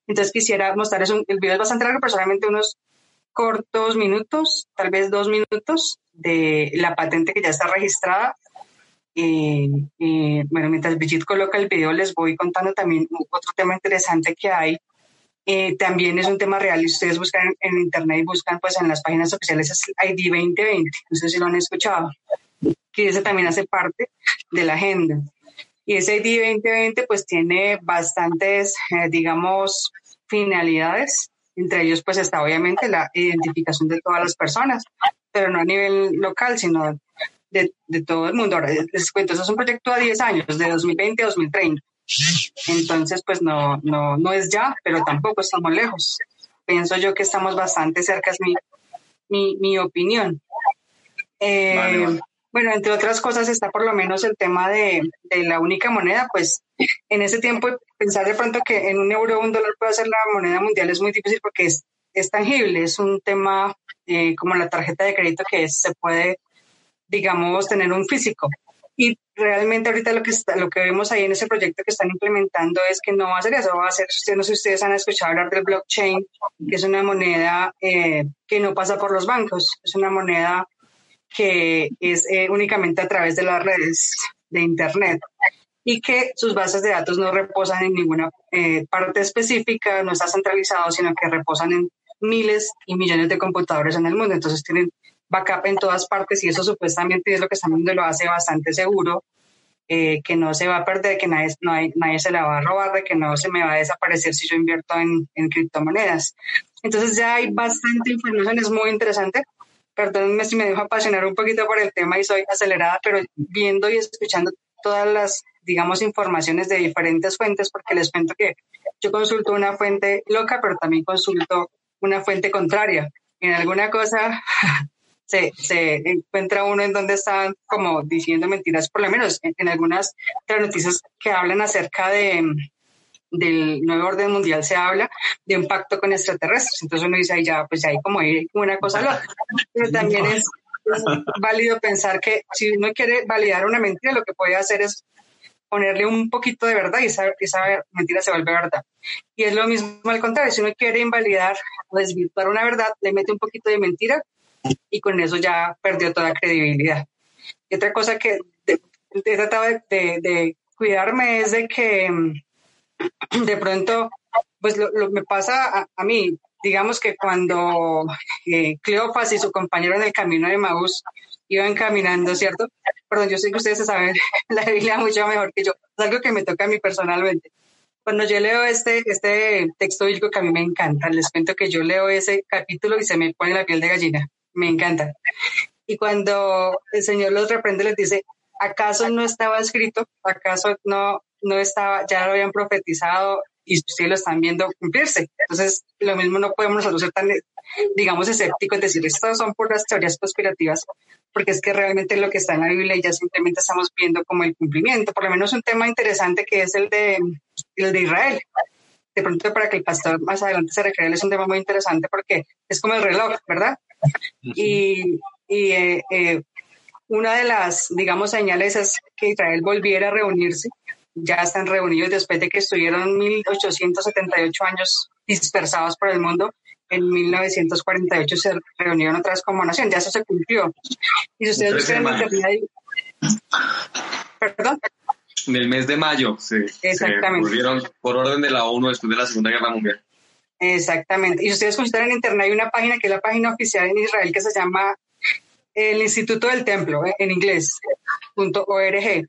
Entonces 0.07 0.32
quisiera 0.32 0.74
mostrarles 0.74 1.11
un, 1.11 1.24
el 1.28 1.39
video 1.39 1.55
es 1.55 1.59
bastante 1.59 1.84
largo, 1.84 2.01
pero 2.01 2.11
solamente 2.11 2.47
unos 2.47 2.76
cortos 3.32 3.95
minutos, 3.97 4.66
tal 4.74 4.91
vez 4.91 5.11
dos 5.11 5.28
minutos 5.28 6.01
de 6.12 6.72
la 6.74 6.97
patente 6.97 7.32
que 7.32 7.43
ya 7.43 7.51
está 7.51 7.66
registrada. 7.68 8.34
Y, 9.14 10.45
bueno, 10.49 10.70
mientras 10.70 10.97
Brigitte 10.97 11.24
coloca 11.24 11.59
el 11.59 11.68
video, 11.68 11.93
les 11.93 12.14
voy 12.14 12.36
contando 12.36 12.72
también 12.72 13.09
otro 13.30 13.53
tema 13.55 13.74
interesante 13.74 14.34
que 14.34 14.49
hay. 14.51 14.78
Eh, 15.51 15.76
también 15.78 16.18
es 16.18 16.26
un 16.26 16.36
tema 16.36 16.59
real 16.59 16.82
y 16.82 16.84
ustedes 16.84 17.18
buscan 17.18 17.55
en, 17.61 17.78
internet 17.78 18.18
y 18.18 18.24
buscan 18.24 18.59
pues 18.61 18.78
en 18.78 18.86
las 18.86 19.01
páginas 19.01 19.32
oficiales 19.32 19.70
es 19.70 19.80
ID 19.88 20.30
2020, 20.30 20.90
no 21.09 21.16
sé 21.16 21.30
si 21.30 21.38
lo 21.38 21.46
han 21.46 21.57
escuchado, 21.57 22.11
que 22.92 23.09
ese 23.09 23.22
también 23.22 23.49
hace 23.49 23.64
parte 23.64 24.11
de 24.51 24.64
la 24.64 24.74
agenda. 24.74 25.22
Y 25.86 25.96
ese 25.96 26.16
ID 26.16 26.53
2020 26.53 27.07
pues 27.07 27.24
tiene 27.24 27.78
bastantes, 27.80 28.74
eh, 28.90 29.09
digamos, 29.09 29.90
finalidades. 30.26 31.30
Entre 31.57 31.80
ellos 31.80 32.03
pues 32.05 32.18
está 32.18 32.42
obviamente 32.42 32.86
la 32.86 33.09
identificación 33.14 33.88
de 33.88 34.03
todas 34.03 34.22
las 34.22 34.34
personas, 34.36 34.84
pero 35.32 35.49
no 35.49 35.61
a 35.61 35.64
nivel 35.64 36.12
local, 36.12 36.59
sino 36.59 37.01
de, 37.51 37.72
de 37.86 38.05
todo 38.05 38.28
el 38.28 38.34
mundo. 38.34 38.57
Ahora 38.57 38.68
les 38.92 39.11
cuento, 39.11 39.32
eso 39.32 39.44
es 39.44 39.49
un 39.49 39.57
proyecto 39.57 39.94
a 39.94 39.99
10 39.99 40.20
años, 40.20 40.59
de 40.59 40.68
2020 40.68 41.22
a 41.22 41.26
2030. 41.26 41.82
Entonces 42.66 43.22
pues 43.24 43.42
no, 43.42 43.78
no, 43.82 44.16
no 44.16 44.32
es 44.32 44.50
ya, 44.50 44.74
pero 44.82 45.02
tampoco 45.04 45.40
estamos 45.40 45.72
lejos. 45.72 46.18
Pienso 46.64 46.96
yo 46.96 47.14
que 47.14 47.22
estamos 47.22 47.56
bastante 47.56 48.02
cerca, 48.02 48.30
es 48.30 48.38
mi, 48.40 48.54
mi, 49.28 49.56
mi 49.56 49.78
opinión. 49.78 50.40
Eh, 51.40 52.18
bueno, 52.50 52.72
entre 52.72 52.92
otras 52.92 53.20
cosas 53.20 53.48
está 53.48 53.70
por 53.70 53.84
lo 53.84 53.92
menos 53.92 54.24
el 54.24 54.36
tema 54.36 54.68
de, 54.68 55.02
de, 55.22 55.42
la 55.44 55.61
única 55.61 55.90
moneda, 55.90 56.28
pues 56.32 56.62
en 57.09 57.22
ese 57.22 57.38
tiempo 57.38 57.68
pensar 57.96 58.26
de 58.26 58.34
pronto 58.34 58.61
que 58.64 58.90
en 58.90 58.98
un 58.98 59.12
euro 59.12 59.38
o 59.38 59.42
un 59.42 59.52
dólar 59.52 59.72
puede 59.78 59.92
ser 59.92 60.09
la 60.09 60.16
moneda 60.32 60.61
mundial 60.61 60.90
es 60.90 61.00
muy 61.00 61.12
difícil 61.12 61.40
porque 61.42 61.66
es, 61.66 61.84
es 62.14 62.30
tangible, 62.30 62.82
es 62.82 62.98
un 62.98 63.20
tema 63.20 63.76
eh, 64.06 64.34
como 64.34 64.54
la 64.54 64.68
tarjeta 64.68 65.04
de 65.04 65.14
crédito 65.14 65.44
que 65.48 65.68
se 65.68 65.92
puede, 65.94 66.38
digamos, 67.06 67.68
tener 67.68 67.92
un 67.92 68.06
físico. 68.06 68.48
Y 69.01 69.16
realmente 69.36 69.88
ahorita 69.88 70.12
lo 70.12 70.24
que 70.24 70.30
está, 70.30 70.57
lo 70.57 70.68
que 70.68 70.80
vemos 70.80 71.12
ahí 71.12 71.22
en 71.22 71.30
ese 71.30 71.46
proyecto 71.46 71.84
que 71.84 71.92
están 71.92 72.11
implementando 72.11 72.80
es 72.90 72.99
que 73.01 73.12
no 73.12 73.26
va 73.26 73.38
a 73.38 73.42
ser 73.42 73.55
eso, 73.55 73.76
va 73.76 73.86
a 73.86 73.92
ser, 73.92 74.09
no 74.36 74.42
sé 74.42 74.49
si 74.49 74.53
ustedes 74.55 74.82
han 74.82 74.92
escuchado 74.92 75.30
hablar 75.30 75.51
del 75.51 75.62
blockchain, 75.62 76.26
que 76.68 76.74
es 76.74 76.82
una 76.82 77.05
moneda 77.05 77.72
eh, 77.80 78.24
que 78.44 78.59
no 78.59 78.74
pasa 78.74 78.99
por 78.99 79.12
los 79.12 79.24
bancos, 79.24 79.78
es 79.84 79.94
una 79.94 80.11
moneda 80.11 80.66
que 81.32 81.90
es 82.01 82.28
eh, 82.28 82.51
únicamente 82.51 83.01
a 83.01 83.07
través 83.07 83.36
de 83.36 83.44
las 83.44 83.62
redes 83.62 84.16
de 84.51 84.62
Internet 84.62 85.20
y 85.84 86.01
que 86.01 86.32
sus 86.34 86.53
bases 86.53 86.82
de 86.82 86.90
datos 86.90 87.18
no 87.18 87.30
reposan 87.30 87.84
en 87.84 87.94
ninguna 87.94 88.30
eh, 88.51 88.84
parte 88.90 89.20
específica, 89.20 90.03
no 90.03 90.11
está 90.11 90.26
centralizado, 90.26 90.90
sino 90.90 91.14
que 91.14 91.28
reposan 91.28 91.70
en 91.70 91.88
miles 92.20 92.72
y 92.84 92.96
millones 92.96 93.28
de 93.28 93.38
computadores 93.38 93.94
en 93.94 94.07
el 94.07 94.16
mundo. 94.16 94.34
Entonces 94.34 94.64
tienen 94.64 94.90
backup 95.29 95.66
en 95.66 95.76
todas 95.76 96.07
partes 96.07 96.43
y 96.45 96.49
eso 96.49 96.62
supuestamente 96.62 97.35
es 97.35 97.41
lo 97.41 97.49
que 97.49 97.55
están 97.55 97.72
viendo 97.72 97.95
lo 97.95 98.05
hace 98.05 98.26
bastante 98.26 98.72
seguro, 98.72 99.24
eh, 99.89 100.20
que 100.22 100.37
no 100.37 100.55
se 100.55 100.68
va 100.68 100.79
a 100.79 100.85
perder, 100.85 101.18
que 101.18 101.29
nadie, 101.29 101.55
no 101.61 101.72
hay, 101.72 101.93
nadie 101.97 102.18
se 102.18 102.31
la 102.31 102.45
va 102.45 102.59
a 102.59 102.62
robar, 102.62 102.93
de 102.93 103.05
que 103.05 103.14
no 103.14 103.37
se 103.37 103.51
me 103.51 103.62
va 103.62 103.72
a 103.72 103.79
desaparecer 103.79 104.35
si 104.35 104.49
yo 104.49 104.57
invierto 104.57 104.95
en, 104.97 105.29
en 105.35 105.49
criptomonedas. 105.49 106.35
Entonces 106.83 107.16
ya 107.16 107.37
hay 107.37 107.51
bastante 107.51 108.12
información, 108.12 108.59
es 108.59 108.70
muy 108.70 108.91
interesante 108.91 109.43
perdónenme 109.99 110.45
si 110.45 110.55
me 110.55 110.66
dejo 110.66 110.83
apasionar 110.83 111.26
un 111.26 111.35
poquito 111.35 111.66
por 111.66 111.81
el 111.81 111.93
tema 111.93 112.20
y 112.20 112.22
soy 112.22 112.45
acelerada, 112.49 113.01
pero 113.03 113.20
viendo 113.35 113.91
y 113.91 113.97
escuchando 113.97 114.53
todas 114.81 115.12
las, 115.12 115.43
digamos, 115.62 116.03
informaciones 116.03 116.68
de 116.68 116.76
diferentes 116.76 117.37
fuentes, 117.37 117.68
porque 117.68 117.97
les 117.97 118.12
cuento 118.12 118.35
que 118.39 118.55
yo 119.01 119.11
consulto 119.11 119.53
una 119.53 119.72
fuente 119.72 120.22
loca, 120.29 120.61
pero 120.62 120.76
también 120.76 121.03
consulto 121.03 121.72
una 122.01 122.20
fuente 122.20 122.53
contraria. 122.53 123.11
En 123.41 123.55
alguna 123.55 123.91
cosa 123.91 124.41
se, 125.29 125.53
se 125.57 125.97
encuentra 125.97 126.64
uno 126.64 126.83
en 126.83 126.93
donde 126.93 127.14
están 127.14 127.55
como 127.66 128.03
diciendo 128.03 128.49
mentiras, 128.49 128.89
por 128.89 129.03
lo 129.03 129.11
menos 129.11 129.39
en, 129.43 129.55
en 129.57 129.68
algunas 129.68 130.14
de 130.47 130.55
las 130.55 130.66
noticias 130.66 131.03
que 131.20 131.31
hablan 131.31 131.61
acerca 131.61 132.09
de, 132.09 132.43
del 133.31 133.83
nuevo 133.83 134.09
orden 134.09 134.31
mundial 134.31 134.64
se 134.64 134.74
habla 134.74 135.11
de 135.45 135.57
un 135.57 135.66
pacto 135.66 135.99
con 136.01 136.12
extraterrestres. 136.12 136.83
Entonces 136.83 137.07
uno 137.07 137.16
dice, 137.16 137.35
ahí 137.35 137.45
ya, 137.45 137.66
pues 137.66 137.85
hay 137.85 137.99
como 138.03 138.20
una 138.55 138.79
cosa 138.79 139.01
loca. 139.03 139.22
Pero 139.72 139.91
también 139.91 140.26
es, 140.26 140.45
válido 141.41 141.79
pensar 141.79 142.18
que 142.18 142.43
si 142.53 142.70
uno 142.70 142.93
quiere 142.95 143.24
validar 143.26 143.66
una 143.66 143.79
mentira, 143.79 144.14
lo 144.14 144.22
que 144.22 144.33
puede 144.33 144.57
hacer 144.57 144.81
es 144.81 145.05
ponerle 145.68 146.07
un 146.07 146.31
poquito 146.31 146.64
de 146.64 146.74
verdad 146.74 147.01
y 147.01 147.07
esa, 147.07 147.26
esa 147.39 147.61
mentira 147.93 148.22
se 148.22 148.31
vuelve 148.31 148.53
verdad. 148.53 148.83
Y 149.37 149.45
es 149.45 149.55
lo 149.55 149.66
mismo 149.66 150.01
al 150.05 150.20
contrario, 150.20 150.51
si 150.51 150.62
uno 150.62 150.72
quiere 150.74 151.01
invalidar 151.01 151.59
o 151.89 151.99
desvirtuar 151.99 152.49
una 152.49 152.64
verdad, 152.64 152.89
le 153.03 153.12
mete 153.12 153.33
un 153.33 153.39
poquito 153.39 153.68
de 153.68 153.79
mentira 153.79 154.22
y 154.90 155.00
con 155.00 155.20
eso 155.20 155.36
ya 155.36 155.76
perdió 155.82 156.12
toda 156.12 156.34
credibilidad. 156.34 157.06
Y 157.68 157.76
otra 157.76 157.92
cosa 157.92 158.18
que 158.18 158.38
he 158.66 159.36
tratado 159.36 159.64
de, 159.64 159.82
de, 159.90 160.20
de 160.20 160.56
cuidarme 160.76 161.40
es 161.40 161.52
de 161.52 161.68
que 161.68 162.08
de 163.46 163.56
pronto, 163.56 164.10
pues 164.60 164.76
lo, 164.76 164.90
lo 164.90 165.10
me 165.10 165.22
pasa 165.24 165.80
a, 165.80 165.86
a, 165.96 166.04
mí, 166.04 166.38
digamos 166.62 167.00
que 167.00 167.16
cuando 167.16 168.06
eh, 168.46 168.76
y 168.84 169.38
su 169.38 169.52
compañero 169.52 169.96
en 169.96 170.02
el 170.02 170.12
camino 170.12 170.48
de 170.48 170.58
Maús 170.58 171.02
iban 171.48 171.74
caminando, 171.74 172.34
¿cierto? 172.34 172.68
perdón, 173.08 173.28
yo 173.28 173.38
sé 173.38 173.50
que 173.50 173.56
ustedes 173.56 173.84
saben 173.84 174.14
la 174.48 174.64
Biblia 174.64 174.98
mucho 174.98 175.26
mejor 175.26 175.52
que 175.54 175.64
yo, 175.64 175.72
es 175.72 176.04
algo 176.04 176.20
que 176.20 176.32
me 176.32 176.44
toca 176.44 176.64
a 176.64 176.68
mí 176.68 176.78
personalmente. 176.78 177.50
Cuando 178.04 178.24
yo 178.24 178.40
leo 178.40 178.64
este, 178.64 179.02
este 179.04 179.68
texto 179.78 180.06
bíblico 180.06 180.30
que 180.30 180.38
a 180.38 180.42
mí 180.42 180.50
me 180.50 180.62
encanta, 180.62 181.10
les 181.10 181.30
cuento 181.30 181.54
que 181.54 181.68
yo 181.68 181.82
leo 181.82 182.08
ese 182.08 182.44
capítulo 182.48 182.98
y 182.98 183.04
se 183.04 183.18
me 183.18 183.34
pone 183.34 183.52
la 183.52 183.66
piel 183.66 183.80
de 183.80 183.88
gallina, 183.88 184.28
me 184.55 184.68
encanta. 184.68 185.14
Y 185.86 185.96
cuando 185.96 186.80
el 186.92 187.03
Señor 187.03 187.32
los 187.32 187.49
reprende, 187.49 187.84
les 187.84 187.96
dice, 187.96 188.24
¿acaso 188.61 189.09
no 189.09 189.22
estaba 189.22 189.59
escrito? 189.59 190.05
¿Acaso 190.22 190.76
no, 190.84 191.22
no 191.40 191.59
estaba, 191.59 192.05
ya 192.07 192.26
lo 192.26 192.32
habían 192.32 192.53
profetizado 192.53 193.42
y 193.64 193.78
ustedes 193.78 194.09
lo 194.09 194.14
están 194.14 194.40
viendo 194.40 194.68
cumplirse? 194.78 195.30
Entonces, 195.38 195.84
lo 195.99 196.16
mismo 196.16 196.38
no 196.38 196.53
podemos 196.53 196.76
nosotros 196.76 197.01
ser 197.01 197.12
tan, 197.12 197.28
digamos, 197.96 198.28
escépticos, 198.28 198.76
es 198.78 198.82
decir, 198.82 199.07
estas 199.07 199.38
son 199.38 199.55
puras 199.55 199.84
teorías 199.84 200.18
conspirativas, 200.18 200.84
porque 201.32 201.53
es 201.53 201.61
que 201.61 201.72
realmente 201.72 202.16
lo 202.16 202.30
que 202.30 202.38
está 202.38 202.55
en 202.55 202.61
la 202.61 202.68
Biblia 202.68 202.96
ya 203.03 203.12
simplemente 203.12 203.61
estamos 203.61 203.88
viendo 203.96 204.24
como 204.24 204.44
el 204.44 204.55
cumplimiento. 204.57 205.12
Por 205.12 205.24
lo 205.24 205.30
menos 205.30 205.53
un 205.53 205.62
tema 205.62 205.88
interesante 205.88 206.44
que 206.44 206.62
es 206.62 206.74
el 206.74 206.90
de, 206.90 207.18
de 207.76 208.01
Israel. 208.01 208.40
De 209.14 209.22
pronto, 209.22 209.53
para 209.53 209.68
que 209.68 209.78
el 209.78 209.82
pastor 209.82 210.20
más 210.20 210.42
adelante 210.42 210.72
se 210.72 210.82
requiera, 210.82 211.12
es 211.12 211.24
un 211.24 211.30
tema 211.30 211.46
muy 211.46 211.59
interesante 211.59 212.09
porque 212.09 212.44
es 212.68 212.80
como 212.80 212.94
el 212.94 213.03
reloj, 213.03 213.36
¿verdad? 213.49 213.76
Y, 214.42 215.18
y 215.46 215.70
eh, 215.70 216.02
eh, 216.11 216.42
una 217.09 217.34
de 217.34 217.44
las, 217.44 217.88
digamos, 217.90 218.30
señales 218.30 218.76
es 218.76 218.98
que 219.16 219.30
Israel 219.30 219.61
volviera 219.62 220.09
a 220.09 220.11
reunirse. 220.11 220.68
Ya 221.14 221.36
están 221.36 221.66
reunidos 221.66 222.11
después 222.11 222.38
de 222.38 222.48
que 222.48 222.59
estuvieron 222.59 223.16
1878 223.18 224.64
años 224.64 225.11
dispersados 225.26 225.96
por 225.96 226.11
el 226.11 226.20
mundo. 226.20 226.54
En 226.90 227.09
1948 227.09 228.36
se 228.36 228.52
reunieron 228.78 229.16
otra 229.16 229.32
vez 229.32 229.42
como 229.42 229.64
nación. 229.64 229.90
Ya 229.90 229.98
eso 229.98 230.11
se 230.11 230.24
cumplió. 230.24 230.72
Y 231.38 231.46
si 231.46 231.50
ustedes 231.50 231.74
buscan 231.74 232.06
en 232.06 232.68
perdón. 234.38 234.78
En 235.46 235.56
el 235.56 235.68
mes 235.68 235.86
de 235.86 235.96
mayo 235.96 236.36
sí, 236.38 236.56
Exactamente. 236.82 237.48
se 237.48 237.50
volvieron 237.50 237.82
por 238.00 238.16
orden 238.16 238.40
de 238.40 238.50
la 238.50 238.64
ONU 238.64 238.88
después 238.88 239.11
de 239.11 239.16
la 239.16 239.26
Segunda 239.26 239.50
Guerra 239.50 239.70
Mundial. 239.70 240.02
Exactamente. 240.61 241.44
Y 241.44 241.52
ustedes 241.52 241.76
consultan 241.76 242.04
en 242.04 242.12
internet, 242.12 242.46
hay 242.46 242.52
una 242.52 242.70
página 242.70 242.98
que 242.98 243.06
es 243.06 243.12
la 243.12 243.20
página 243.20 243.52
oficial 243.52 243.88
en 243.88 243.98
Israel 243.98 244.32
que 244.32 244.40
se 244.40 244.52
llama 244.52 244.96
el 245.74 246.02
Instituto 246.02 246.48
del 246.48 246.64
Templo, 246.64 247.04
eh, 247.06 247.14
en 247.18 247.30
inglés, 247.30 247.78
.org. 248.34 249.28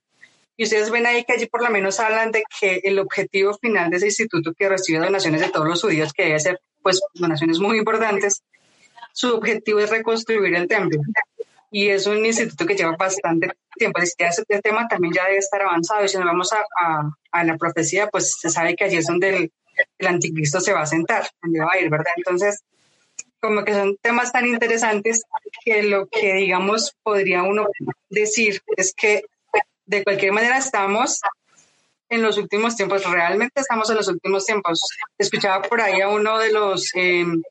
Y 0.58 0.64
ustedes 0.64 0.90
ven 0.90 1.06
ahí 1.06 1.24
que 1.24 1.34
allí 1.34 1.46
por 1.46 1.64
lo 1.64 1.70
menos 1.70 2.00
hablan 2.00 2.32
de 2.32 2.44
que 2.60 2.82
el 2.84 3.00
objetivo 3.00 3.54
final 3.54 3.90
de 3.90 3.98
ese 3.98 4.08
instituto 4.08 4.54
que 4.54 4.68
recibe 4.68 5.00
donaciones 5.00 5.42
de 5.42 5.50
todos 5.50 5.68
los 5.68 5.82
judíos, 5.82 6.12
que 6.12 6.24
debe 6.24 6.40
ser 6.40 6.60
pues 6.82 7.00
donaciones 7.14 7.60
muy 7.60 7.78
importantes, 7.78 8.42
su 9.14 9.36
objetivo 9.36 9.80
es 9.80 9.90
reconstruir 9.90 10.54
el 10.56 10.68
templo. 10.68 11.02
Y 11.72 11.90
es 11.90 12.08
un 12.08 12.26
instituto 12.26 12.66
que 12.66 12.76
lleva 12.76 12.96
bastante 12.98 13.52
tiempo. 13.78 14.02
Este, 14.02 14.26
este 14.26 14.60
tema 14.60 14.88
también 14.88 15.14
ya 15.14 15.26
debe 15.26 15.38
estar 15.38 15.62
avanzado. 15.62 16.04
Y 16.04 16.10
si 16.10 16.18
nos 16.18 16.26
vamos 16.26 16.52
a, 16.52 16.66
a, 17.32 17.44
la 17.44 17.58
profecía, 17.58 18.08
pues 18.08 18.38
se 18.40 18.50
sabe 18.50 18.76
que 18.76 18.86
allí 18.86 18.98
es 18.98 19.06
donde 19.06 19.30
el, 19.30 19.52
el 19.98 20.08
anticristo 20.08 20.60
se 20.60 20.74
va 20.74 20.82
a 20.82 20.86
sentar, 20.86 21.30
donde 21.42 21.60
va 21.60 21.72
a 21.74 21.80
ir, 21.80 21.90
¿verdad? 21.90 22.14
Entonces, 22.18 22.64
como 23.40 23.64
que 23.64 23.74
son 23.74 23.98
temas 24.02 24.32
tan 24.32 24.46
interesantes 24.46 25.24
que 25.64 25.84
lo 25.84 26.08
que, 26.08 26.34
digamos, 26.34 26.96
podría 27.04 27.44
uno 27.44 27.68
decir 28.10 28.62
es 28.76 28.94
que 28.94 29.24
de 29.86 30.04
cualquier 30.04 30.34
manera 30.34 30.58
estamos 30.58 31.22
en 32.10 32.22
los 32.22 32.38
últimos 32.38 32.76
tiempos, 32.76 33.10
realmente 33.10 33.62
estamos 33.62 33.90
en 33.90 33.98
los 33.98 34.08
últimos 34.08 34.46
tiempos. 34.46 34.82
Escuchaba 35.18 35.62
por 35.62 35.80
ahí 35.82 36.02
a 36.02 36.10
uno 36.10 36.38
de 36.40 36.52
los 36.52 36.90
em, 36.96 37.42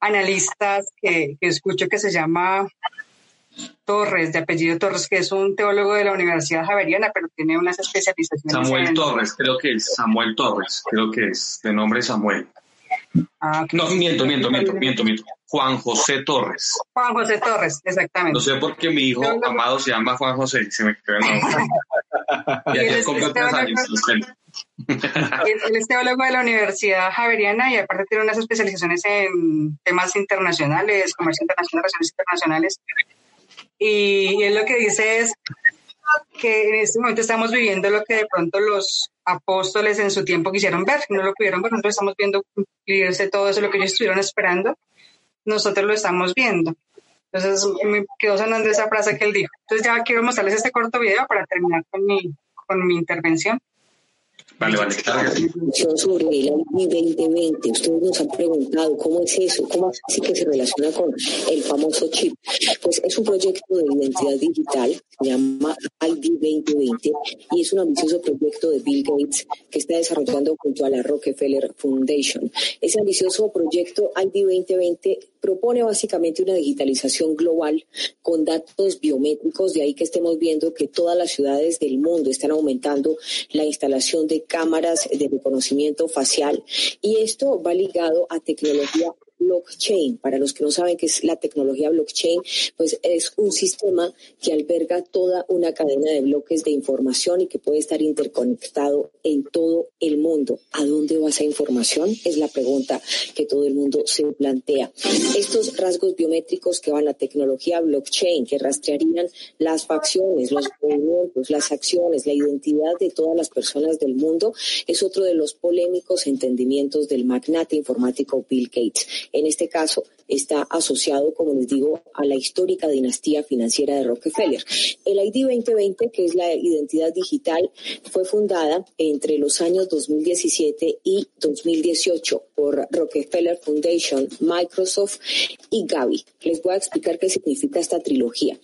analistas 0.00 0.86
que, 1.00 1.36
que, 1.40 1.48
escucho 1.48 1.86
que 1.88 1.98
se 1.98 2.10
llama 2.10 2.66
Torres, 3.84 4.32
de 4.32 4.38
apellido 4.40 4.78
Torres, 4.78 5.08
que 5.08 5.18
es 5.18 5.32
un 5.32 5.54
teólogo 5.56 5.94
de 5.94 6.04
la 6.04 6.12
Universidad 6.12 6.64
Javeriana, 6.64 7.10
pero 7.12 7.28
tiene 7.34 7.58
unas 7.58 7.78
especializaciones. 7.78 8.68
Samuel 8.68 8.94
Torres, 8.94 9.34
creo 9.36 9.58
que 9.58 9.74
es 9.74 9.94
Samuel 9.94 10.34
Torres, 10.34 10.82
creo 10.90 11.10
que 11.10 11.28
es 11.28 11.60
de 11.62 11.72
nombre 11.72 12.02
Samuel. 12.02 12.48
Ah, 13.40 13.66
no, 13.72 13.88
miento, 13.90 14.26
miento, 14.26 14.50
miento, 14.50 14.72
miento, 14.80 15.04
miento. 15.04 15.24
Juan 15.46 15.78
José 15.78 16.22
Torres. 16.24 16.76
Juan 16.92 17.14
José 17.14 17.38
Torres, 17.38 17.80
exactamente. 17.84 18.34
No 18.34 18.40
sé 18.40 18.56
por 18.56 18.76
qué 18.76 18.90
mi 18.90 19.02
hijo 19.02 19.22
amado 19.44 19.78
se 19.78 19.92
llama 19.92 20.16
Juan 20.16 20.36
José, 20.36 20.68
se 20.70 20.84
me 20.84 20.96
quedó 20.96 21.18
Y 22.74 22.78
él 22.78 22.88
es, 25.74 25.86
teólogo 25.86 26.24
de 26.24 26.30
la 26.30 26.40
Universidad 26.40 27.10
Javeriana 27.12 27.72
y 27.72 27.76
aparte 27.76 28.04
tiene 28.08 28.24
unas 28.24 28.38
especializaciones 28.38 29.04
en 29.04 29.78
temas 29.82 30.14
internacionales, 30.16 31.14
comercio 31.14 31.44
internacional, 31.44 31.82
relaciones 31.82 32.10
internacionales. 32.10 32.80
Y 33.78 34.42
él 34.42 34.54
lo 34.54 34.64
que 34.64 34.76
dice 34.76 35.18
es 35.18 35.32
que 36.38 36.68
en 36.68 36.74
este 36.76 37.00
momento 37.00 37.20
estamos 37.20 37.50
viviendo 37.50 37.90
lo 37.90 38.04
que 38.04 38.14
de 38.14 38.26
pronto 38.26 38.60
los 38.60 39.10
apóstoles 39.24 39.98
en 39.98 40.10
su 40.10 40.24
tiempo 40.24 40.52
quisieron 40.52 40.84
ver, 40.84 41.00
no 41.08 41.22
lo 41.22 41.32
pudieron 41.32 41.62
ver, 41.62 41.72
nosotros 41.72 41.94
estamos 41.94 42.14
viendo 42.16 42.42
cumplirse 42.54 43.30
todo 43.30 43.48
eso, 43.48 43.60
lo 43.60 43.70
que 43.70 43.78
ellos 43.78 43.92
estuvieron 43.92 44.18
esperando, 44.18 44.76
nosotros 45.44 45.86
lo 45.86 45.92
estamos 45.92 46.34
viendo. 46.34 46.74
Entonces 47.32 47.68
me 47.84 48.04
quedó 48.18 48.38
sonando 48.38 48.68
esa 48.68 48.88
frase 48.88 49.18
que 49.18 49.24
él 49.24 49.32
dijo. 49.32 49.50
Entonces 49.62 49.86
ya 49.86 50.02
quiero 50.04 50.22
mostrarles 50.22 50.54
este 50.54 50.70
corto 50.70 51.00
video 51.00 51.26
para 51.26 51.44
terminar 51.46 51.84
con 51.90 52.04
mi, 52.04 52.32
con 52.66 52.86
mi 52.86 52.96
intervención. 52.96 53.58
Vale, 54.58 54.76
vale. 54.76 54.94
Sobre 55.96 56.28
el 56.28 56.44
ID 56.44 56.88
2020, 56.88 57.70
ustedes 57.70 58.02
nos 58.02 58.20
han 58.20 58.28
preguntado 58.28 58.96
cómo 58.96 59.20
es 59.22 59.38
eso, 59.38 59.68
cómo 59.68 59.90
así 60.08 60.20
que 60.20 60.34
se 60.34 60.44
relaciona 60.44 60.92
con 60.92 61.12
el 61.50 61.62
famoso 61.62 62.08
chip. 62.10 62.34
Pues 62.80 63.00
es 63.04 63.18
un 63.18 63.24
proyecto 63.24 63.76
de 63.76 63.84
identidad 63.84 64.38
digital, 64.38 65.02
se 65.20 65.28
llama 65.28 65.76
ID 66.00 66.32
2020 66.40 67.12
y 67.52 67.60
es 67.62 67.72
un 67.72 67.80
ambicioso 67.80 68.20
proyecto 68.20 68.70
de 68.70 68.78
Bill 68.78 69.04
Gates 69.04 69.46
que 69.70 69.78
está 69.78 69.96
desarrollando 69.96 70.54
junto 70.58 70.84
a 70.84 70.90
la 70.90 71.02
Rockefeller 71.02 71.72
Foundation. 71.76 72.50
Ese 72.80 73.00
ambicioso 73.00 73.52
proyecto 73.52 74.12
ID 74.16 74.44
2020 74.44 75.18
propone 75.44 75.82
básicamente 75.82 76.42
una 76.42 76.54
digitalización 76.54 77.36
global 77.36 77.84
con 78.22 78.46
datos 78.46 78.98
biométricos, 78.98 79.74
de 79.74 79.82
ahí 79.82 79.92
que 79.92 80.04
estemos 80.04 80.38
viendo 80.38 80.72
que 80.72 80.88
todas 80.88 81.18
las 81.18 81.32
ciudades 81.32 81.78
del 81.80 81.98
mundo 81.98 82.30
están 82.30 82.50
aumentando 82.50 83.18
la 83.50 83.64
instalación 83.64 84.26
de 84.26 84.44
cámaras 84.44 85.06
de 85.12 85.28
reconocimiento 85.28 86.08
facial. 86.08 86.64
Y 87.02 87.16
esto 87.16 87.62
va 87.62 87.74
ligado 87.74 88.26
a 88.30 88.40
tecnología 88.40 89.12
blockchain. 89.44 90.18
Para 90.18 90.38
los 90.38 90.52
que 90.52 90.64
no 90.64 90.70
saben 90.70 90.96
qué 90.96 91.06
es 91.06 91.24
la 91.24 91.36
tecnología 91.36 91.90
blockchain, 91.90 92.42
pues 92.76 92.98
es 93.02 93.32
un 93.36 93.52
sistema 93.52 94.12
que 94.40 94.52
alberga 94.52 95.02
toda 95.02 95.44
una 95.48 95.72
cadena 95.72 96.10
de 96.10 96.20
bloques 96.20 96.64
de 96.64 96.70
información 96.70 97.40
y 97.40 97.46
que 97.46 97.58
puede 97.58 97.78
estar 97.78 98.00
interconectado 98.02 99.10
en 99.22 99.44
todo 99.44 99.88
el 100.00 100.18
mundo. 100.18 100.58
¿A 100.72 100.84
dónde 100.84 101.18
va 101.18 101.28
esa 101.28 101.44
información? 101.44 102.14
Es 102.24 102.36
la 102.36 102.48
pregunta 102.48 103.00
que 103.34 103.46
todo 103.46 103.64
el 103.66 103.74
mundo 103.74 104.02
se 104.06 104.24
plantea. 104.32 104.92
Estos 105.36 105.76
rasgos 105.76 106.16
biométricos 106.16 106.80
que 106.80 106.90
van 106.90 107.08
a 107.08 107.14
tecnología 107.14 107.80
blockchain, 107.80 108.46
que 108.46 108.58
rastrearían 108.58 109.26
las 109.58 109.86
facciones, 109.86 110.50
los 110.50 110.68
movimientos, 110.82 111.50
las 111.50 111.72
acciones, 111.72 112.26
la 112.26 112.32
identidad 112.32 112.92
de 112.98 113.10
todas 113.10 113.36
las 113.36 113.48
personas 113.48 113.98
del 113.98 114.14
mundo, 114.14 114.54
es 114.86 115.02
otro 115.02 115.24
de 115.24 115.34
los 115.34 115.54
polémicos 115.54 116.26
entendimientos 116.26 117.08
del 117.08 117.24
magnate 117.24 117.76
informático 117.76 118.44
Bill 118.48 118.70
Gates. 118.72 119.06
En 119.34 119.46
este 119.46 119.68
caso, 119.68 120.04
está 120.28 120.62
asociado, 120.62 121.34
como 121.34 121.54
les 121.54 121.66
digo, 121.66 122.00
a 122.14 122.24
la 122.24 122.36
histórica 122.36 122.88
dinastía 122.88 123.42
financiera 123.42 123.96
de 123.96 124.04
Rockefeller. 124.04 124.64
El 125.04 125.18
ID 125.18 125.48
2020, 125.48 126.10
que 126.10 126.24
es 126.24 126.34
la 126.36 126.54
identidad 126.54 127.12
digital, 127.12 127.68
fue 128.10 128.24
fundada 128.24 128.86
entre 128.96 129.38
los 129.38 129.60
años 129.60 129.88
2017 129.88 130.98
y 131.02 131.26
2018 131.40 132.42
por 132.54 132.86
Rockefeller 132.90 133.58
Foundation, 133.60 134.28
Microsoft 134.38 135.18
y 135.68 135.84
Gavi. 135.84 136.24
Les 136.42 136.62
voy 136.62 136.74
a 136.74 136.76
explicar 136.76 137.18
qué 137.18 137.28
significa 137.28 137.80
esta 137.80 138.00
trilogía. 138.00 138.56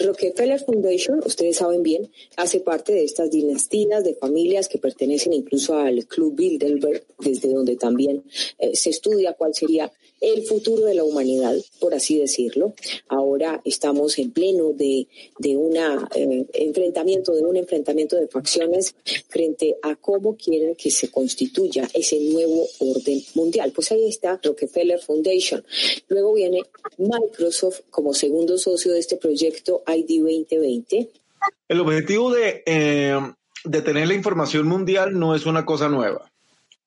Rockefeller 0.00 0.58
Foundation, 0.60 1.20
ustedes 1.24 1.58
saben 1.58 1.82
bien, 1.82 2.10
hace 2.36 2.60
parte 2.60 2.92
de 2.92 3.04
estas 3.04 3.30
dinastías 3.30 4.02
de 4.04 4.14
familias 4.14 4.68
que 4.68 4.78
pertenecen 4.78 5.32
incluso 5.32 5.78
al 5.78 6.06
Club 6.06 6.34
Bilderberg, 6.36 7.04
desde 7.18 7.52
donde 7.52 7.76
también 7.76 8.24
eh, 8.58 8.74
se 8.74 8.90
estudia 8.90 9.34
cuál 9.34 9.54
sería 9.54 9.92
el 10.20 10.42
futuro 10.44 10.84
de 10.84 10.94
la 10.94 11.04
humanidad, 11.04 11.54
por 11.78 11.94
así 11.94 12.18
decirlo. 12.18 12.74
Ahora 13.08 13.60
estamos 13.64 14.18
en 14.18 14.30
pleno 14.30 14.72
de, 14.72 15.08
de 15.38 15.56
un 15.56 15.76
eh, 15.76 16.46
enfrentamiento, 16.52 17.34
de 17.34 17.42
un 17.42 17.56
enfrentamiento 17.56 18.16
de 18.16 18.28
facciones 18.28 18.94
frente 19.28 19.76
a 19.82 19.96
cómo 19.96 20.36
quieren 20.36 20.74
que 20.76 20.90
se 20.90 21.10
constituya 21.10 21.88
ese 21.94 22.20
nuevo 22.20 22.66
orden 22.80 23.22
mundial. 23.34 23.72
Pues 23.74 23.90
ahí 23.92 24.08
está 24.08 24.38
Rockefeller 24.42 25.00
Foundation. 25.00 25.64
Luego 26.08 26.34
viene 26.34 26.62
Microsoft 26.98 27.80
como 27.90 28.12
segundo 28.12 28.58
socio 28.58 28.92
de 28.92 29.00
este 29.00 29.16
proyecto 29.16 29.82
ID 29.86 30.20
2020. 30.20 31.08
El 31.68 31.80
objetivo 31.80 32.32
de, 32.32 32.62
eh, 32.66 33.18
de 33.64 33.82
tener 33.82 34.06
la 34.06 34.14
información 34.14 34.66
mundial 34.66 35.18
no 35.18 35.34
es 35.34 35.46
una 35.46 35.64
cosa 35.64 35.88
nueva. 35.88 36.30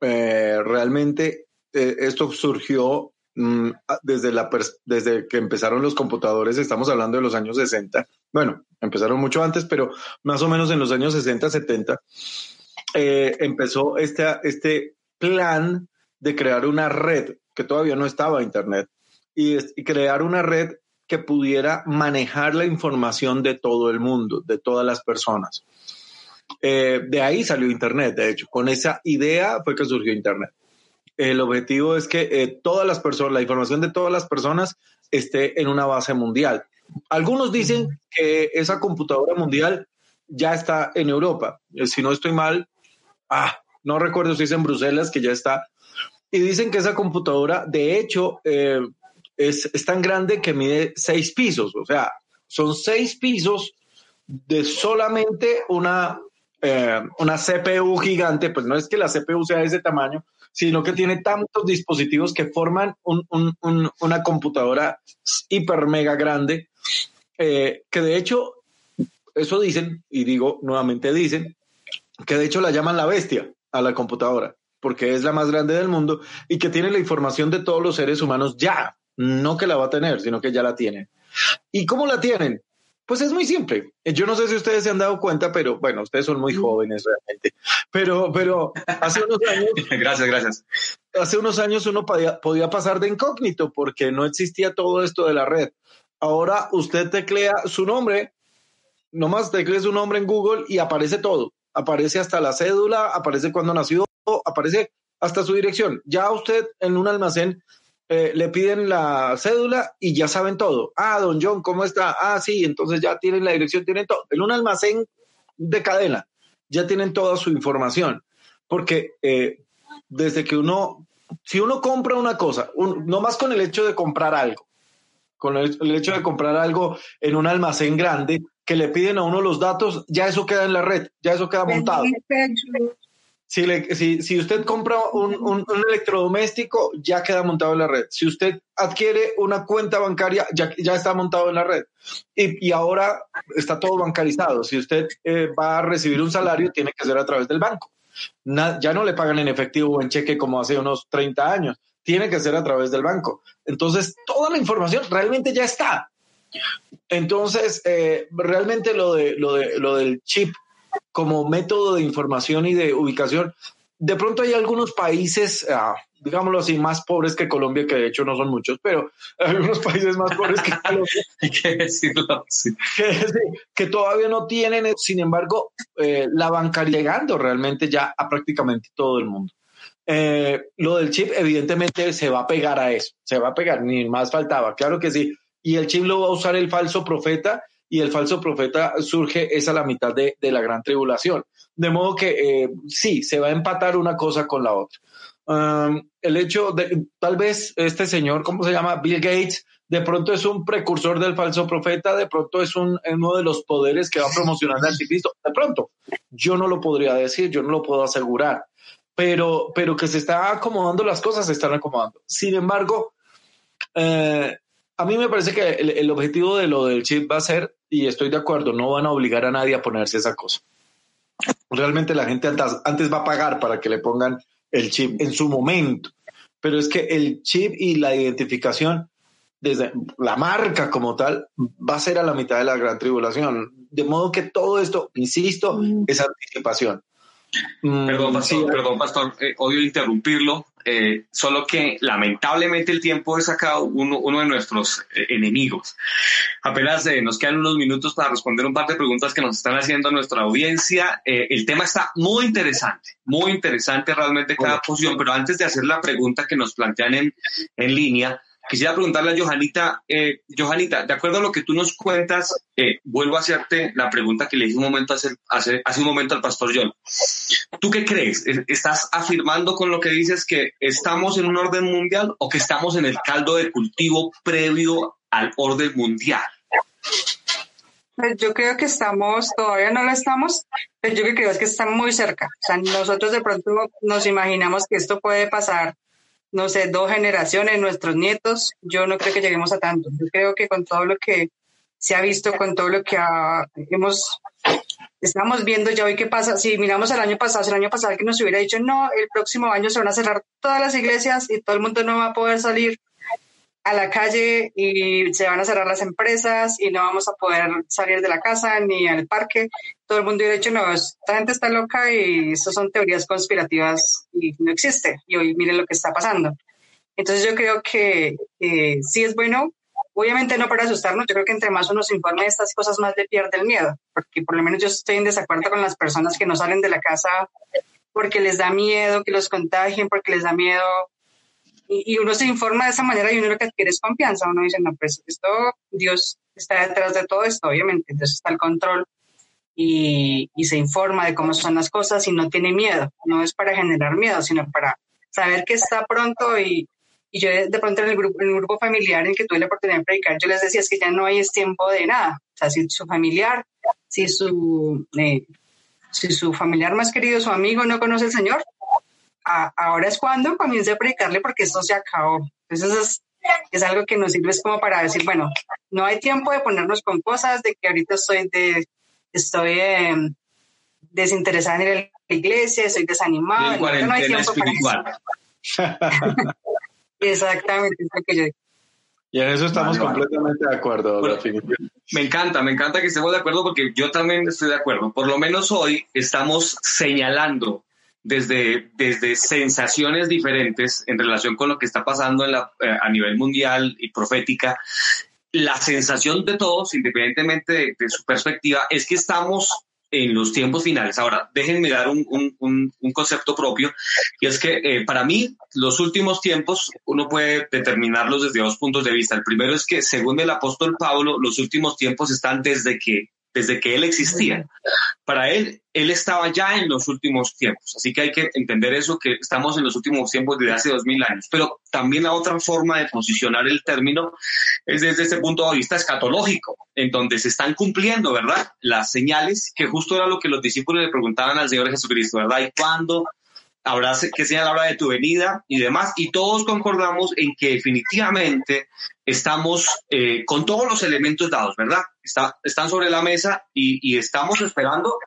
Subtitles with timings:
[0.02, 4.50] Eh, realmente esto surgió desde, la
[4.86, 9.66] desde que empezaron los computadores, estamos hablando de los años 60, bueno, empezaron mucho antes,
[9.66, 9.92] pero
[10.24, 12.02] más o menos en los años 60, 70,
[12.96, 15.88] eh, empezó este, este plan
[16.20, 18.90] de crear una red que todavía no estaba Internet
[19.36, 20.74] y, y crear una red
[21.08, 25.66] que pudiera manejar la información de todo el mundo, de todas las personas.
[26.62, 30.52] Eh, de ahí salió Internet, de hecho, con esa idea fue que surgió Internet.
[31.24, 34.76] El objetivo es que eh, todas las personas, la información de todas las personas
[35.10, 36.66] esté en una base mundial.
[37.10, 39.88] Algunos dicen que esa computadora mundial
[40.28, 41.62] ya está en Europa.
[41.76, 42.68] Eh, si no estoy mal,
[43.30, 45.66] ah, no recuerdo si es en Bruselas que ya está.
[46.30, 51.74] Y dicen que esa computadora, de hecho, es, es tan grande que mide seis pisos.
[51.74, 52.12] O sea,
[52.48, 53.74] son seis pisos
[54.28, 56.20] de solamente una
[56.66, 60.24] eh, una CPU gigante, pues no es que la CPU sea de ese tamaño,
[60.54, 65.02] sino que tiene tantos dispositivos que forman una computadora
[65.50, 66.70] hiper mega grande,
[67.38, 68.54] eh, que de hecho,
[69.36, 71.58] eso dicen, y digo nuevamente dicen,
[72.26, 75.74] que de hecho la llaman la bestia a la computadora, porque es la más grande
[75.74, 79.68] del mundo y que tiene la información de todos los seres humanos ya, no que
[79.68, 81.10] la va a tener, sino que ya la tiene.
[81.72, 82.62] ¿Y cómo la tienen?
[83.06, 83.94] Pues es muy simple.
[84.06, 87.04] Yo no sé si ustedes se han dado cuenta, pero bueno, ustedes son muy jóvenes
[87.06, 87.54] realmente.
[87.92, 89.70] Pero, pero hace unos años.
[89.90, 90.66] gracias, gracias.
[91.14, 95.34] Hace unos años uno podía, podía pasar de incógnito porque no existía todo esto de
[95.34, 95.72] la red.
[96.20, 98.34] Ahora usted teclea su nombre,
[99.12, 101.52] nomás teclea su nombre en Google y aparece todo.
[101.74, 104.06] Aparece hasta la cédula, aparece cuando nació,
[104.46, 106.02] aparece hasta su dirección.
[106.06, 107.62] Ya usted en un almacén
[108.10, 110.92] eh, le piden la cédula y ya saben todo.
[110.96, 112.16] Ah, don John, ¿cómo está?
[112.20, 114.26] Ah, sí, entonces ya tienen la dirección, tienen todo.
[114.30, 115.06] En un almacén
[115.58, 116.28] de cadena
[116.70, 118.24] ya tienen toda su información.
[118.68, 119.64] Porque eh,
[120.10, 121.08] desde que uno,
[121.44, 124.68] si uno compra una cosa, no más con el hecho de comprar algo,
[125.38, 129.24] con el, el, hecho de comprar algo en un almacén grande, que le piden a
[129.24, 132.04] uno los datos, ya eso queda en la red, ya eso queda montado.
[133.54, 137.88] Si, le, si, si, usted compra un, un, un, electrodoméstico, ya queda montado en la
[137.88, 138.06] red.
[138.10, 141.84] Si usted adquiere una cuenta bancaria, ya, ya está montado en la red.
[142.34, 143.22] Y, y ahora
[143.56, 144.64] está todo bancarizado.
[144.64, 147.92] Si usted eh, va a recibir un salario, tiene que ser a través del banco.
[148.46, 151.78] Na, ya no le pagan en efectivo o en cheque como hace unos 30 años.
[152.02, 153.44] Tiene que ser a través del banco.
[153.66, 156.10] Entonces, toda la información realmente ya está.
[157.08, 160.56] Entonces, eh, realmente lo, de, lo, de, lo del chip
[161.12, 163.54] como método de información y de ubicación.
[164.00, 168.26] De pronto hay algunos países, ah, digámoslo así, más pobres que Colombia, que de hecho
[168.26, 171.24] no son muchos, pero algunos países más pobres que Colombia.
[171.42, 172.72] hay que decirlo así.
[172.98, 173.26] Que,
[173.74, 179.20] que, todavía no tienen, sin embargo, eh, la banca llegando realmente ya a prácticamente todo
[179.20, 179.54] el mundo.
[180.06, 183.82] Eh, lo del chip, evidentemente, se va a pegar a eso, se va a pegar,
[183.84, 185.34] ni más faltaba, claro que sí.
[185.62, 187.64] Y el chip lo va a usar el falso profeta
[187.94, 191.44] y el falso profeta surge es a la mitad de, de la gran tribulación.
[191.76, 195.00] De modo que eh, sí, se va a empatar una cosa con la otra.
[196.20, 198.96] El hecho de, tal vez este señor, ¿cómo se llama?
[198.96, 203.36] Bill Gates, de pronto es un precursor del falso profeta, de pronto es un, uno
[203.36, 205.34] de los poderes que va a promocionar al anticristo.
[205.46, 205.92] De pronto,
[206.32, 208.66] yo no lo podría decir, yo no lo puedo asegurar,
[209.14, 212.24] pero, pero que se está acomodando las cosas, se están acomodando.
[212.26, 213.14] Sin embargo,
[213.94, 214.58] eh,
[214.98, 217.76] a mí me parece que el, el, objetivo de lo del chip va a ser,
[217.94, 220.62] y estoy de acuerdo, no van a obligar a nadie a ponerse esa cosa.
[221.70, 224.40] Realmente la gente antes, antes va a pagar para que le pongan
[224.72, 226.10] el chip en su momento,
[226.60, 229.10] pero es que el chip y la identificación
[229.62, 233.72] desde la marca como tal va a ser a la mitad de la gran tribulación.
[233.92, 236.06] De modo que todo esto, insisto, mm.
[236.08, 237.04] es anticipación.
[237.84, 238.66] Perdón, pastor, sí.
[238.68, 244.40] perdón, pastor, eh, odio interrumpirlo, eh, solo que lamentablemente el tiempo es acá uno, uno
[244.40, 245.96] de nuestros eh, enemigos.
[246.62, 249.76] Apenas eh, nos quedan unos minutos para responder un par de preguntas que nos están
[249.76, 251.22] haciendo nuestra audiencia.
[251.26, 255.84] Eh, el tema está muy interesante, muy interesante realmente cada posición, pero antes de hacer
[255.84, 257.36] la pregunta que nos plantean en,
[257.78, 261.96] en línea, Quisiera preguntarle a Johanita, eh, Johanita, de acuerdo a lo que tú nos
[261.96, 266.34] cuentas, eh, vuelvo a hacerte la pregunta que le hice un momento hace, un momento
[266.34, 266.94] al pastor John.
[267.80, 268.46] ¿Tú qué crees?
[268.68, 272.96] ¿Estás afirmando con lo que dices que estamos en un orden mundial o que estamos
[272.96, 276.44] en el caldo de cultivo previo al orden mundial?
[278.16, 280.66] Pues yo creo que estamos, todavía no lo estamos,
[281.02, 282.46] pero yo creo que está muy cerca.
[282.46, 285.96] O sea, nosotros de pronto nos imaginamos que esto puede pasar
[286.54, 290.10] no sé, dos generaciones, nuestros nietos, yo no creo que lleguemos a tanto.
[290.12, 291.50] Yo creo que con todo lo que
[291.98, 293.18] se ha visto, con todo lo que
[293.90, 294.40] hemos,
[295.20, 298.16] estamos viendo ya hoy qué pasa, si miramos el año pasado, si el año pasado
[298.16, 301.50] que nos hubiera dicho, no, el próximo año se van a cerrar todas las iglesias
[301.50, 303.00] y todo el mundo no va a poder salir,
[303.84, 307.70] a la calle y se van a cerrar las empresas y no vamos a poder
[307.88, 309.70] salir de la casa ni al parque.
[310.08, 314.28] Todo el mundo ha dicho, no, esta gente está loca y eso son teorías conspirativas
[314.32, 315.18] y no existe.
[315.28, 316.54] Y hoy miren lo que está pasando.
[317.18, 319.74] Entonces yo creo que eh, sí es bueno,
[320.14, 322.98] obviamente no para asustarnos, yo creo que entre más uno se informe de estas cosas,
[323.00, 325.96] más le pierde el miedo, porque por lo menos yo estoy en desacuerdo con las
[325.96, 327.50] personas que no salen de la casa
[328.14, 330.84] porque les da miedo que los contagien, porque les da miedo
[332.06, 334.50] y, uno se informa de esa manera y uno lo que adquiere es confianza.
[334.50, 335.48] Uno dice, no, pues esto,
[335.92, 339.06] Dios está detrás de todo esto, obviamente, Dios está al control
[339.76, 343.12] y, y, se informa de cómo son las cosas y no tiene miedo.
[343.26, 344.98] No es para generar miedo, sino para
[345.32, 346.88] saber que está pronto y,
[347.32, 349.66] y yo de pronto en el, grupo, en el grupo familiar en que tuve la
[349.66, 352.40] oportunidad de predicar, yo les decía, es que ya no hay tiempo de nada.
[352.40, 353.66] O sea, si su familiar,
[354.08, 355.44] si su, eh,
[356.12, 358.64] si su familiar más querido, su amigo no conoce al Señor,
[359.44, 362.48] ahora es cuando comience a predicarle porque esto se acabó.
[362.70, 363.22] Entonces
[363.72, 365.50] es, algo que nos sirve como para decir, bueno,
[365.92, 368.88] no hay tiempo de ponernos con cosas, de que ahorita estoy, de,
[369.32, 370.34] estoy
[371.12, 371.96] desinteresada en
[372.30, 373.78] la iglesia, estoy desanimada.
[373.78, 375.20] No, hay tiempo para
[377.20, 378.58] Exactamente, es lo que yo digo.
[379.32, 381.20] Y en eso estamos completamente de acuerdo.
[382.12, 385.12] me encanta, me encanta que estemos de acuerdo porque yo también estoy de acuerdo.
[385.12, 387.84] Por lo menos hoy estamos señalando
[388.24, 393.96] desde, desde sensaciones diferentes en relación con lo que está pasando eh, a nivel mundial
[394.00, 394.80] y profética.
[395.52, 399.70] La sensación de todos, independientemente de, su perspectiva, es que estamos
[400.10, 401.20] en los tiempos finales.
[401.20, 403.94] Ahora, déjenme dar un, un, un, concepto propio,
[404.40, 409.04] y es que eh, para mí los últimos tiempos uno puede determinarlos desde dos puntos
[409.04, 409.36] de vista.
[409.36, 413.80] El primero es que, según el apóstol Pablo, los últimos tiempos están desde que desde
[413.80, 414.66] que él existía.
[415.26, 417.94] Para él, él estaba ya en los últimos tiempos.
[417.96, 421.04] Así que hay que entender eso, que estamos en los últimos tiempos desde hace dos
[421.06, 421.48] mil años.
[421.52, 424.34] Pero también la otra forma de posicionar el término
[424.86, 428.70] es desde este punto de vista escatológico, en donde se están cumpliendo, ¿verdad?
[428.82, 432.62] Las señales, que justo era lo que los discípulos le preguntaban al Señor Jesucristo, ¿verdad?
[432.62, 433.26] ¿Y cuándo
[433.84, 437.74] habrá que sea la hora de tu venida y demás, y todos concordamos en que
[437.74, 438.88] definitivamente
[439.26, 442.02] estamos eh, con todos los elementos dados, ¿verdad?
[442.24, 445.18] Está, están sobre la mesa y, y estamos esperando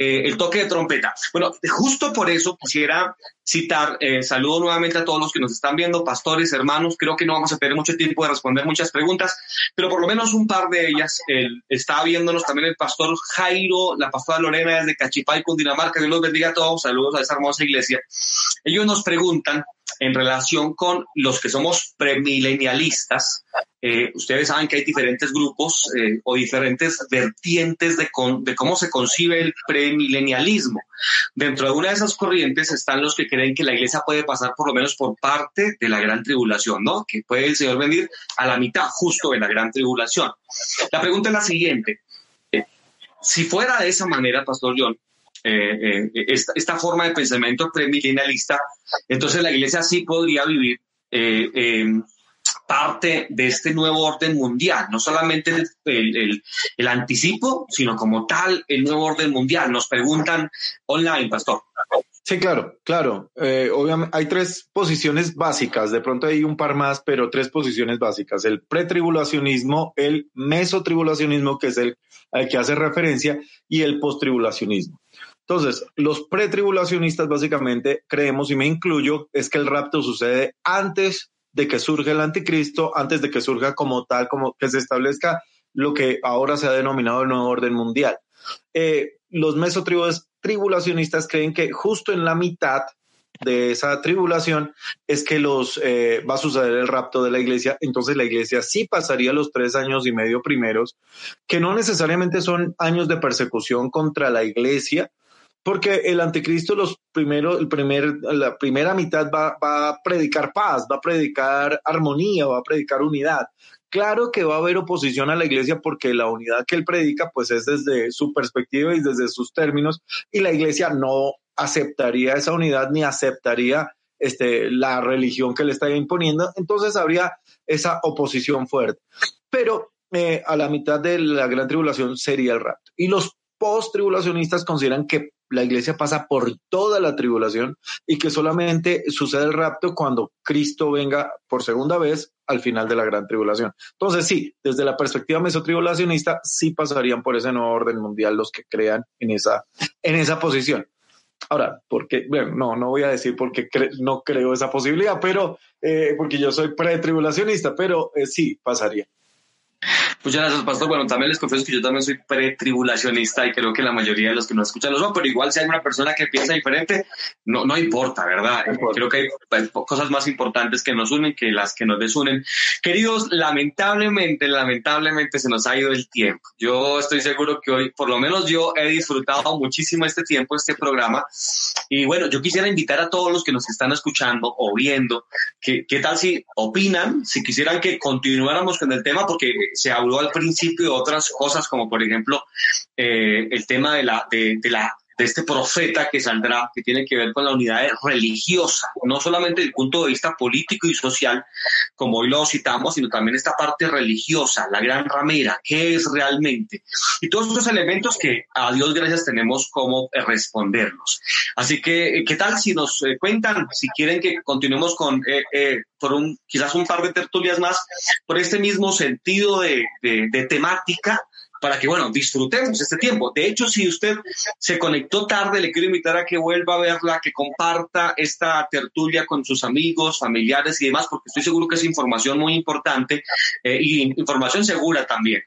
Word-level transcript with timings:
eh, 0.00 0.28
el 0.28 0.36
toque 0.36 0.58
de 0.58 0.66
trompeta. 0.66 1.12
Bueno, 1.32 1.50
justo 1.68 2.12
por 2.12 2.30
eso 2.30 2.56
quisiera 2.56 3.16
citar, 3.44 3.96
eh, 3.98 4.22
saludo 4.22 4.60
nuevamente 4.60 4.96
a 4.96 5.04
todos 5.04 5.18
los 5.18 5.32
que 5.32 5.40
nos 5.40 5.50
están 5.50 5.74
viendo, 5.74 6.04
pastores, 6.04 6.52
hermanos, 6.52 6.94
creo 6.96 7.16
que 7.16 7.26
no 7.26 7.32
vamos 7.32 7.52
a 7.52 7.58
tener 7.58 7.74
mucho 7.74 7.96
tiempo 7.96 8.22
de 8.22 8.28
responder 8.28 8.64
muchas 8.64 8.92
preguntas, 8.92 9.36
pero 9.74 9.88
por 9.88 10.00
lo 10.00 10.06
menos 10.06 10.34
un 10.34 10.46
par 10.46 10.68
de 10.68 10.88
ellas. 10.88 11.18
está 11.68 12.04
viéndonos 12.04 12.44
también 12.44 12.68
el 12.68 12.76
pastor 12.76 13.12
Jairo, 13.34 13.96
la 13.98 14.08
pastora 14.08 14.38
Lorena 14.38 14.76
desde 14.76 14.94
Cachipay, 14.94 15.42
Cundinamarca, 15.42 15.98
Dios 15.98 16.10
los 16.10 16.20
bendiga 16.20 16.50
a 16.50 16.54
todos, 16.54 16.82
saludos 16.82 17.16
a 17.16 17.22
esa 17.22 17.34
hermosa 17.34 17.64
iglesia. 17.64 17.98
Ellos 18.62 18.86
nos 18.86 19.02
preguntan 19.02 19.64
en 20.00 20.14
relación 20.14 20.74
con 20.74 21.04
los 21.14 21.40
que 21.40 21.48
somos 21.48 21.94
premilenialistas, 21.96 23.44
eh, 23.80 24.10
ustedes 24.14 24.48
saben 24.48 24.66
que 24.66 24.76
hay 24.76 24.84
diferentes 24.84 25.32
grupos 25.32 25.90
eh, 25.96 26.20
o 26.24 26.34
diferentes 26.34 27.06
vertientes 27.10 27.96
de, 27.96 28.08
cómo 28.10 28.76
se 28.76 28.90
concibe 28.90 29.40
el 29.40 29.54
premilenialismo. 29.66 30.80
Dentro 31.34 31.66
de 31.66 31.72
una 31.72 31.88
de 31.88 31.94
esas 31.94 32.16
corrientes 32.16 32.72
están 32.72 33.02
los 33.02 33.14
que 33.14 33.28
creen 33.28 33.54
que 33.54 33.64
la 33.64 33.74
iglesia 33.74 34.02
puede 34.04 34.24
pasar 34.24 34.52
por 34.56 34.68
lo 34.68 34.74
menos 34.74 34.96
por 34.96 35.16
parte 35.16 35.76
de 35.78 35.88
la 35.88 36.00
gran 36.00 36.22
tribulación, 36.22 36.82
¿no? 36.82 37.04
Que 37.06 37.22
puede 37.26 37.46
el 37.46 37.56
Señor 37.56 37.78
venir 37.78 38.10
a 38.36 38.46
la 38.46 38.56
mitad 38.56 38.88
justo 38.90 39.30
de 39.30 39.38
la 39.38 39.46
gran 39.46 39.70
tribulación. 39.70 40.32
La 40.90 41.00
pregunta 41.00 41.28
es 41.28 41.32
la 41.34 41.40
siguiente. 41.40 42.00
Eh, 42.50 42.64
si 43.22 43.44
fuera 43.44 43.78
de 43.80 43.88
esa 43.88 44.06
manera, 44.06 44.44
Pastor 44.44 44.74
John, 44.76 44.98
esta, 46.14 46.52
esta, 46.54 46.76
forma 46.76 47.04
de 47.04 47.14
pensamiento 47.14 47.70
premilenialista, 47.72 48.58
entonces 49.08 49.42
la 49.42 49.50
iglesia 49.50 49.82
sí 49.82 50.02
podría 50.02 50.44
vivir 50.44 50.80
parte 52.66 53.26
de 53.30 53.46
este 53.46 53.72
nuevo 53.72 54.04
orden 54.04 54.36
mundial, 54.36 54.86
no 54.90 55.00
solamente 55.00 55.64
el, 55.84 56.42
el, 56.76 56.88
anticipo, 56.88 57.66
sino 57.70 57.96
como 57.96 58.26
tal 58.26 58.62
el 58.68 58.84
nuevo 58.84 59.04
orden 59.06 59.30
mundial. 59.30 59.72
Nos 59.72 59.88
preguntan 59.88 60.50
online, 60.86 61.28
pastor. 61.28 61.62
Sí, 62.22 62.38
claro, 62.38 62.78
claro. 62.84 63.30
Eh, 63.36 63.70
obviamente 63.72 64.14
hay 64.14 64.26
tres 64.26 64.68
posiciones 64.70 65.34
básicas, 65.34 65.90
de 65.90 66.02
pronto 66.02 66.26
hay 66.26 66.44
un 66.44 66.58
par 66.58 66.74
más, 66.74 67.00
pero 67.00 67.30
tres 67.30 67.48
posiciones 67.48 67.98
básicas. 67.98 68.44
El 68.44 68.60
pretribulacionismo, 68.60 69.94
el 69.96 70.30
mesotribulacionismo, 70.34 71.58
que 71.58 71.68
es 71.68 71.78
el 71.78 71.96
al 72.30 72.46
que 72.46 72.58
hace 72.58 72.74
referencia, 72.74 73.40
y 73.68 73.80
el 73.80 73.98
postribulacionismo. 74.00 75.00
Entonces, 75.48 75.86
los 75.96 76.24
pretribulacionistas 76.28 77.26
básicamente 77.26 78.04
creemos, 78.06 78.50
y 78.50 78.56
me 78.56 78.66
incluyo, 78.66 79.30
es 79.32 79.48
que 79.48 79.56
el 79.56 79.66
rapto 79.66 80.02
sucede 80.02 80.54
antes 80.62 81.30
de 81.52 81.66
que 81.66 81.78
surge 81.78 82.10
el 82.10 82.20
anticristo, 82.20 82.94
antes 82.94 83.22
de 83.22 83.30
que 83.30 83.40
surja 83.40 83.74
como 83.74 84.04
tal, 84.04 84.28
como 84.28 84.54
que 84.58 84.68
se 84.68 84.76
establezca 84.76 85.42
lo 85.72 85.94
que 85.94 86.18
ahora 86.22 86.58
se 86.58 86.66
ha 86.66 86.72
denominado 86.72 87.22
el 87.22 87.28
nuevo 87.28 87.48
orden 87.48 87.72
mundial. 87.72 88.18
Eh, 88.74 89.12
los 89.30 89.56
mesotribulacionistas 89.56 91.26
creen 91.26 91.54
que 91.54 91.72
justo 91.72 92.12
en 92.12 92.26
la 92.26 92.34
mitad 92.34 92.82
de 93.40 93.70
esa 93.70 94.02
tribulación 94.02 94.74
es 95.06 95.24
que 95.24 95.38
los 95.38 95.80
eh, 95.82 96.22
va 96.28 96.34
a 96.34 96.38
suceder 96.38 96.72
el 96.72 96.88
rapto 96.88 97.22
de 97.22 97.30
la 97.30 97.38
iglesia, 97.38 97.78
entonces 97.80 98.16
la 98.16 98.24
iglesia 98.24 98.60
sí 98.60 98.86
pasaría 98.86 99.32
los 99.32 99.50
tres 99.50 99.74
años 99.74 100.06
y 100.06 100.12
medio 100.12 100.42
primeros, 100.42 100.96
que 101.46 101.58
no 101.58 101.74
necesariamente 101.74 102.42
son 102.42 102.74
años 102.78 103.08
de 103.08 103.16
persecución 103.16 103.90
contra 103.90 104.28
la 104.28 104.44
iglesia, 104.44 105.10
porque 105.62 106.02
el 106.04 106.20
anticristo 106.20 106.74
los 106.74 106.98
primeros, 107.12 107.60
el 107.60 107.68
primer, 107.68 108.16
la 108.22 108.56
primera 108.56 108.94
mitad 108.94 109.30
va, 109.30 109.56
va, 109.62 109.88
a 109.90 109.98
predicar 110.02 110.52
paz, 110.52 110.86
va 110.90 110.96
a 110.96 111.00
predicar 111.00 111.80
armonía, 111.84 112.46
va 112.46 112.58
a 112.58 112.62
predicar 112.62 113.02
unidad. 113.02 113.46
Claro 113.90 114.30
que 114.30 114.44
va 114.44 114.56
a 114.56 114.58
haber 114.58 114.76
oposición 114.76 115.30
a 115.30 115.36
la 115.36 115.46
iglesia 115.46 115.80
porque 115.80 116.12
la 116.12 116.26
unidad 116.26 116.64
que 116.66 116.76
él 116.76 116.84
predica 116.84 117.30
pues 117.32 117.50
es 117.50 117.64
desde 117.64 118.12
su 118.12 118.32
perspectiva 118.32 118.94
y 118.94 119.00
desde 119.00 119.28
sus 119.28 119.52
términos 119.52 120.02
y 120.30 120.40
la 120.40 120.52
iglesia 120.52 120.90
no 120.90 121.32
aceptaría 121.56 122.34
esa 122.34 122.52
unidad 122.52 122.90
ni 122.90 123.02
aceptaría 123.02 123.90
este, 124.18 124.70
la 124.70 125.00
religión 125.00 125.54
que 125.54 125.64
le 125.64 125.72
está 125.72 125.88
imponiendo, 125.90 126.50
entonces 126.56 126.96
habría 126.96 127.32
esa 127.66 128.00
oposición 128.02 128.68
fuerte. 128.68 129.00
Pero 129.50 129.92
eh, 130.12 130.42
a 130.46 130.56
la 130.56 130.68
mitad 130.68 131.00
de 131.00 131.18
la 131.18 131.46
gran 131.46 131.68
tribulación 131.68 132.16
sería 132.16 132.54
el 132.54 132.60
rapto. 132.60 132.92
Y 132.96 133.08
los 133.08 133.36
post-tribulacionistas 133.58 134.64
consideran 134.64 135.06
que 135.06 135.30
la 135.50 135.64
iglesia 135.64 135.96
pasa 135.96 136.26
por 136.28 136.58
toda 136.68 137.00
la 137.00 137.16
tribulación 137.16 137.76
y 138.06 138.18
que 138.18 138.30
solamente 138.30 139.04
sucede 139.08 139.44
el 139.44 139.52
rapto 139.52 139.94
cuando 139.94 140.32
Cristo 140.42 140.90
venga 140.90 141.32
por 141.46 141.62
segunda 141.62 141.98
vez 141.98 142.32
al 142.46 142.60
final 142.60 142.88
de 142.88 142.96
la 142.96 143.04
gran 143.04 143.26
tribulación. 143.26 143.72
Entonces, 143.92 144.26
sí, 144.26 144.54
desde 144.62 144.84
la 144.84 144.96
perspectiva 144.96 145.40
mesotribulacionista, 145.40 146.40
sí 146.42 146.72
pasarían 146.72 147.22
por 147.22 147.36
ese 147.36 147.52
nuevo 147.52 147.70
orden 147.70 147.98
mundial 147.98 148.36
los 148.36 148.50
que 148.50 148.64
crean 148.68 149.04
en 149.18 149.30
esa, 149.30 149.64
en 150.02 150.16
esa 150.16 150.38
posición. 150.38 150.86
Ahora, 151.50 151.80
porque, 151.88 152.26
bueno, 152.28 152.54
no, 152.54 152.76
no 152.76 152.88
voy 152.88 153.04
a 153.04 153.08
decir 153.08 153.36
porque 153.36 153.68
no 154.00 154.22
creo 154.22 154.52
esa 154.52 154.70
posibilidad, 154.70 155.18
pero 155.20 155.58
eh, 155.80 156.14
porque 156.16 156.38
yo 156.38 156.50
soy 156.52 156.74
pretribulacionista, 156.74 157.74
pero 157.74 158.10
eh, 158.14 158.26
sí 158.26 158.58
pasaría. 158.62 159.06
Muchas 160.24 160.42
gracias, 160.42 160.64
pastor. 160.64 160.88
Bueno, 160.88 161.06
también 161.06 161.28
les 161.28 161.38
confieso 161.38 161.64
que 161.64 161.72
yo 161.72 161.80
también 161.80 162.02
soy 162.02 162.18
pretribulacionista 162.18 163.46
y 163.46 163.52
creo 163.52 163.72
que 163.72 163.82
la 163.82 163.92
mayoría 163.92 164.30
de 164.30 164.34
los 164.34 164.46
que 164.46 164.54
nos 164.54 164.68
escuchan 164.68 164.92
lo 164.92 164.98
son, 164.98 165.12
pero 165.12 165.26
igual 165.26 165.52
si 165.52 165.60
hay 165.60 165.66
una 165.66 165.80
persona 165.80 166.12
que 166.14 166.26
piensa 166.26 166.54
diferente, 166.54 167.06
no, 167.44 167.64
no 167.64 167.78
importa, 167.78 168.26
¿verdad? 168.26 168.64
Creo 168.92 169.08
que 169.08 169.16
hay 169.18 169.28
pues, 169.48 169.70
cosas 169.70 170.10
más 170.10 170.26
importantes 170.26 170.82
que 170.82 170.92
nos 170.92 171.12
unen 171.12 171.34
que 171.34 171.52
las 171.52 171.74
que 171.74 171.86
nos 171.86 172.00
desunen. 172.00 172.44
Queridos, 172.82 173.28
lamentablemente, 173.30 174.48
lamentablemente 174.48 175.38
se 175.38 175.48
nos 175.48 175.66
ha 175.68 175.78
ido 175.78 175.92
el 175.92 176.10
tiempo. 176.10 176.48
Yo 176.58 176.98
estoy 176.98 177.20
seguro 177.20 177.60
que 177.60 177.70
hoy, 177.70 177.90
por 177.90 178.08
lo 178.08 178.18
menos 178.18 178.46
yo 178.46 178.72
he 178.76 178.88
disfrutado 178.88 179.56
muchísimo 179.58 180.04
este 180.04 180.24
tiempo, 180.24 180.56
este 180.56 180.74
programa. 180.74 181.24
Y 181.88 182.04
bueno, 182.06 182.28
yo 182.28 182.42
quisiera 182.42 182.66
invitar 182.66 183.00
a 183.00 183.08
todos 183.08 183.32
los 183.32 183.44
que 183.44 183.52
nos 183.52 183.70
están 183.70 183.92
escuchando 183.92 184.52
o 184.58 184.74
viendo, 184.74 185.26
que, 185.60 185.86
¿qué 185.86 186.00
tal 186.00 186.18
si 186.18 186.44
opinan, 186.56 187.24
si 187.24 187.42
quisieran 187.42 187.80
que 187.80 187.98
continuáramos 187.98 188.78
con 188.78 188.92
el 188.92 189.02
tema? 189.02 189.26
Porque 189.26 189.52
se 189.72 189.90
habló 189.90 190.20
al 190.20 190.30
principio 190.30 190.86
de 190.86 190.90
otras 190.90 191.30
cosas, 191.36 191.68
como 191.68 191.88
por 191.88 192.02
ejemplo 192.02 192.44
eh, 192.96 193.48
el 193.50 193.66
tema 193.66 193.94
de 193.94 194.02
la, 194.02 194.26
de, 194.30 194.56
de 194.60 194.70
la 194.70 194.97
de 195.18 195.24
este 195.24 195.42
profeta 195.42 196.08
que 196.10 196.20
saldrá, 196.20 196.70
que 196.72 196.82
tiene 196.82 197.04
que 197.04 197.16
ver 197.16 197.32
con 197.32 197.44
la 197.44 197.52
unidad 197.52 197.88
religiosa, 198.04 198.88
no 199.02 199.20
solamente 199.20 199.60
desde 199.60 199.70
el 199.70 199.74
punto 199.74 200.04
de 200.04 200.10
vista 200.10 200.36
político 200.38 200.86
y 200.86 200.94
social, 200.94 201.44
como 201.96 202.18
hoy 202.18 202.28
lo 202.28 202.46
citamos, 202.46 202.94
sino 202.94 203.08
también 203.08 203.34
esta 203.34 203.54
parte 203.58 203.88
religiosa, 203.88 204.68
la 204.70 204.80
gran 204.80 205.04
ramera, 205.06 205.60
qué 205.64 205.96
es 205.96 206.08
realmente. 206.12 206.84
Y 207.20 207.28
todos 207.28 207.48
estos 207.48 207.66
elementos 207.66 208.16
que 208.16 208.44
a 208.54 208.72
Dios 208.72 208.94
gracias 208.94 209.24
tenemos 209.24 209.68
como 209.70 210.08
respondernos. 210.12 211.20
Así 211.56 211.82
que, 211.82 212.22
¿qué 212.24 212.36
tal 212.36 212.56
si 212.56 212.72
nos 212.72 213.02
eh, 213.02 213.18
cuentan, 213.18 213.66
si 213.72 213.88
quieren 213.88 214.20
que 214.20 214.40
continuemos 214.44 214.94
con, 214.94 215.20
eh, 215.26 215.42
eh, 215.52 215.82
por 215.98 216.12
un, 216.12 216.38
quizás 216.46 216.76
un 216.76 216.86
par 216.86 217.02
de 217.02 217.12
tertulias 217.12 217.58
más, 217.58 217.84
por 218.24 218.38
este 218.38 218.60
mismo 218.60 218.92
sentido 218.92 219.60
de, 219.60 219.84
de, 220.00 220.28
de 220.30 220.46
temática? 220.46 221.20
Para 221.60 221.78
que, 221.78 221.88
bueno, 221.88 222.10
disfrutemos 222.10 222.80
este 222.80 222.96
tiempo. 222.96 223.32
De 223.34 223.46
hecho, 223.46 223.68
si 223.68 223.88
usted 223.88 224.16
se 224.58 224.78
conectó 224.78 225.26
tarde, 225.26 225.60
le 225.60 225.72
quiero 225.72 225.86
invitar 225.86 226.16
a 226.16 226.24
que 226.24 226.38
vuelva 226.38 226.74
a 226.74 226.78
verla, 226.78 227.20
que 227.22 227.32
comparta 227.32 228.14
esta 228.16 228.66
tertulia 228.70 229.26
con 229.26 229.44
sus 229.44 229.64
amigos, 229.64 230.18
familiares 230.18 230.80
y 230.80 230.86
demás, 230.86 231.06
porque 231.10 231.24
estoy 231.26 231.42
seguro 231.42 231.68
que 231.68 231.76
es 231.76 231.84
información 231.84 232.38
muy 232.38 232.54
importante 232.54 233.22
eh, 233.62 233.78
y 233.80 234.02
información 234.18 234.64
segura 234.64 235.06
también. 235.06 235.42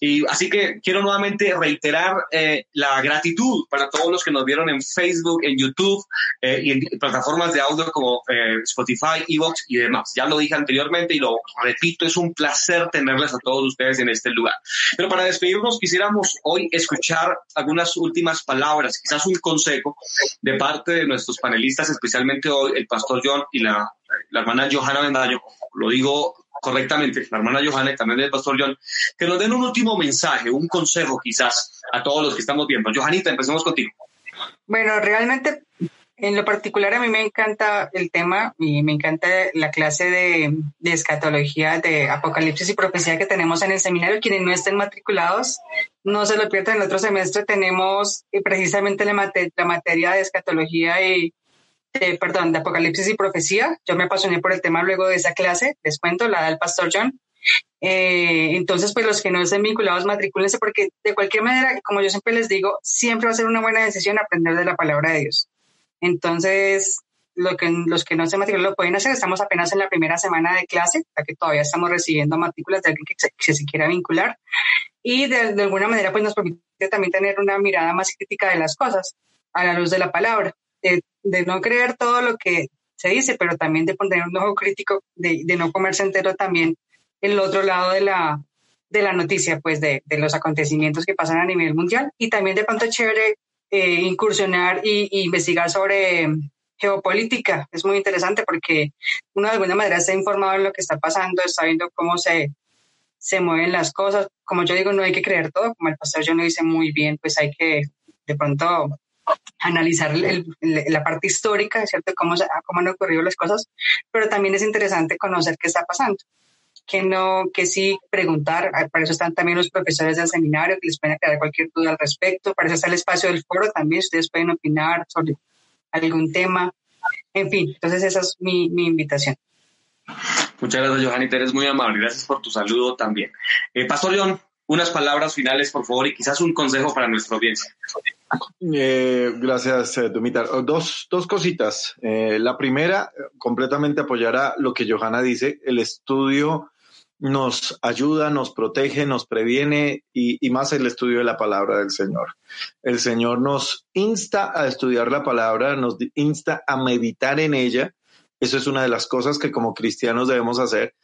Y 0.00 0.26
así 0.26 0.48
que 0.50 0.80
quiero 0.82 1.02
nuevamente 1.02 1.54
reiterar 1.58 2.16
eh, 2.30 2.66
la 2.72 3.00
gratitud 3.02 3.64
para 3.70 3.88
todos 3.88 4.10
los 4.10 4.24
que 4.24 4.30
nos 4.30 4.44
vieron 4.44 4.68
en 4.68 4.82
Facebook, 4.82 5.44
en 5.44 5.56
YouTube 5.58 6.04
eh, 6.40 6.60
y 6.62 6.70
en 6.72 6.80
plataformas 6.98 7.52
de 7.52 7.60
audio 7.60 7.90
como 7.92 8.22
Spotify, 8.64 9.24
Evox 9.28 9.64
y 9.68 9.76
demás. 9.76 10.12
Ya 10.16 10.26
lo 10.26 10.38
dije 10.38 10.54
anteriormente 10.54 11.14
y 11.14 11.18
lo 11.18 11.38
repito, 11.62 12.06
es 12.06 12.16
un 12.16 12.34
placer 12.34 12.88
tenerles 12.90 13.34
a 13.34 13.38
todos 13.38 13.64
ustedes 13.64 13.98
en 13.98 14.08
este 14.08 14.30
lugar. 14.30 14.54
Pero 14.96 15.08
para 15.08 15.24
despedir 15.24 15.55
quisiéramos 15.80 16.36
hoy 16.42 16.68
escuchar 16.72 17.38
algunas 17.54 17.96
últimas 17.96 18.42
palabras, 18.44 19.00
quizás 19.02 19.26
un 19.26 19.34
consejo 19.36 19.96
de 20.40 20.54
parte 20.54 20.92
de 20.92 21.06
nuestros 21.06 21.38
panelistas, 21.38 21.90
especialmente 21.90 22.48
hoy 22.48 22.72
el 22.76 22.86
pastor 22.86 23.20
John 23.24 23.44
y 23.52 23.60
la, 23.60 23.90
la 24.30 24.40
hermana 24.40 24.68
Johanna 24.70 25.00
Bendaño, 25.00 25.40
lo 25.74 25.90
digo 25.90 26.34
correctamente, 26.60 27.26
la 27.30 27.38
hermana 27.38 27.60
Johanna 27.64 27.92
y 27.92 27.96
también 27.96 28.20
el 28.20 28.30
pastor 28.30 28.56
John, 28.58 28.76
que 29.16 29.26
nos 29.26 29.38
den 29.38 29.52
un 29.52 29.62
último 29.62 29.96
mensaje, 29.96 30.50
un 30.50 30.68
consejo 30.68 31.18
quizás 31.22 31.80
a 31.92 32.02
todos 32.02 32.24
los 32.24 32.34
que 32.34 32.40
estamos 32.40 32.66
viendo. 32.66 32.90
Johanita, 32.94 33.30
empecemos 33.30 33.62
contigo. 33.62 33.90
Bueno, 34.66 34.98
realmente 35.00 35.62
en 36.18 36.34
lo 36.34 36.44
particular, 36.44 36.94
a 36.94 37.00
mí 37.00 37.08
me 37.08 37.20
encanta 37.20 37.90
el 37.92 38.10
tema 38.10 38.54
y 38.58 38.82
me 38.82 38.92
encanta 38.92 39.28
la 39.52 39.70
clase 39.70 40.10
de, 40.10 40.54
escatología, 40.82 41.78
de 41.78 42.08
apocalipsis 42.08 42.70
y 42.70 42.74
profecía 42.74 43.18
que 43.18 43.26
tenemos 43.26 43.60
en 43.62 43.72
el 43.72 43.80
seminario. 43.80 44.20
Quienes 44.20 44.40
no 44.40 44.52
estén 44.52 44.76
matriculados, 44.76 45.58
no 46.04 46.24
se 46.24 46.38
lo 46.38 46.48
pierdan. 46.48 46.76
En 46.76 46.82
el 46.82 46.86
otro 46.86 46.98
semestre 46.98 47.44
tenemos 47.44 48.24
eh, 48.32 48.40
precisamente 48.42 49.04
la, 49.04 49.12
materia 49.12 50.12
de 50.12 50.20
escatología 50.20 51.06
y, 51.06 51.34
perdón, 52.18 52.52
de 52.52 52.60
apocalipsis 52.60 53.08
y 53.08 53.14
profecía. 53.14 53.78
Yo 53.84 53.94
me 53.94 54.04
apasioné 54.04 54.38
por 54.40 54.52
el 54.52 54.62
tema 54.62 54.82
luego 54.82 55.06
de 55.08 55.16
esa 55.16 55.34
clase, 55.34 55.76
les 55.84 55.98
cuento, 55.98 56.28
la 56.28 56.46
del 56.46 56.56
pastor 56.56 56.88
John. 56.90 57.20
Eh, 57.82 58.56
entonces, 58.56 58.94
pues 58.94 59.04
los 59.04 59.20
que 59.20 59.30
no 59.30 59.42
estén 59.42 59.62
vinculados, 59.62 60.06
matricúlense 60.06 60.58
porque 60.58 60.88
de 61.04 61.14
cualquier 61.14 61.42
manera, 61.42 61.78
como 61.82 62.00
yo 62.00 62.08
siempre 62.08 62.32
les 62.32 62.48
digo, 62.48 62.78
siempre 62.82 63.26
va 63.26 63.32
a 63.32 63.36
ser 63.36 63.46
una 63.46 63.60
buena 63.60 63.84
decisión 63.84 64.18
aprender 64.18 64.56
de 64.56 64.64
la 64.64 64.76
palabra 64.76 65.12
de 65.12 65.20
Dios. 65.20 65.50
Entonces, 66.00 67.00
lo 67.36 67.56
que, 67.56 67.70
los 67.86 68.04
que 68.04 68.16
no 68.16 68.26
se 68.26 68.38
matriculan 68.38 68.70
lo 68.70 68.74
pueden 68.74 68.96
hacer. 68.96 69.12
Estamos 69.12 69.40
apenas 69.40 69.72
en 69.72 69.78
la 69.78 69.88
primera 69.88 70.16
semana 70.18 70.56
de 70.56 70.66
clase, 70.66 71.02
ya 71.16 71.22
que 71.22 71.34
todavía 71.34 71.60
estamos 71.60 71.90
recibiendo 71.90 72.36
matrículas 72.38 72.82
de 72.82 72.90
alguien 72.90 73.04
que 73.06 73.54
se, 73.54 73.64
quiera 73.64 73.86
vincular. 73.86 74.38
Y 75.02 75.26
de, 75.26 75.62
alguna 75.62 75.86
manera, 75.86 76.10
pues 76.10 76.24
nos 76.24 76.34
permite 76.34 76.88
también 76.90 77.12
tener 77.12 77.38
una 77.38 77.58
mirada 77.58 77.92
más 77.92 78.10
crítica 78.16 78.50
de 78.50 78.58
las 78.58 78.74
cosas 78.74 79.14
a 79.52 79.64
la 79.64 79.78
luz 79.78 79.90
de 79.90 79.98
la 79.98 80.10
palabra, 80.10 80.54
de, 80.82 81.02
no 81.46 81.60
creer 81.60 81.94
todo 81.96 82.22
lo 82.22 82.36
que 82.36 82.68
se 82.96 83.08
dice, 83.10 83.36
pero 83.38 83.56
también 83.56 83.86
de 83.86 83.94
poner 83.94 84.22
un 84.22 84.36
ojo 84.36 84.54
crítico, 84.54 85.02
de, 85.14 85.44
no 85.56 85.72
comerse 85.72 86.02
entero 86.02 86.34
también 86.34 86.76
el 87.20 87.38
otro 87.38 87.62
lado 87.62 87.92
de 87.92 88.00
la, 88.00 88.42
de 88.88 89.02
la 89.02 89.12
noticia, 89.12 89.60
pues 89.60 89.80
de, 89.80 90.02
de 90.06 90.18
los 90.18 90.34
acontecimientos 90.34 91.04
que 91.04 91.14
pasan 91.14 91.38
a 91.38 91.46
nivel 91.46 91.74
mundial. 91.74 92.12
Y 92.18 92.30
también 92.30 92.56
de 92.56 92.64
pronto 92.64 92.86
chévere 92.88 93.36
eh, 93.70 94.00
incursionar 94.02 94.80
e 94.84 95.08
investigar 95.10 95.70
sobre 95.70 96.28
geopolítica. 96.78 97.66
Es 97.72 97.84
muy 97.84 97.96
interesante 97.96 98.44
porque 98.44 98.92
uno 99.34 99.48
de 99.48 99.54
alguna 99.54 99.74
manera 99.74 99.96
está 99.96 100.12
informado 100.12 100.54
en 100.54 100.64
lo 100.64 100.72
que 100.72 100.80
está 100.80 100.98
pasando, 100.98 101.42
está 101.44 101.64
viendo 101.64 101.90
cómo 101.94 102.18
se, 102.18 102.52
se 103.18 103.40
mueven 103.40 103.72
las 103.72 103.92
cosas. 103.92 104.28
Como 104.44 104.64
yo 104.64 104.74
digo, 104.74 104.92
no 104.92 105.02
hay 105.02 105.12
que 105.12 105.22
creer 105.22 105.50
todo, 105.52 105.74
como 105.74 105.88
el 105.88 105.96
pastor 105.96 106.22
yo 106.22 106.34
lo 106.34 106.42
dice 106.42 106.62
muy 106.62 106.92
bien, 106.92 107.18
pues 107.18 107.38
hay 107.38 107.50
que 107.52 107.82
de 108.26 108.36
pronto 108.36 108.98
analizar 109.58 110.14
la 110.60 111.02
parte 111.02 111.26
histórica, 111.26 111.84
¿cierto? 111.86 112.12
Cómo, 112.14 112.34
cómo 112.64 112.80
han 112.80 112.88
ocurrido 112.88 113.22
las 113.22 113.34
cosas, 113.34 113.68
pero 114.12 114.28
también 114.28 114.54
es 114.54 114.62
interesante 114.62 115.16
conocer 115.16 115.56
qué 115.58 115.66
está 115.66 115.84
pasando 115.84 116.16
que 116.86 117.02
no, 117.02 117.44
que 117.52 117.66
sí 117.66 117.98
preguntar. 118.10 118.70
Ah, 118.74 118.88
para 118.88 119.04
eso 119.04 119.12
están 119.12 119.34
también 119.34 119.58
los 119.58 119.70
profesores 119.70 120.16
del 120.16 120.28
seminario 120.28 120.78
que 120.80 120.86
les 120.86 120.98
pueden 120.98 121.16
aclarar 121.16 121.38
cualquier 121.38 121.70
duda 121.74 121.90
al 121.90 121.98
respecto. 121.98 122.54
Para 122.54 122.68
eso 122.68 122.76
está 122.76 122.86
el 122.86 122.94
espacio 122.94 123.30
del 123.30 123.44
foro 123.44 123.70
también. 123.72 124.00
Ustedes 124.00 124.30
pueden 124.30 124.50
opinar 124.50 125.04
sobre 125.08 125.34
algún 125.90 126.32
tema. 126.32 126.72
En 127.34 127.50
fin, 127.50 127.70
entonces 127.74 128.02
esa 128.02 128.20
es 128.20 128.36
mi, 128.40 128.68
mi 128.70 128.86
invitación. 128.86 129.36
Muchas 130.60 130.80
gracias, 130.80 131.08
Johanita. 131.08 131.36
Eres 131.36 131.52
muy 131.52 131.66
amable. 131.66 132.00
Gracias 132.00 132.24
por 132.24 132.40
tu 132.40 132.50
saludo 132.50 132.94
también. 132.96 133.32
Eh, 133.74 133.86
Pastor 133.86 134.12
León, 134.12 134.40
unas 134.66 134.90
palabras 134.90 135.34
finales, 135.34 135.70
por 135.70 135.84
favor, 135.84 136.06
y 136.06 136.14
quizás 136.14 136.40
un 136.40 136.54
consejo 136.54 136.94
para 136.94 137.08
nuestra 137.08 137.36
audiencia. 137.36 137.74
Eh, 138.60 139.32
gracias, 139.36 139.98
eh, 139.98 140.10
oh, 140.50 140.62
Dos, 140.62 141.06
dos 141.10 141.26
cositas. 141.26 141.94
Eh, 142.02 142.38
la 142.40 142.56
primera, 142.56 143.12
completamente 143.38 144.00
apoyará 144.00 144.54
lo 144.58 144.72
que 144.74 144.90
Johanna 144.90 145.22
dice. 145.22 145.60
El 145.64 145.78
estudio 145.78 146.72
nos 147.18 147.78
ayuda, 147.82 148.30
nos 148.30 148.52
protege, 148.52 149.06
nos 149.06 149.26
previene 149.26 150.04
y, 150.12 150.50
más 150.50 150.72
el 150.72 150.86
estudio 150.86 151.18
de 151.18 151.24
la 151.24 151.36
palabra 151.36 151.78
del 151.78 151.90
Señor. 151.90 152.34
El 152.82 152.98
Señor 152.98 153.40
nos 153.40 153.86
insta 153.92 154.52
a 154.54 154.66
estudiar 154.66 155.10
la 155.10 155.22
palabra, 155.22 155.76
nos 155.76 155.96
insta 156.14 156.62
a 156.66 156.76
meditar 156.76 157.40
en 157.40 157.54
ella. 157.54 157.94
Eso 158.38 158.58
es 158.58 158.66
una 158.66 158.82
de 158.82 158.88
las 158.88 159.06
cosas 159.06 159.38
que 159.38 159.50
como 159.50 159.74
cristianos 159.74 160.28
debemos 160.28 160.58
hacer. 160.58 160.94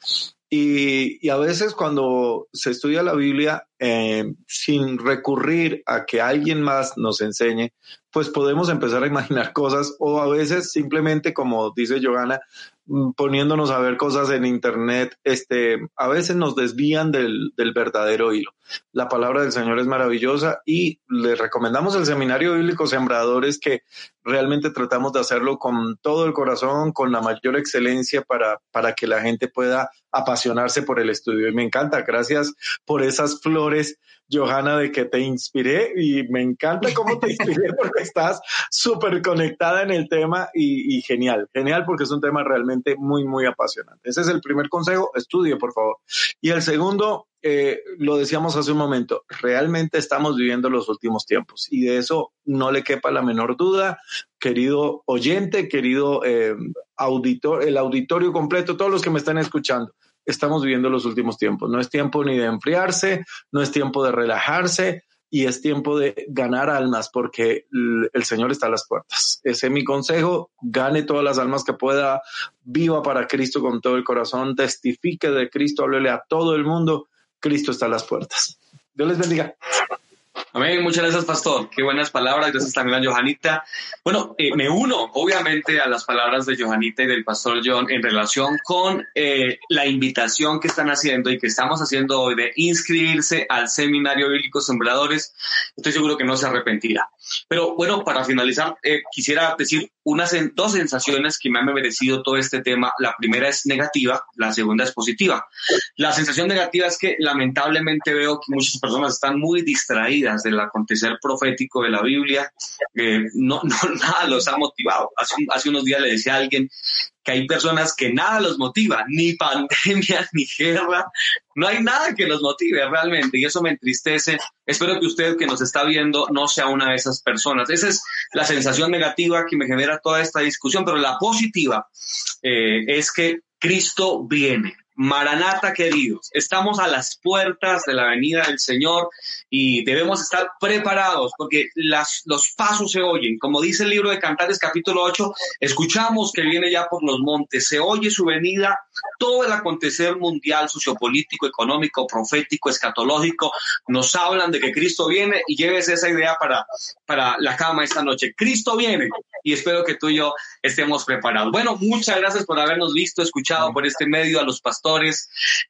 Y 0.51 1.29
a 1.31 1.37
veces 1.39 1.75
cuando 1.75 2.47
se 2.53 2.73
estudia 2.73 3.03
la 3.03 3.15
Biblia 3.15 3.67
eh, 3.85 4.33
sin 4.47 4.97
recurrir 4.97 5.83
a 5.87 6.05
que 6.07 6.21
alguien 6.21 6.63
más 6.63 6.97
nos 6.97 7.21
enseñe, 7.21 7.73
pues 8.13 8.29
podemos 8.29 8.69
empezar 8.69 9.03
a 9.03 9.09
imaginar 9.09 9.53
cosas 9.53 9.97
o 9.99 10.21
a 10.21 10.29
veces 10.29 10.71
simplemente, 10.71 11.35
como 11.35 11.73
dice 11.75 12.01
Johanna, 12.01 12.41
Mm, 12.87 13.13
poniéndonos 13.13 13.71
a 13.71 13.79
ver 13.79 13.97
cosas 13.97 14.31
en 14.31 14.45
internet, 14.45 15.17
este, 15.23 15.79
a 15.97 16.09
veces 16.09 16.35
nos 16.35 16.57
desvían 16.57 17.13
del, 17.13 17.53
del, 17.57 17.73
verdadero 17.73 18.35
hilo. 18.35 18.51
La 18.93 19.09
palabra 19.09 19.43
del 19.43 19.53
Señor 19.53 19.79
es 19.79 19.87
maravillosa 19.87 20.63
y 20.67 20.99
le 21.09 21.37
recomendamos 21.37 21.95
el 21.95 22.07
Seminario 22.07 22.55
Bíblico 22.55 22.89
Sembradores 22.89 23.61
que 23.61 23.83
realmente 24.25 24.71
tratamos 24.71 25.13
de 25.13 25.21
hacerlo 25.21 25.59
con 25.59 25.97
todo 25.99 26.27
el 26.27 26.33
corazón, 26.33 26.93
con 26.93 27.13
la 27.13 27.21
mayor 27.21 27.57
excelencia 27.57 28.23
para, 28.23 28.61
para 28.73 28.95
que 28.95 29.07
la 29.07 29.21
gente 29.21 29.47
pueda 29.47 29.91
apasionarse 30.11 30.83
por 30.83 30.99
el 30.99 31.11
estudio. 31.11 31.49
Y 31.49 31.55
me 31.55 31.65
encanta. 31.65 32.03
Gracias 32.03 32.53
por 32.85 33.03
esas 33.03 33.41
flores 33.41 33.72
pastores, 33.73 33.99
Johanna, 34.31 34.79
de 34.79 34.91
que 34.91 35.05
te 35.05 35.21
inspiré 35.21 35.93
y 35.97 36.23
me 36.29 36.41
encanta 36.41 36.93
cómo 36.95 37.19
te 37.19 37.31
inspiré 37.31 37.73
porque 37.79 38.03
estás 38.03 38.41
súper 38.71 39.21
conectada 39.21 39.83
en 39.83 39.91
el 39.91 40.09
tema 40.09 40.49
y, 40.55 40.97
y, 40.97 41.03
genial, 41.03 41.49
genial 41.53 41.85
porque 41.85 42.05
es 42.05 42.11
un 42.11 42.21
tema 42.21 42.43
realmente 42.43 42.97
muy, 42.97 43.25
muy 43.25 43.45
apasionante. 43.45 44.09
Ese 44.09 44.23
es 44.23 44.29
el 44.29 44.41
primer 44.41 44.69
consejo, 44.69 45.11
estudie 45.15 45.57
por 45.57 45.75
favor. 45.75 45.97
Y 46.41 46.51
el 46.51 46.63
segundo, 46.63 47.27
eh, 47.43 47.81
lo 47.99 48.17
decíamos 48.17 48.57
hace 48.57 48.73
un 48.73 48.79
momento, 48.79 49.25
realmente 49.29 49.99
estamos 49.99 50.37
viviendo 50.37 50.71
los 50.71 50.89
últimos 50.89 51.27
tiempos 51.27 51.69
y 51.71 51.83
de 51.83 51.99
eso 51.99 52.33
no 52.45 52.71
le 52.71 52.83
quepa 52.83 53.11
la 53.11 53.21
menor 53.21 53.57
duda, 53.57 53.99
querido 54.39 55.03
oyente, 55.05 55.69
querido 55.69 56.25
eh, 56.25 56.55
auditor, 56.97 57.65
el 57.65 57.77
auditorio 57.77 58.33
completo, 58.33 58.77
todos 58.77 58.91
los 58.91 59.03
que 59.03 59.11
me 59.11 59.19
están 59.19 59.37
escuchando 59.37 59.93
estamos 60.25 60.63
viviendo 60.63 60.89
los 60.89 61.05
últimos 61.05 61.37
tiempos. 61.39 61.71
No 61.71 61.81
es 61.81 61.89
tiempo 61.89 62.25
ni 62.25 62.37
de 62.37 62.47
enfriarse, 62.47 63.25
no 63.51 63.63
es 63.63 63.71
tiempo 63.71 64.05
de 64.05 64.13
relajarse 64.13 65.05
y 65.31 65.47
es 65.47 65.63
tiempo 65.63 65.99
de 65.99 66.27
ganar 66.29 66.69
almas 66.69 67.09
porque 67.11 67.67
el 67.71 68.25
Señor 68.25 68.53
está 68.53 68.67
a 68.67 68.71
las 68.71 68.87
puertas. 68.87 69.41
Ese 69.43 69.67
es 69.69 69.73
mi 69.73 69.83
consejo. 69.83 70.51
Gane 70.61 71.05
todas 71.05 71.25
las 71.25 71.39
almas 71.39 71.65
que 71.65 71.73
pueda. 71.73 72.21
Viva 72.63 73.03
para 73.03 73.27
Cristo 73.27 73.63
con 73.63 73.81
todo 73.81 73.97
el 73.97 74.05
corazón. 74.05 74.55
Testifique 74.55 75.31
de 75.31 75.49
Cristo. 75.49 75.85
Háblele 75.85 76.11
a 76.11 76.23
todo 76.29 76.55
el 76.55 76.65
mundo. 76.65 77.09
Cristo 77.41 77.71
está 77.71 77.87
a 77.87 77.89
las 77.89 78.05
puertas. 78.05 78.59
Dios 78.95 79.09
les 79.09 79.19
bendiga. 79.19 79.57
Amén, 80.55 80.83
muchas 80.83 81.05
gracias, 81.05 81.25
pastor. 81.25 81.71
Qué 81.71 81.83
buenas 81.83 82.11
palabras. 82.11 82.53
Gracias 82.53 82.75
también 82.75 83.03
a 83.03 83.11
Johanita. 83.11 83.65
Bueno, 84.05 84.35
eh, 84.37 84.55
me 84.55 84.69
uno, 84.69 85.11
obviamente, 85.15 85.81
a 85.81 85.89
las 85.89 86.05
palabras 86.05 86.45
de 86.45 86.63
Johanita 86.63 87.05
y 87.05 87.07
del 87.07 87.25
pastor 87.25 87.63
John 87.65 87.91
en 87.91 88.03
relación 88.03 88.59
con 88.63 89.03
eh, 89.15 89.61
la 89.71 89.87
invitación 89.87 90.61
que 90.61 90.69
están 90.69 90.91
haciendo 90.91 91.31
y 91.31 91.39
que 91.39 91.47
estamos 91.47 91.81
haciendo 91.81 92.21
hoy 92.21 92.35
de 92.35 92.53
inscribirse 92.57 93.47
al 93.49 93.71
Seminario 93.71 94.29
Bíblico 94.29 94.61
Sembradores. 94.61 95.35
Estoy 95.75 95.93
seguro 95.93 96.19
que 96.19 96.25
no 96.25 96.37
se 96.37 96.47
arrepentirá. 96.47 97.09
Pero 97.49 97.75
bueno, 97.75 98.05
para 98.05 98.23
finalizar, 98.23 98.77
eh, 98.83 99.01
quisiera 99.11 99.55
decir 99.57 99.91
unas 100.05 100.35
dos 100.55 100.73
sensaciones 100.73 101.39
que 101.39 101.51
me 101.51 101.61
han 101.61 101.67
merecido 101.67 102.23
todo 102.23 102.37
este 102.37 102.61
tema. 102.61 102.93
La 102.99 103.15
primera 103.17 103.49
es 103.49 103.67
negativa, 103.67 104.25
la 104.37 104.53
segunda 104.53 104.85
es 104.85 104.93
positiva. 104.93 105.47
La 105.97 106.13
sensación 106.13 106.49
negativa 106.49 106.87
es 106.87 106.99
que 106.99 107.17
lamentablemente 107.19 108.13
veo 108.13 108.41
que 108.41 108.55
muchas 108.55 108.79
personas 108.79 109.15
están 109.15 109.39
muy 109.39 109.63
distraídas 109.63 110.43
del 110.43 110.59
acontecer 110.61 111.19
profético 111.21 111.83
de 111.83 111.91
la 111.91 112.03
Biblia. 112.03 112.53
no, 113.35 113.61
no, 113.63 113.77
nada 114.01 114.27
los 114.27 114.49
ha 114.49 114.57
motivado. 114.57 115.11
Hace, 115.17 115.35
hace 115.51 115.69
unos 115.69 115.85
días 115.85 116.01
le 116.01 116.13
decía 116.13 116.35
a 116.35 116.39
alguien 116.39 116.69
que 117.25 117.33
hay 117.33 117.47
personas 117.47 117.95
que 117.95 118.13
nada 118.13 118.41
los 118.41 118.59
motiva, 118.59 119.05
ni 119.09 119.35
pandemia, 119.35 120.29
ni 120.33 120.47
guerra, 120.59 121.11
no 121.55 121.69
hay 121.69 121.83
nada 121.83 122.15
que 122.15 122.27
los 122.27 122.41
motive 122.43 122.89
realmente 122.89 123.39
y 123.39 123.45
eso 123.45 123.63
me 123.63 123.71
entristece. 123.71 124.39
Espero 124.67 124.99
que 124.99 125.07
usted 125.07 125.37
que 125.37 125.47
nos 125.47 125.61
está 125.61 125.85
viendo 125.85 126.29
no 126.31 126.49
sea 126.49 126.67
una 126.67 126.91
de 126.91 126.97
esas 126.97 127.23
personas. 127.23 127.71
Esa 127.71 127.89
es 127.89 128.03
la 128.33 128.45
sensación 128.45 128.91
negativa 128.91 129.45
que 129.49 129.57
me 129.57 129.67
genera 129.67 130.01
toda 130.03 130.21
esta 130.21 130.41
discusión, 130.41 130.85
pero 130.85 130.97
la 130.97 131.19
positiva 131.19 131.87
eh, 132.43 132.85
es 132.87 133.13
que 133.13 133.41
Cristo 133.59 134.25
viene. 134.25 134.77
Maranata, 134.95 135.73
queridos, 135.73 136.29
estamos 136.33 136.79
a 136.79 136.87
las 136.87 137.17
puertas 137.17 137.85
de 137.87 137.95
la 137.95 138.09
venida 138.09 138.47
del 138.47 138.59
Señor 138.59 139.09
y 139.49 139.85
debemos 139.85 140.21
estar 140.21 140.51
preparados 140.61 141.33
porque 141.39 141.69
las, 141.75 142.23
los 142.27 142.53
pasos 142.55 142.93
se 142.93 143.01
oyen. 143.01 143.39
Como 143.39 143.63
dice 143.63 143.85
el 143.85 143.91
libro 143.91 144.11
de 144.11 144.19
Cantares 144.19 144.59
capítulo 144.59 145.03
8, 145.03 145.33
escuchamos 145.61 146.31
que 146.33 146.43
viene 146.43 146.71
ya 146.71 146.89
por 146.89 147.03
los 147.05 147.21
montes, 147.21 147.69
se 147.69 147.81
oye 147.81 148.11
su 148.11 148.27
venida, 148.27 148.79
todo 149.19 149.45
el 149.45 149.53
acontecer 149.53 150.17
mundial, 150.17 150.69
sociopolítico, 150.69 151.47
económico, 151.47 152.07
profético, 152.07 152.69
escatológico, 152.69 153.51
nos 153.89 154.15
hablan 154.15 154.51
de 154.51 154.61
que 154.61 154.73
Cristo 154.73 155.09
viene 155.09 155.43
y 155.47 155.57
lleves 155.57 155.89
esa 155.89 156.11
idea 156.11 156.37
para, 156.39 156.67
para 157.07 157.37
la 157.39 157.57
cama 157.57 157.85
esta 157.85 158.03
noche. 158.03 158.35
Cristo 158.37 158.77
viene 158.77 159.09
y 159.43 159.55
espero 159.55 159.85
que 159.85 159.95
tú 159.95 160.11
y 160.11 160.17
yo 160.17 160.35
estemos 160.61 161.07
preparados. 161.07 161.51
Bueno, 161.51 161.77
muchas 161.77 162.19
gracias 162.19 162.45
por 162.45 162.61
habernos 162.61 162.93
visto, 162.93 163.23
escuchado 163.23 163.73
por 163.73 163.87
este 163.87 164.07
medio 164.07 164.39
a 164.39 164.45
los 164.45 164.61
pastores 164.61 164.82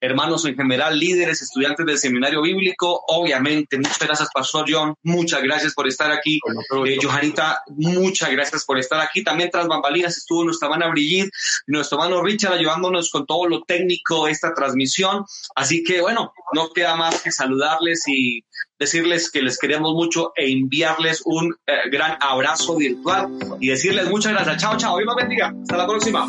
hermanos 0.00 0.44
en 0.46 0.56
general, 0.56 0.98
líderes, 0.98 1.42
estudiantes 1.42 1.86
del 1.86 1.98
seminario 1.98 2.42
bíblico. 2.42 3.04
Obviamente, 3.08 3.76
muchas 3.76 3.98
gracias, 4.00 4.28
Pastor 4.32 4.66
John. 4.68 4.94
Muchas 5.02 5.42
gracias 5.42 5.74
por 5.74 5.86
estar 5.86 6.10
aquí. 6.10 6.38
Eh, 6.86 6.98
Johanita, 7.02 7.62
muchas 7.68 8.30
gracias 8.30 8.64
por 8.64 8.78
estar 8.78 9.00
aquí. 9.00 9.22
También 9.22 9.50
tras 9.50 9.66
bambalinas 9.66 10.16
estuvo 10.16 10.44
nuestra 10.44 10.68
hermana 10.68 10.88
Brigitte 10.88 11.30
nuestro 11.66 11.98
hermano 11.98 12.22
Richard 12.22 12.54
ayudándonos 12.54 13.10
con 13.10 13.26
todo 13.26 13.46
lo 13.48 13.62
técnico 13.62 14.26
de 14.26 14.32
esta 14.32 14.54
transmisión. 14.54 15.24
Así 15.54 15.82
que, 15.82 16.00
bueno, 16.00 16.32
no 16.52 16.70
queda 16.70 16.96
más 16.96 17.22
que 17.22 17.32
saludarles 17.32 18.06
y 18.06 18.44
decirles 18.78 19.30
que 19.30 19.42
les 19.42 19.58
queremos 19.58 19.92
mucho 19.92 20.32
e 20.36 20.50
enviarles 20.50 21.22
un 21.24 21.54
eh, 21.66 21.88
gran 21.90 22.18
abrazo 22.20 22.76
virtual 22.76 23.28
y 23.60 23.68
decirles 23.68 24.08
muchas 24.08 24.32
gracias. 24.32 24.56
Chao, 24.58 24.76
chao. 24.76 24.96
Dios 24.96 25.06
los 25.06 25.16
bendiga. 25.16 25.52
Hasta 25.62 25.76
la 25.76 25.86
próxima. 25.86 26.28